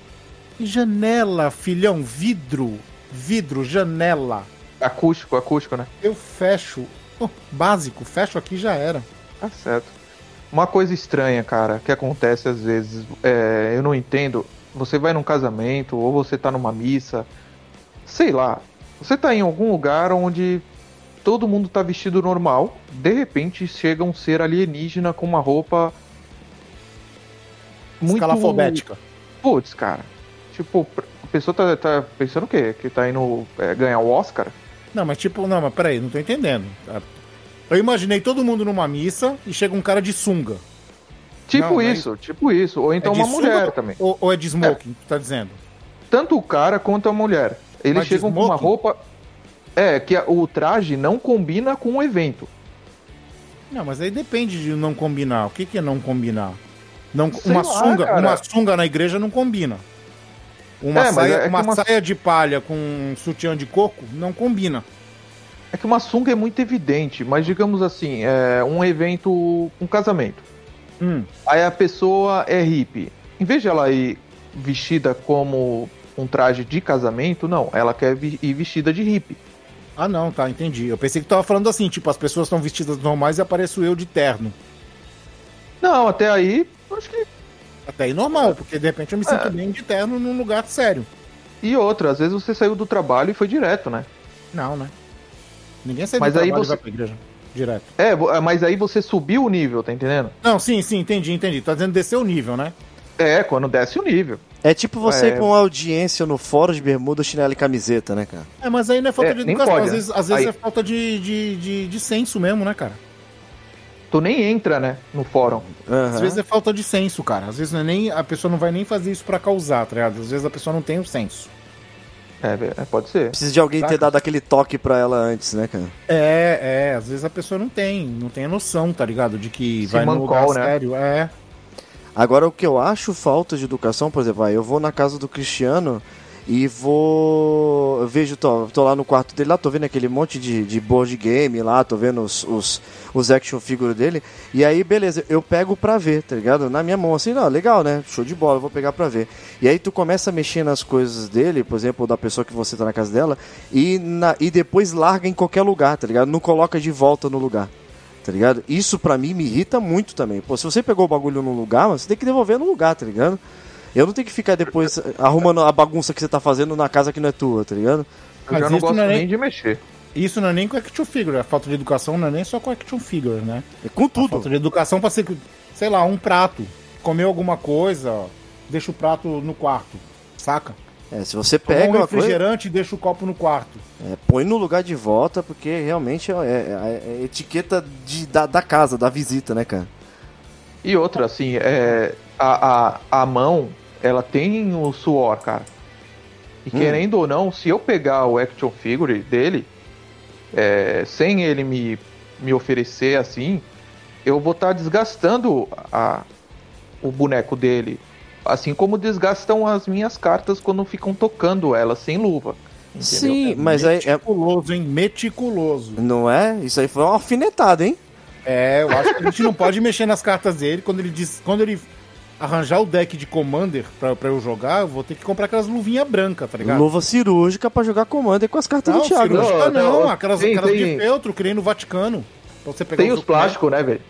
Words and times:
Janela, 0.59 1.51
filhão, 1.51 2.03
vidro. 2.03 2.79
Vidro, 3.11 3.63
janela. 3.63 4.43
Acústico, 4.79 5.35
acústico, 5.35 5.75
né? 5.75 5.87
Eu 6.03 6.13
fecho. 6.13 6.85
Oh, 7.19 7.29
básico, 7.51 8.05
fecho 8.05 8.37
aqui 8.37 8.57
já 8.57 8.73
era. 8.73 9.01
Tá 9.39 9.49
certo. 9.49 9.87
Uma 10.55 10.65
coisa 10.65 10.93
estranha, 10.93 11.43
cara, 11.43 11.81
que 11.83 11.91
acontece 11.91 12.47
às 12.47 12.61
vezes, 12.61 13.05
é, 13.21 13.73
eu 13.75 13.83
não 13.83 13.93
entendo. 13.93 14.45
Você 14.73 14.97
vai 14.97 15.11
num 15.11 15.21
casamento, 15.21 15.97
ou 15.97 16.13
você 16.13 16.37
tá 16.37 16.49
numa 16.49 16.71
missa, 16.71 17.27
sei 18.05 18.31
lá. 18.31 18.61
Você 19.01 19.17
tá 19.17 19.35
em 19.35 19.41
algum 19.41 19.69
lugar 19.69 20.13
onde 20.13 20.61
todo 21.25 21.45
mundo 21.45 21.67
tá 21.67 21.83
vestido 21.83 22.21
normal, 22.21 22.77
de 22.89 23.11
repente 23.11 23.67
chega 23.67 24.01
um 24.01 24.13
ser 24.13 24.41
alienígena 24.41 25.11
com 25.11 25.25
uma 25.25 25.41
roupa 25.41 25.91
muito 27.99 28.15
Escalafobética. 28.15 28.97
Putz, 29.41 29.73
cara. 29.73 30.05
Tipo, 30.53 30.87
a 31.21 31.27
pessoa 31.27 31.53
tá, 31.53 31.75
tá 31.75 32.01
pensando 32.17 32.45
o 32.45 32.47
quê? 32.47 32.73
Que 32.79 32.89
tá 32.89 33.09
indo 33.09 33.45
é, 33.59 33.75
ganhar 33.75 33.99
o 33.99 34.09
Oscar? 34.09 34.47
Não, 34.93 35.03
mas 35.03 35.17
tipo, 35.17 35.47
não, 35.47 35.59
mas 35.59 35.73
peraí, 35.73 35.99
não 35.99 36.09
tô 36.09 36.17
entendendo. 36.17 36.63
Eu 37.69 37.77
imaginei 37.77 38.21
todo 38.21 38.43
mundo 38.43 38.63
numa 38.63 38.87
missa 38.87 39.35
e 39.45 39.53
chega 39.53 39.75
um 39.75 39.81
cara 39.81 40.01
de 40.01 40.13
sunga. 40.13 40.55
Tipo 41.47 41.67
Não, 41.67 41.75
mas- 41.75 41.99
isso, 41.99 42.17
tipo 42.17 42.51
isso. 42.51 42.81
Ou 42.81 42.93
então 42.93 43.13
É 43.13 43.15
uma 43.15 43.27
mulher 43.27 43.59
sunga 43.61 43.71
também. 43.71 43.95
Ou, 43.99 44.17
ou 44.21 44.33
é 44.33 44.37
de 44.37 44.47
smoking, 44.47 44.93
tu 44.93 45.07
tá 45.07 45.17
dizendo? 45.17 45.49
Tanto 46.09 46.37
o 46.37 46.41
cara 46.41 46.79
quanto 46.79 47.09
a 47.09 47.13
mulher. 47.13 47.59
Eles 47.83 47.97
Mas 47.99 48.07
chegam 48.07 48.31
com 48.31 48.45
uma 48.45 48.55
roupa. 48.55 48.97
É, 49.75 49.99
que 49.99 50.15
a- 50.15 50.23
o 50.25 50.47
traje 50.47 50.95
não 50.95 51.19
combina 51.19 51.75
com 51.75 51.97
o 51.97 52.01
evento. 52.03 52.47
Não, 53.71 53.83
mas 53.83 53.99
aí 53.99 54.09
depende 54.09 54.61
de 54.61 54.69
não 54.69 54.93
combinar. 54.93 55.47
O 55.47 55.49
que, 55.49 55.65
que 55.65 55.77
é 55.77 55.81
não 55.81 55.99
combinar? 55.99 56.53
Não, 57.13 57.31
Sei 57.33 57.51
uma, 57.51 57.61
lá, 57.61 57.79
sunga, 57.79 58.05
cara. 58.05 58.19
uma 58.19 58.37
sunga 58.37 58.77
na 58.77 58.85
igreja 58.85 59.19
não 59.19 59.29
combina. 59.29 59.77
Uma, 60.81 61.07
É, 61.07 61.13
saia, 61.13 61.33
é 61.35 61.47
uma 61.47 61.61
uma- 61.61 61.75
saia 61.75 62.01
de 62.01 62.13
palha 62.15 62.61
com 62.61 62.73
um 62.73 63.15
sutiã 63.17 63.55
de 63.55 63.65
coco 63.65 64.03
não 64.13 64.31
combina. 64.31 64.83
É 65.75 65.77
que 65.77 65.85
uma 65.85 65.99
sunga 65.99 66.31
é 66.31 66.35
muito 66.35 66.57
evidente, 66.61 67.25
mas 67.25 67.45
digamos 67.45 67.81
assim, 67.81 68.23
é 68.23 68.63
um 68.63 68.81
evento, 68.81 69.69
um 69.81 69.85
casamento. 69.85 70.41
Hum. 71.01 71.25
Aí 71.45 71.65
a 71.65 71.69
pessoa 71.69 72.45
é 72.47 72.61
hippie. 72.61 73.11
Em 73.37 73.43
vez 73.43 73.61
de 73.61 73.67
ela 73.67 73.91
ir 73.91 74.17
vestida 74.53 75.13
como 75.13 75.89
um 76.17 76.25
traje 76.25 76.63
de 76.63 76.79
casamento, 76.79 77.45
não, 77.45 77.69
ela 77.73 77.93
quer 77.93 78.17
ir 78.23 78.53
vestida 78.53 78.93
de 78.93 79.03
hippie. 79.03 79.35
Ah, 79.97 80.07
não, 80.07 80.31
tá, 80.31 80.49
entendi. 80.49 80.87
Eu 80.87 80.97
pensei 80.97 81.21
que 81.21 81.27
tava 81.27 81.43
falando 81.43 81.67
assim, 81.67 81.89
tipo, 81.89 82.09
as 82.09 82.15
pessoas 82.15 82.47
estão 82.47 82.61
vestidas 82.61 82.97
normais 82.99 83.37
e 83.37 83.41
apareço 83.41 83.83
eu 83.83 83.97
de 83.97 84.05
terno. 84.05 84.53
Não, 85.81 86.07
até 86.07 86.29
aí, 86.29 86.65
acho 86.89 87.09
que. 87.09 87.27
Até 87.85 88.05
aí 88.05 88.13
normal, 88.13 88.55
porque 88.55 88.79
de 88.79 88.87
repente 88.87 89.11
eu 89.11 89.19
me 89.19 89.25
sinto 89.25 89.49
bem 89.49 89.71
de 89.71 89.83
terno 89.83 90.17
num 90.17 90.37
lugar 90.37 90.63
sério. 90.67 91.05
E 91.61 91.75
outra, 91.75 92.11
às 92.11 92.19
vezes 92.19 92.31
você 92.33 92.55
saiu 92.55 92.77
do 92.77 92.85
trabalho 92.85 93.31
e 93.31 93.33
foi 93.33 93.49
direto, 93.49 93.89
né? 93.89 94.05
Não, 94.53 94.77
né? 94.77 94.89
Ninguém 95.85 96.05
sai 96.07 96.19
Mas 96.19 96.33
do 96.33 96.39
aí 96.39 96.47
trabalho 96.47 96.63
e 96.63 96.65
você- 96.65 96.69
vai 96.69 96.77
pra 96.77 96.89
igreja. 96.89 97.13
Direto. 97.53 97.83
É, 97.97 98.13
vo- 98.15 98.41
mas 98.41 98.63
aí 98.63 98.75
você 98.75 99.01
subiu 99.01 99.45
o 99.45 99.49
nível, 99.49 99.81
tá 99.81 99.93
entendendo? 99.93 100.29
Não, 100.43 100.59
sim, 100.59 100.81
sim, 100.81 100.97
entendi, 100.99 101.31
entendi. 101.31 101.61
Tá 101.61 101.73
dizendo 101.73 101.93
descer 101.93 102.17
o 102.17 102.23
nível, 102.23 102.57
né? 102.57 102.73
É, 103.17 103.43
quando 103.43 103.69
desce 103.69 103.97
o 103.97 104.03
nível. 104.03 104.37
É 104.61 104.73
tipo 104.73 104.99
você 104.99 105.27
É. 105.27 105.31
com 105.37 105.53
audiência 105.53 106.25
no 106.25 106.37
fórum 106.37 106.73
de 106.73 106.81
bermuda, 106.81 107.23
chinelo 107.23 107.53
e 107.53 107.55
camiseta, 107.55 108.13
né, 108.13 108.25
cara? 108.25 108.43
É, 108.61 108.69
mas 108.69 108.89
aí 108.89 108.99
não 108.99 109.09
é 109.09 109.13
falta 109.13 109.31
É, 109.31 109.33
de 109.33 109.45
nem 109.45 109.51
educação. 109.55 109.73
pode, 109.73 109.85
às 109.85 109.91
né? 109.91 109.95
vezes, 109.97 110.11
às 110.11 110.27
vezes 110.27 110.43
Aí- 110.43 110.49
é 110.49 110.51
falta 110.51 110.83
de, 110.83 111.19
de, 111.19 111.55
de, 111.55 111.87
de 111.87 111.99
senso 112.01 112.39
mesmo, 112.41 112.65
né, 112.65 112.73
cara? 112.73 112.91
Tu 114.11 114.19
nem 114.19 114.43
entra, 114.43 114.79
né, 114.79 114.97
no 115.13 115.23
fórum. 115.23 115.61
Às 116.13 116.19
vezes 116.19 116.37
é 116.37 116.43
falta 116.43 116.73
de 116.73 116.83
senso, 116.83 117.23
cara. 117.23 117.45
Às 117.47 117.57
vezes 117.57 117.71
não 117.73 117.79
é 117.79 117.83
nem, 117.83 118.11
a 118.11 118.23
pessoa 118.23 118.51
não 118.51 118.57
vai 118.57 118.71
nem 118.71 118.83
fazer 118.83 119.11
isso 119.11 119.23
pra 119.23 119.39
causar, 119.39 119.85
tá 119.85 119.95
ligado? 119.95 120.19
Às 120.21 120.31
vezes 120.31 120.45
a 120.45 120.49
pessoa 120.49 120.73
não 120.73 120.81
tem 120.81 120.99
o 120.99 121.05
senso. 121.05 121.49
É, 122.45 122.81
é, 122.81 122.85
pode 122.85 123.09
ser. 123.09 123.29
Precisa 123.29 123.51
de 123.51 123.59
alguém 123.59 123.81
ter 123.81 123.87
Saca? 123.87 123.97
dado 123.99 124.15
aquele 124.15 124.39
toque 124.39 124.77
pra 124.77 124.97
ela 124.97 125.17
antes, 125.17 125.53
né, 125.53 125.67
cara? 125.67 125.85
É, 126.07 126.91
é, 126.91 126.95
às 126.95 127.07
vezes 127.07 127.25
a 127.25 127.29
pessoa 127.29 127.57
não 127.57 127.69
tem, 127.69 128.05
não 128.05 128.29
tem 128.29 128.45
a 128.45 128.47
noção, 128.47 128.93
tá 128.93 129.05
ligado? 129.05 129.37
De 129.37 129.49
que 129.49 129.85
vai 129.87 130.05
num 130.05 130.19
mancol, 130.19 130.47
lugar 130.47 130.59
né? 130.59 130.65
sério. 130.65 130.95
É. 130.95 131.29
Agora, 132.15 132.47
o 132.47 132.51
que 132.51 132.65
eu 132.65 132.77
acho 132.77 133.13
falta 133.13 133.57
de 133.57 133.65
educação, 133.65 134.09
por 134.09 134.21
exemplo, 134.21 134.43
vai, 134.43 134.55
eu 134.55 134.63
vou 134.63 134.79
na 134.79 134.91
casa 134.91 135.19
do 135.19 135.27
Cristiano 135.27 136.01
e 136.47 136.67
vou. 136.67 138.01
Eu 138.01 138.07
vejo, 138.07 138.37
tô, 138.37 138.67
tô 138.67 138.83
lá 138.83 138.95
no 138.95 139.03
quarto 139.03 139.35
dele, 139.35 139.49
lá 139.49 139.57
tô 139.57 139.69
vendo 139.69 139.85
aquele 139.85 140.07
monte 140.07 140.37
de, 140.37 140.63
de 140.63 140.79
board 140.79 141.15
game 141.17 141.61
lá, 141.61 141.83
tô 141.83 141.97
vendo 141.97 142.21
os, 142.21 142.43
os, 142.43 142.81
os 143.13 143.31
action 143.31 143.59
figure 143.59 143.93
dele. 143.93 144.21
E 144.53 144.63
aí, 144.63 144.83
beleza, 144.83 145.25
eu 145.27 145.41
pego 145.41 145.75
pra 145.75 145.97
ver, 145.97 146.21
tá 146.23 146.35
ligado? 146.35 146.69
Na 146.69 146.83
minha 146.83 146.97
mão, 146.97 147.15
assim, 147.15 147.33
não, 147.33 147.47
legal, 147.47 147.83
né? 147.83 148.03
Show 148.07 148.23
de 148.23 148.35
bola, 148.35 148.59
vou 148.59 148.69
pegar 148.69 148.93
pra 148.93 149.07
ver. 149.07 149.27
E 149.61 149.67
aí 149.67 149.79
tu 149.79 149.91
começa 149.91 150.29
a 150.29 150.33
mexer 150.33 150.63
nas 150.63 150.83
coisas 150.83 151.27
dele, 151.29 151.63
por 151.63 151.75
exemplo, 151.75 152.05
da 152.05 152.17
pessoa 152.17 152.45
que 152.45 152.53
você 152.53 152.75
tá 152.75 152.85
na 152.85 152.93
casa 152.93 153.11
dela, 153.11 153.37
e, 153.71 153.97
na, 153.97 154.35
e 154.39 154.51
depois 154.51 154.91
larga 154.91 155.27
em 155.27 155.33
qualquer 155.33 155.63
lugar, 155.63 155.97
tá 155.97 156.05
ligado? 156.05 156.29
Não 156.29 156.39
coloca 156.39 156.79
de 156.79 156.91
volta 156.91 157.29
no 157.29 157.39
lugar. 157.39 157.69
Tá 158.23 158.31
ligado? 158.31 158.63
Isso 158.67 158.97
pra 158.97 159.19
mim 159.19 159.35
me 159.35 159.43
irrita 159.43 159.79
muito 159.79 160.15
também. 160.15 160.41
Pô, 160.41 160.57
se 160.57 160.63
você 160.63 160.81
pegou 160.81 161.05
o 161.05 161.07
bagulho 161.07 161.43
num 161.43 161.55
lugar, 161.55 161.87
mano, 161.87 161.99
você 161.99 162.07
tem 162.07 162.17
que 162.17 162.25
devolver 162.25 162.57
no 162.57 162.65
lugar, 162.65 162.95
tá 162.95 163.05
ligado? 163.05 163.39
Eu 163.95 164.05
não 164.05 164.13
tenho 164.13 164.25
que 164.25 164.31
ficar 164.33 164.55
depois 164.55 164.99
arrumando 165.17 165.61
a 165.61 165.71
bagunça 165.71 166.13
que 166.13 166.19
você 166.19 166.27
tá 166.27 166.39
fazendo 166.39 166.75
na 166.75 166.89
casa 166.89 167.13
que 167.13 167.19
não 167.19 167.29
é 167.29 167.31
tua, 167.31 167.63
tá 167.63 167.73
ligado? 167.75 167.99
Eu 168.45 168.51
Mas 168.53 168.59
já 168.61 168.69
não 168.69 168.79
gosto 168.79 168.95
não 168.95 169.03
é 169.03 169.07
nem 169.07 169.17
nem- 169.19 169.27
de 169.27 169.37
mexer. 169.37 169.79
Isso 170.15 170.39
não 170.39 170.49
é 170.49 170.53
nem 170.53 170.67
com 170.67 170.77
action 170.77 171.03
figure, 171.05 171.37
a 171.37 171.43
falta 171.43 171.67
de 171.67 171.75
educação 171.75 172.17
não 172.17 172.27
é 172.27 172.31
nem 172.31 172.43
só 172.43 172.59
com 172.59 172.71
action 172.71 172.99
figure, 172.99 173.41
né? 173.41 173.63
É 173.85 173.89
com 173.89 174.07
tudo. 174.07 174.29
Falta 174.29 174.49
de 174.49 174.55
educação 174.55 175.01
pra 175.01 175.09
ser, 175.09 175.25
sei 175.73 175.89
lá, 175.89 176.03
um 176.05 176.17
prato. 176.17 176.65
Comeu 177.03 177.27
alguma 177.27 177.57
coisa, 177.57 178.11
ó, 178.11 178.25
deixa 178.69 178.91
o 178.91 178.93
prato 178.93 179.27
no 179.27 179.53
quarto, 179.53 179.97
saca? 180.37 180.73
É, 181.11 181.23
se 181.23 181.35
você 181.35 181.59
pega 181.59 181.83
um 181.83 181.97
uma 181.97 182.07
coisa, 182.07 182.15
refrigerante 182.15 182.67
e 182.67 182.71
deixa 182.71 182.95
o 182.95 182.97
copo 182.97 183.25
no 183.25 183.33
quarto. 183.35 183.77
é, 184.09 184.15
põe 184.27 184.43
no 184.43 184.57
lugar 184.57 184.81
de 184.83 184.95
volta, 184.95 185.43
porque 185.43 185.81
realmente 185.81 186.31
é, 186.31 186.35
é- 186.35 187.01
é 187.21 187.23
etiqueta 187.23 187.85
de, 188.05 188.25
da, 188.25 188.45
da 188.45 188.61
casa, 188.61 188.97
da 188.97 189.09
visita, 189.09 189.53
né, 189.53 189.63
cara? 189.65 189.87
E 190.83 190.95
outra, 190.95 191.25
assim, 191.25 191.57
é, 191.57 192.15
a, 192.39 192.97
a, 193.11 193.21
a 193.21 193.25
mão, 193.25 193.69
ela 194.01 194.21
tem 194.23 194.73
o 194.75 194.91
suor, 194.93 195.37
cara. 195.37 195.63
E 196.65 196.69
Hum. 196.75 196.79
querendo 196.79 197.15
ou 197.15 197.27
não, 197.27 197.51
se 197.51 197.69
eu 197.69 197.77
pegar 197.79 198.25
o 198.25 198.37
action 198.37 198.69
figure 198.71 199.19
dele, 199.19 199.65
é, 200.53 201.03
sem 201.05 201.43
ele 201.43 201.63
me, 201.63 201.97
me 202.39 202.53
oferecer 202.53 203.17
assim, 203.17 203.61
eu 204.25 204.39
vou 204.39 204.51
estar 204.53 204.73
desgastando 204.73 205.67
a, 205.91 206.23
o 207.01 207.11
boneco 207.11 207.55
dele 207.55 207.99
Assim 208.45 208.75
como 208.75 208.95
desgastam 208.95 209.65
as 209.65 209.87
minhas 209.87 210.17
cartas 210.17 210.59
quando 210.59 210.85
ficam 210.85 211.15
tocando 211.15 211.73
elas 211.73 211.97
sem 211.97 212.15
luva. 212.17 212.55
entendeu? 212.93 213.03
Sim, 213.03 213.55
mas 213.55 213.83
aí 213.83 213.97
é, 214.05 214.11
Meticuloso, 214.11 214.71
hein? 214.71 214.81
Meticuloso. 214.83 215.93
não 215.97 216.29
é? 216.29 216.59
Isso 216.61 216.79
aí 216.79 216.87
foi 216.87 217.01
uma 217.01 217.13
alfinetada, 217.13 217.83
hein? 217.83 217.97
É, 218.45 218.83
eu 218.83 218.89
acho 218.91 219.15
que 219.15 219.23
a 219.23 219.25
gente 219.31 219.41
não 219.41 219.51
pode 219.51 219.81
mexer 219.81 220.05
nas 220.05 220.21
cartas 220.21 220.57
dele. 220.57 220.83
Quando 220.83 220.99
ele 220.99 221.09
diz. 221.09 221.41
Quando 221.43 221.61
ele 221.61 221.79
arranjar 222.39 222.79
o 222.81 222.85
deck 222.85 223.15
de 223.15 223.25
Commander 223.25 223.85
pra, 223.99 224.15
pra 224.15 224.29
eu 224.29 224.39
jogar, 224.41 224.81
eu 224.81 224.87
vou 224.87 225.03
ter 225.03 225.15
que 225.15 225.23
comprar 225.23 225.45
aquelas 225.45 225.67
luvinhas 225.67 226.07
brancas, 226.07 226.49
tá 226.49 226.57
ligado? 226.57 226.77
Luva 226.79 227.01
cirúrgica 227.01 227.69
pra 227.69 227.83
jogar 227.83 228.05
Commander 228.05 228.49
com 228.49 228.57
as 228.57 228.67
cartas 228.67 228.93
Não, 228.93 229.01
do 229.01 229.07
Thiago. 229.07 229.35
cirúrgica 229.35 229.69
Não, 229.71 229.83
não, 229.83 229.99
não, 230.03 230.09
aquelas, 230.09 230.39
tem- 230.39 230.55
aquelas 230.57 230.77
de 230.77 230.83
tem- 230.83 230.97
feltro, 230.99 231.33
que 231.33 231.43
nem 231.43 231.53
no 231.53 231.61
Vaticano. 231.61 232.23
Pra 232.63 232.73
você 232.73 232.83
pegar 232.83 233.03
Tem 233.03 233.11
os 233.11 233.23
plásticos, 233.23 233.71
né, 233.71 233.83
velho? 233.83 234.01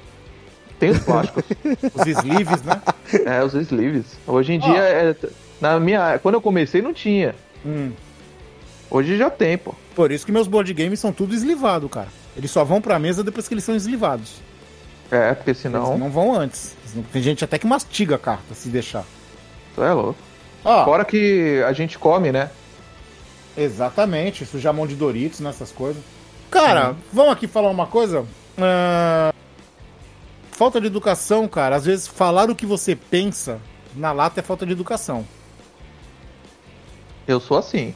Tem 0.80 0.90
os 0.90 1.00
plásticos. 1.00 1.44
Os 1.96 2.06
sleeves, 2.08 2.62
né? 2.64 2.82
é, 3.26 3.44
os 3.44 3.54
sleeves. 3.54 4.06
Hoje 4.28 4.54
em 4.54 4.60
dia, 4.60 4.78
é, 4.78 5.16
na 5.62 5.80
minha, 5.80 6.20
quando 6.20 6.36
eu 6.36 6.42
comecei, 6.42 6.82
não 6.82 6.94
tinha. 6.94 7.34
Hum. 7.66 7.92
Hoje 8.90 9.18
já 9.18 9.30
tem, 9.30 9.58
pô. 9.58 9.74
Por 9.96 10.12
isso 10.12 10.26
que 10.26 10.32
meus 10.32 10.48
board 10.48 10.74
games 10.74 11.00
são 11.00 11.14
tudo 11.14 11.34
eslivado, 11.34 11.88
cara. 11.88 12.08
Eles 12.36 12.52
só 12.52 12.64
vão 12.66 12.82
pra 12.82 13.00
mesa 13.00 13.24
depois 13.24 13.48
que 13.48 13.54
eles 13.54 13.64
são 13.64 13.74
eslivados. 13.76 14.34
É, 15.10 15.34
porque 15.34 15.52
Eles 15.52 15.62
senão. 15.62 15.98
não 15.98 16.10
vão 16.10 16.34
antes. 16.36 16.76
Tem 17.12 17.22
gente 17.22 17.44
até 17.44 17.58
que 17.60 17.68
mastiga 17.68 18.16
a 18.16 18.20
carta, 18.20 18.54
se 18.54 18.70
deixar. 18.70 19.04
Tu 19.74 19.84
é 19.84 19.94
louco. 19.94 20.20
Ó, 20.64 20.86
Fora 20.86 21.06
que 21.06 21.64
a 21.68 21.74
gente 21.74 21.98
come, 22.00 22.32
né? 22.32 22.50
exatamente. 23.58 24.46
Sujar 24.46 24.72
a 24.72 24.74
mão 24.76 24.86
de 24.88 24.96
Doritos 24.96 25.40
nessas 25.40 25.72
coisas. 25.72 26.02
Cara, 26.52 26.96
vamos 27.14 27.32
aqui 27.34 27.48
falar 27.48 27.70
uma 27.70 27.88
coisa. 27.88 28.26
Ah, 28.58 29.34
Falta 30.52 30.80
de 30.80 30.88
educação, 30.88 31.48
cara. 31.48 31.76
Às 31.76 31.86
vezes 31.86 32.08
falar 32.08 32.50
o 32.50 32.56
que 32.56 32.66
você 32.66 32.96
pensa 32.96 33.60
na 33.96 34.12
lata 34.12 34.40
é 34.40 34.44
falta 34.44 34.66
de 34.66 34.72
educação. 34.72 35.26
Eu 37.28 37.40
sou 37.40 37.58
assim. 37.58 37.94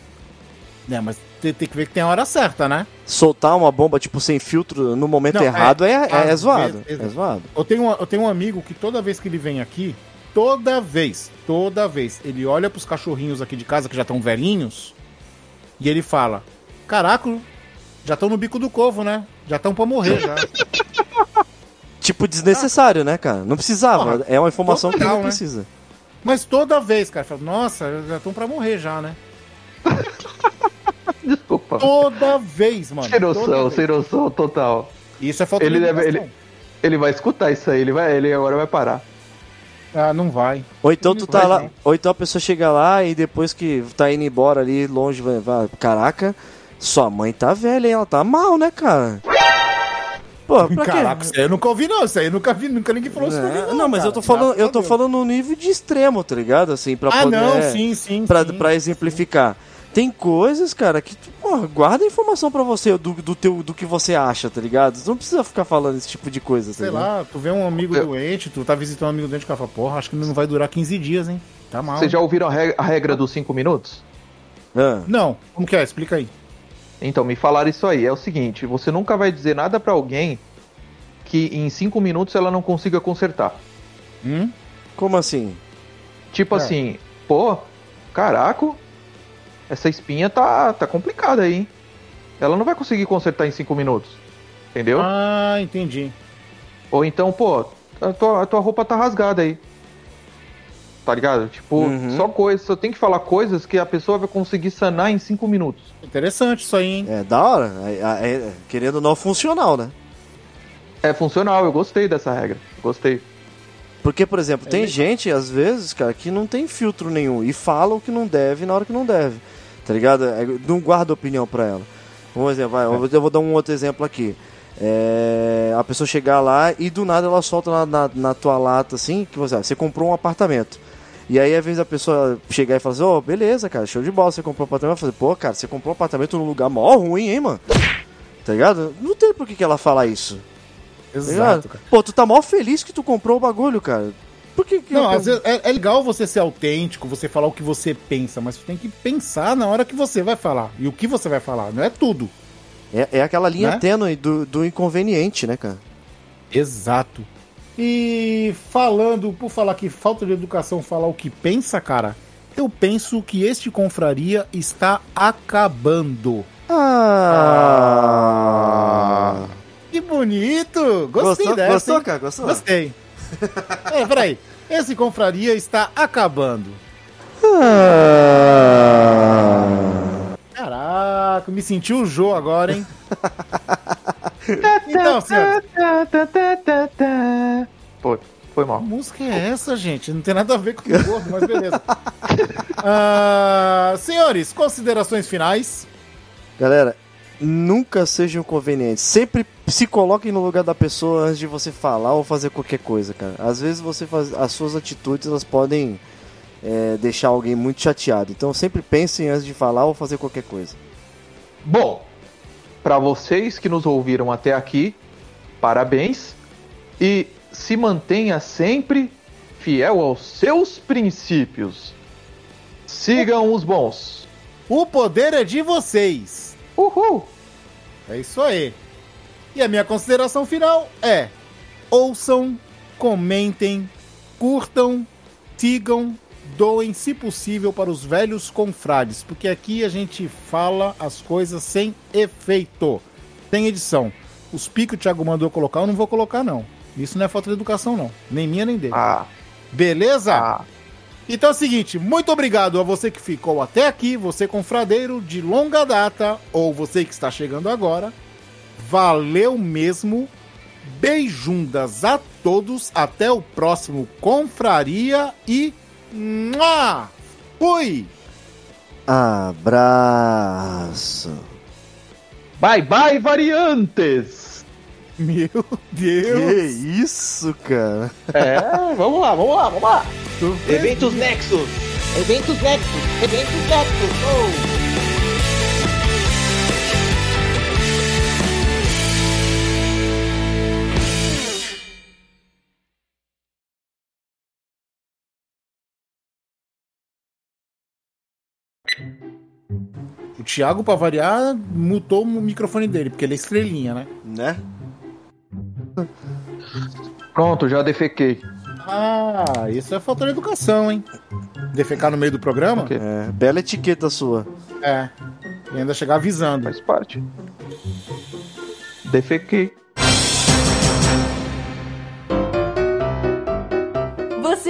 É, 0.91 0.99
mas 0.99 1.17
tem, 1.39 1.53
tem 1.53 1.67
que 1.67 1.75
ver 1.75 1.87
que 1.87 1.93
tem 1.93 2.03
a 2.03 2.07
hora 2.07 2.25
certa, 2.25 2.67
né? 2.69 2.85
Soltar 3.05 3.55
uma 3.57 3.71
bomba, 3.71 3.99
tipo, 3.99 4.19
sem 4.19 4.39
filtro 4.39 4.95
no 4.95 5.07
momento 5.07 5.35
Não, 5.35 5.43
errado 5.43 5.83
é, 5.85 6.07
é, 6.11 6.29
é 6.29 6.35
zoado. 6.35 6.81
vezes- 6.85 7.03
É 7.03 7.07
zoado. 7.09 7.43
Eu 7.55 7.63
tenho, 7.65 7.83
um, 7.83 7.91
eu 7.91 8.05
tenho 8.05 8.21
um 8.23 8.27
amigo 8.29 8.61
que 8.61 8.73
toda 8.73 9.01
vez 9.01 9.19
que 9.19 9.27
ele 9.27 9.37
vem 9.37 9.61
aqui, 9.61 9.95
toda 10.33 10.79
vez, 10.79 11.31
toda 11.47 11.87
vez, 11.87 12.21
ele 12.23 12.45
olha 12.45 12.69
pros 12.69 12.85
cachorrinhos 12.85 13.41
aqui 13.41 13.55
de 13.55 13.65
casa 13.65 13.87
que 13.89 13.95
já 13.95 14.03
estão 14.03 14.21
velhinhos 14.21 14.93
e 15.79 15.89
ele 15.89 16.01
fala: 16.01 16.43
Caraca, 16.87 17.37
já 18.05 18.13
estão 18.13 18.29
no 18.29 18.37
bico 18.37 18.59
do 18.59 18.69
covo, 18.69 19.03
né? 19.03 19.25
Já 19.47 19.55
estão 19.55 19.73
pra 19.73 19.85
morrer 19.85 20.19
já. 20.19 20.35
Tipo, 22.01 22.27
desnecessário, 22.27 23.03
né, 23.03 23.17
cara? 23.17 23.43
Não 23.43 23.55
precisava. 23.55 24.03
Porra, 24.17 24.25
é 24.27 24.39
uma 24.39 24.49
informação 24.49 24.89
que 24.89 24.97
total, 24.97 25.11
não 25.15 25.17
né? 25.23 25.27
precisa. 25.27 25.65
Mas 26.23 26.43
toda 26.43 26.79
vez, 26.79 27.09
cara, 27.09 27.23
fala: 27.25 27.41
Nossa, 27.41 28.03
já 28.07 28.17
estão 28.17 28.33
pra 28.33 28.47
morrer 28.47 28.79
já, 28.79 29.01
né? 29.01 29.15
Toda 31.77 32.37
vez, 32.39 32.91
mano. 32.91 33.07
Sem 33.09 33.19
noção, 33.19 33.69
sem 33.71 33.87
noção 33.87 34.29
total. 34.31 34.91
Isso 35.21 35.43
é 35.43 35.45
falta 35.45 35.65
Ele 35.65 35.79
de 35.79 35.85
deve- 35.85 36.01
educação. 36.07 36.29
Ele 36.81 36.97
vai 36.97 37.11
escutar 37.11 37.51
isso 37.51 37.69
aí, 37.69 37.81
ele 37.81 37.91
vai, 37.91 38.15
ele 38.15 38.31
agora 38.33 38.55
vai 38.55 38.65
parar. 38.67 39.01
Ah, 39.93 40.13
não 40.13 40.29
vai. 40.31 40.63
Ou 40.81 40.91
então 40.93 41.13
Não 41.13 41.19
tu 41.19 41.27
tá 41.27 41.39
vai, 41.39 41.47
lá, 41.47 41.59
não. 41.63 41.69
ou 41.83 41.93
então 41.95 42.11
a 42.11 42.15
pessoa 42.15 42.39
chega 42.39 42.71
lá 42.71 43.03
e 43.03 43.13
depois 43.15 43.51
que 43.53 43.83
tá 43.97 44.11
indo 44.11 44.23
embora 44.23 44.61
ali 44.61 44.87
longe, 44.87 45.21
vai, 45.21 45.39
vai, 45.39 45.67
caraca, 45.79 46.35
sua 46.77 47.09
mãe 47.09 47.33
tá 47.33 47.53
velha, 47.53 47.87
hein? 47.87 47.93
Ela 47.93 48.05
tá 48.05 48.23
mal, 48.23 48.57
né, 48.57 48.71
cara? 48.71 49.19
Pô, 50.47 50.65
pra 50.67 50.85
quê? 50.85 50.91
Caraca, 50.91 51.23
isso 51.23 51.33
aí 51.35 51.41
eu 51.43 51.49
nunca 51.49 51.67
ouvi, 51.67 51.87
não. 51.87 52.03
Isso 52.05 52.17
aí 52.17 52.25
eu 52.25 52.31
nunca 52.31 52.53
vi, 52.53 52.69
nunca 52.69 52.91
ninguém 52.93 53.11
falou 53.11 53.29
isso 53.29 53.37
É, 53.37 53.67
não. 53.67 53.75
não, 53.75 53.87
mas 53.87 53.99
eu 54.03 54.11
cara. 54.11 54.13
tô 54.13 54.21
falando, 54.21 54.55
eu 54.57 54.69
tô 54.69 54.81
falando 54.81 55.11
no 55.11 55.25
nível 55.25 55.55
de 55.55 55.69
extremo, 55.69 56.23
tá 56.23 56.33
ligado? 56.35 56.71
Assim, 56.71 56.95
pra 56.97 57.09
Ah, 57.09 57.23
poder 57.23 57.35
não, 57.39 57.61
sim, 57.71 57.93
sim. 57.93 58.25
pra, 58.25 58.43
sim. 58.45 58.53
pra 58.57 58.73
exemplificar. 58.73 59.55
Tem 59.93 60.09
coisas, 60.11 60.73
cara, 60.73 61.01
que 61.01 61.15
tu, 61.15 61.29
porra, 61.49 61.67
guarda 61.67 62.03
a 62.03 62.07
informação 62.07 62.51
pra 62.51 62.63
você 62.63 62.97
do, 62.97 63.13
do, 63.13 63.35
teu, 63.35 63.63
do 63.63 63.73
que 63.73 63.85
você 63.85 64.15
acha, 64.15 64.49
tá 64.49 64.61
ligado? 64.61 65.01
Tu 65.01 65.07
não 65.09 65.17
precisa 65.17 65.43
ficar 65.43 65.65
falando 65.65 65.97
esse 65.97 66.07
tipo 66.07 66.29
de 66.29 66.39
coisa, 66.39 66.71
tá 66.71 66.77
Sei 66.77 66.85
ligado? 66.87 67.01
lá, 67.01 67.25
tu 67.31 67.39
vê 67.39 67.51
um 67.51 67.67
amigo 67.67 67.95
Eu- 67.95 68.05
doente, 68.07 68.49
tu 68.49 68.63
tá 68.63 68.75
visitando 68.75 69.07
um 69.07 69.11
amigo 69.11 69.27
doente, 69.27 69.45
cara 69.45 69.57
fala, 69.57 69.69
porra, 69.69 69.97
acho 69.97 70.09
que 70.09 70.15
não 70.15 70.33
vai 70.33 70.45
durar 70.47 70.67
15 70.67 70.97
dias, 70.97 71.27
hein? 71.29 71.41
Tá 71.71 71.81
mal. 71.81 71.97
Vocês 71.97 72.11
já 72.11 72.19
ouviram 72.19 72.47
a 72.47 72.51
regra, 72.51 72.75
a 72.77 72.83
regra 72.83 73.15
dos 73.15 73.31
5 73.31 73.53
minutos? 73.53 74.03
Ah, 74.75 75.01
Não, 75.07 75.37
como 75.53 75.67
que 75.67 75.75
é? 75.75 75.83
Explica 75.83 76.15
aí. 76.17 76.27
Então, 77.01 77.23
me 77.23 77.35
falaram 77.35 77.69
isso 77.69 77.87
aí. 77.87 78.05
É 78.05 78.11
o 78.11 78.15
seguinte: 78.17 78.65
você 78.65 78.91
nunca 78.91 79.15
vai 79.17 79.31
dizer 79.31 79.55
nada 79.55 79.79
pra 79.79 79.93
alguém 79.93 80.37
que 81.25 81.45
em 81.53 81.69
5 81.69 81.99
minutos 82.01 82.35
ela 82.35 82.51
não 82.51 82.61
consiga 82.61 82.99
consertar. 82.99 83.55
Hum? 84.25 84.49
como 84.97 85.15
assim? 85.15 85.55
Tipo 86.33 86.55
É. 86.55 86.57
assim, 86.57 86.97
pô, 87.27 87.57
caraca, 88.13 88.71
essa 89.69 89.87
espinha 89.89 90.29
tá, 90.29 90.73
tá 90.73 90.87
complicada 90.87 91.43
aí, 91.43 91.53
hein? 91.53 91.67
Ela 92.39 92.55
não 92.57 92.65
vai 92.65 92.75
conseguir 92.75 93.05
consertar 93.05 93.47
em 93.47 93.51
5 93.51 93.75
minutos. 93.75 94.09
Entendeu? 94.71 94.99
Ah, 95.01 95.57
entendi. 95.61 96.11
Ou 96.91 97.03
então, 97.03 97.31
pô, 97.31 97.65
a 98.01 98.13
tua, 98.13 98.43
a 98.43 98.45
tua 98.45 98.59
roupa 98.59 98.85
tá 98.85 98.95
rasgada 98.95 99.41
aí. 99.41 99.57
Tá 101.05 101.15
ligado? 101.15 101.47
Tipo, 101.47 101.77
Uhum. 101.77 102.15
só 102.15 102.27
coisas, 102.27 102.65
só 102.65 102.75
tem 102.75 102.91
que 102.91 102.97
falar 102.97 103.19
coisas 103.19 103.65
que 103.65 103.77
a 103.79 103.85
pessoa 103.85 104.17
vai 104.17 104.27
conseguir 104.27 104.69
sanar 104.71 105.11
em 105.11 105.17
5 105.17 105.47
minutos. 105.47 105.81
Interessante 106.03 106.59
isso 106.63 106.75
aí, 106.75 106.85
hein? 106.85 107.05
É 107.09 107.23
da 107.23 107.43
hora. 107.43 107.71
É, 107.85 107.91
é- 107.91 108.33
é- 108.35 108.51
querendo 108.69 108.95
ou 108.95 109.01
não, 109.01 109.15
funcional, 109.15 109.75
né? 109.75 109.89
É 111.01 111.13
funcional, 111.13 111.65
eu 111.65 111.71
gostei 111.71 112.07
dessa 112.07 112.31
regra. 112.33 112.57
Gostei. 112.83 113.21
Porque, 114.03 114.25
por 114.25 114.37
exemplo, 114.39 114.67
É 114.67 114.69
tem 114.69 114.81
legal. 114.81 114.93
gente, 114.93 115.31
às 115.31 115.49
vezes, 115.49 115.93
cara, 115.93 116.13
que 116.13 116.29
não 116.29 116.45
tem 116.45 116.67
filtro 116.67 117.09
nenhum 117.09 117.43
e 117.43 117.51
fala 117.53 117.95
o 117.95 118.01
que 118.01 118.11
não 118.11 118.27
deve 118.27 118.65
na 118.65 118.73
hora 118.73 118.85
que 118.85 118.93
não 118.93 119.05
deve. 119.05 119.37
Tá 119.89 119.93
ligado? 119.95 120.23
É, 120.23 120.45
Não 120.67 120.79
guarda 120.79 121.13
opinião 121.13 121.47
pra 121.47 121.65
ela. 121.65 121.81
Um 122.35 122.47
exemplo, 122.47 122.73
vai, 122.73 122.85
eu 122.85 122.95
vou- 122.99 123.09
eu 123.11 123.21
vou 123.21 123.29
dar 123.31 123.39
um 123.39 123.53
outro 123.53 123.73
exemplo 123.73 124.05
aqui. 124.05 124.35
É, 124.79 125.73
a 125.75 125.83
pessoa 125.83 126.05
chegar 126.05 126.39
lá 126.41 126.71
e 126.77 126.91
do 126.91 127.03
nada 127.03 127.25
ela 127.25 127.41
solta 127.41 127.71
na, 127.71 127.85
na, 127.87 128.11
na 128.13 128.33
tua 128.35 128.55
lata 128.59 128.95
assim, 128.95 129.25
que 129.29 129.39
você, 129.39 129.57
você 129.57 129.75
comprou 129.75 130.09
um 130.09 130.13
apartamento. 130.13 130.79
E 131.27 131.39
aí, 131.39 131.55
às 131.55 131.65
vezes, 131.65 131.79
a 131.79 131.85
pessoa 131.85 132.37
chegar 132.51 132.75
e 132.75 132.79
falar 132.79 132.93
assim, 132.93 133.01
ô, 133.03 133.19
beleza, 133.19 133.67
cara, 133.67 133.87
show 133.87 134.03
de 134.03 134.11
bola, 134.11 134.31
você 134.31 134.43
comprou 134.43 134.65
um 134.65 134.67
apartamento. 134.67 134.95
Vai 134.95 135.01
fazer, 135.01 135.11
pô, 135.13 135.35
cara, 135.35 135.55
você 135.55 135.65
comprou 135.67 135.91
um 135.91 135.93
apartamento 135.95 136.37
num 136.37 136.45
lugar 136.45 136.69
mó 136.69 136.95
ruim, 136.95 137.27
hein, 137.29 137.39
mano? 137.39 137.59
Tá 138.45 138.53
ligado? 138.53 138.93
Não 139.01 139.15
tem 139.15 139.33
por 139.33 139.47
que, 139.47 139.55
que 139.55 139.63
ela 139.63 139.77
fala 139.79 140.05
isso. 140.05 140.39
Tá? 141.11 141.17
Exato, 141.17 141.67
cara. 141.67 141.83
Pô, 141.89 142.03
tu 142.03 142.13
tá 142.13 142.27
mó 142.27 142.39
feliz 142.43 142.83
que 142.83 142.93
tu 142.93 143.01
comprou 143.01 143.37
o 143.37 143.39
bagulho, 143.39 143.81
cara. 143.81 144.11
Por 144.59 144.65
que 144.65 144.81
que... 144.81 144.93
Não, 144.93 145.09
às 145.09 145.23
vezes 145.25 145.39
é, 145.45 145.61
é 145.69 145.71
legal 145.71 146.03
você 146.03 146.27
ser 146.27 146.39
autêntico, 146.39 147.07
você 147.07 147.29
falar 147.29 147.47
o 147.47 147.51
que 147.53 147.63
você 147.63 147.93
pensa, 147.93 148.41
mas 148.41 148.55
você 148.55 148.63
tem 148.65 148.75
que 148.75 148.89
pensar 148.89 149.55
na 149.55 149.65
hora 149.65 149.85
que 149.85 149.95
você 149.95 150.21
vai 150.21 150.35
falar. 150.35 150.69
E 150.77 150.85
o 150.85 150.91
que 150.91 151.07
você 151.07 151.29
vai 151.29 151.39
falar, 151.39 151.71
não 151.71 151.81
é 151.81 151.89
tudo. 151.89 152.29
É, 152.93 153.07
é 153.13 153.21
aquela 153.21 153.47
linha 153.47 153.69
Né? 153.69 153.77
tênue 153.79 154.17
do, 154.17 154.45
do 154.45 154.65
inconveniente, 154.65 155.47
né, 155.47 155.55
cara? 155.55 155.77
Exato. 156.51 157.25
E 157.77 158.53
falando, 158.69 159.31
por 159.31 159.49
falar 159.49 159.75
que 159.75 159.87
falta 159.87 160.25
de 160.25 160.33
educação 160.33 160.83
falar 160.83 161.07
o 161.07 161.13
que 161.13 161.29
pensa, 161.29 161.79
cara, 161.79 162.13
eu 162.57 162.67
penso 162.67 163.21
que 163.21 163.43
este 163.45 163.71
confraria 163.71 164.45
está 164.51 164.99
acabando. 165.15 166.43
Ah! 168.09 169.45
Que 169.89 170.01
bonito! 170.01 171.07
Gostei 171.13 171.45
gostou, 171.45 171.55
dessa. 171.55 171.71
gostou, 171.73 171.95
hein? 171.95 172.03
cara? 172.03 172.19
Gostou? 172.19 172.45
Gostei. 172.47 172.93
é, 173.91 174.05
peraí. 174.05 174.37
Esse 174.69 174.95
confraria 174.95 175.55
está 175.55 175.89
acabando. 175.95 176.71
Caraca, 180.53 181.51
me 181.51 181.61
senti 181.61 181.93
o 181.93 182.05
Jô 182.05 182.35
agora, 182.35 182.73
hein? 182.73 182.85
então, 184.87 185.21
senhores, 185.21 185.65
Pô, 188.01 188.17
foi 188.53 188.63
que 188.63 188.69
mal. 188.69 188.81
música 188.81 189.23
é 189.23 189.49
essa, 189.49 189.75
gente? 189.75 190.11
Não 190.11 190.21
tem 190.21 190.33
nada 190.33 190.53
a 190.53 190.57
ver 190.57 190.75
com 190.75 190.89
o 190.89 191.03
gordo, 191.03 191.29
mas 191.31 191.43
beleza. 191.45 191.81
Ah, 192.81 193.95
senhores, 193.97 194.53
considerações 194.53 195.27
finais. 195.27 195.85
Galera, 196.57 196.95
nunca 197.39 198.05
sejam 198.05 198.41
inconvenientes. 198.41 199.03
Sempre 199.03 199.45
se 199.67 199.87
coloquem 199.87 200.31
no 200.31 200.43
lugar 200.43 200.63
da 200.63 200.75
pessoa 200.75 201.25
antes 201.25 201.39
de 201.39 201.47
você 201.47 201.71
falar 201.71 202.13
ou 202.13 202.23
fazer 202.23 202.49
qualquer 202.49 202.79
coisa, 202.79 203.13
cara. 203.13 203.35
Às 203.39 203.61
vezes 203.61 203.79
você 203.79 204.05
faz, 204.05 204.33
as 204.33 204.51
suas 204.51 204.75
atitudes 204.75 205.27
elas 205.27 205.43
podem 205.43 205.99
é, 206.63 206.97
deixar 206.97 207.29
alguém 207.29 207.55
muito 207.55 207.81
chateado. 207.81 208.31
Então 208.31 208.53
sempre 208.53 208.81
pensem 208.81 209.29
antes 209.29 209.45
de 209.45 209.53
falar 209.53 209.85
ou 209.85 209.93
fazer 209.93 210.17
qualquer 210.17 210.43
coisa. 210.43 210.75
Bom, 211.63 212.05
pra 212.83 212.99
vocês 212.99 213.59
que 213.59 213.69
nos 213.69 213.85
ouviram 213.85 214.31
até 214.31 214.53
aqui, 214.53 214.95
parabéns 215.61 216.33
e 216.99 217.27
se 217.51 217.75
mantenha 217.77 218.39
sempre 218.39 219.11
fiel 219.59 219.99
aos 219.99 220.21
seus 220.21 220.79
princípios. 220.79 221.93
Sigam 222.85 223.53
os 223.53 223.63
bons. 223.63 224.27
O 224.67 224.85
poder 224.85 225.33
é 225.33 225.43
de 225.43 225.61
vocês. 225.61 226.48
Uhul! 226.79 227.25
É 228.09 228.17
isso 228.17 228.41
aí. 228.41 228.73
E 229.53 229.61
a 229.61 229.67
minha 229.67 229.83
consideração 229.83 230.45
final 230.45 230.89
é: 231.01 231.27
ouçam, 231.91 232.57
comentem, 232.97 233.89
curtam, 234.37 235.05
sigam 235.57 236.17
doem, 236.57 236.93
se 236.93 237.13
possível, 237.13 237.71
para 237.71 237.89
os 237.89 238.03
velhos 238.03 238.49
confrades, 238.49 239.23
porque 239.23 239.47
aqui 239.47 239.83
a 239.83 239.89
gente 239.89 240.27
fala 240.27 240.95
as 240.99 241.21
coisas 241.21 241.61
sem 241.63 241.93
efeito, 242.13 243.01
sem 243.51 243.67
edição. 243.67 244.11
Os 244.51 244.67
picos 244.67 244.91
que 244.91 244.95
o 244.95 244.97
Thiago 244.97 245.23
mandou 245.23 245.49
colocar, 245.49 245.81
eu 245.81 245.87
não 245.87 245.93
vou 245.93 246.07
colocar, 246.07 246.43
não. 246.43 246.65
Isso 246.97 247.17
não 247.17 247.25
é 247.25 247.29
falta 247.29 247.49
de 247.49 247.55
educação, 247.55 247.95
não. 247.95 248.11
Nem 248.31 248.47
minha, 248.47 248.65
nem 248.65 248.77
dele. 248.77 248.93
Ah, 248.95 249.25
Beleza? 249.71 250.33
ah. 250.33 250.65
Então 251.31 251.49
é 251.49 251.51
o 251.51 251.55
seguinte, 251.55 251.99
muito 251.99 252.31
obrigado 252.31 252.79
a 252.79 252.83
você 252.83 253.11
que 253.11 253.21
ficou 253.21 253.61
até 253.61 253.85
aqui, 253.85 254.17
você 254.17 254.47
confradeiro 254.47 255.21
de 255.21 255.41
longa 255.41 255.85
data, 255.85 256.39
ou 256.51 256.73
você 256.73 257.05
que 257.05 257.13
está 257.13 257.29
chegando 257.29 257.69
agora. 257.69 258.11
Valeu 258.89 259.55
mesmo. 259.55 260.27
Beijundas 260.99 262.03
a 262.03 262.19
todos. 262.41 262.91
Até 262.95 263.31
o 263.31 263.43
próximo 263.43 264.07
Confraria 264.19 265.31
e. 265.47 265.71
Mua! 266.11 267.11
Fui! 267.59 268.07
Abraço. 269.05 270.09
Bye 272.59 272.81
bye, 272.81 273.19
variantes! 273.19 274.48
Meu 275.21 275.49
Que 275.95 276.21
Deus! 276.21 276.73
isso, 276.75 277.53
cara? 277.65 278.09
É, 278.33 278.95
vamos 278.95 279.19
lá, 279.21 279.35
vamos 279.35 279.55
lá, 279.55 279.63
vamos 279.69 279.83
lá! 279.83 280.05
Tô 280.39 280.55
Eventos 280.71 281.13
Nexus! 281.13 281.67
Eventos 282.17 282.61
Nexus! 282.61 283.03
Eventos 283.21 283.67
Nexus! 283.67 284.09
Oh! 284.25 284.79
O 300.39 300.43
Thiago, 300.43 300.83
pra 300.83 300.95
variar, 300.95 301.55
mutou 301.55 302.23
o 302.23 302.25
microfone 302.25 302.87
dele, 302.87 303.09
porque 303.09 303.25
ele 303.25 303.33
é 303.33 303.35
estrelinha, 303.35 303.93
né? 303.93 304.07
Né? 304.23 304.57
Pronto, 307.33 307.69
já 307.69 307.81
defequei. 307.81 308.41
Ah, 308.87 309.69
isso 309.69 309.93
é 309.93 309.99
falta 309.99 310.25
de 310.25 310.31
educação, 310.31 310.91
hein? 310.91 311.03
Defecar 311.73 312.09
no 312.09 312.17
meio 312.17 312.31
do 312.31 312.39
programa? 312.39 312.85
É, 312.89 313.31
bela 313.31 313.59
etiqueta 313.59 314.09
sua. 314.09 314.47
É. 314.81 315.09
E 315.73 315.77
ainda 315.77 315.93
chegar 315.93 316.15
avisando. 316.15 316.63
Faz 316.63 316.81
parte. 316.81 317.23
Defequei. 319.11 319.73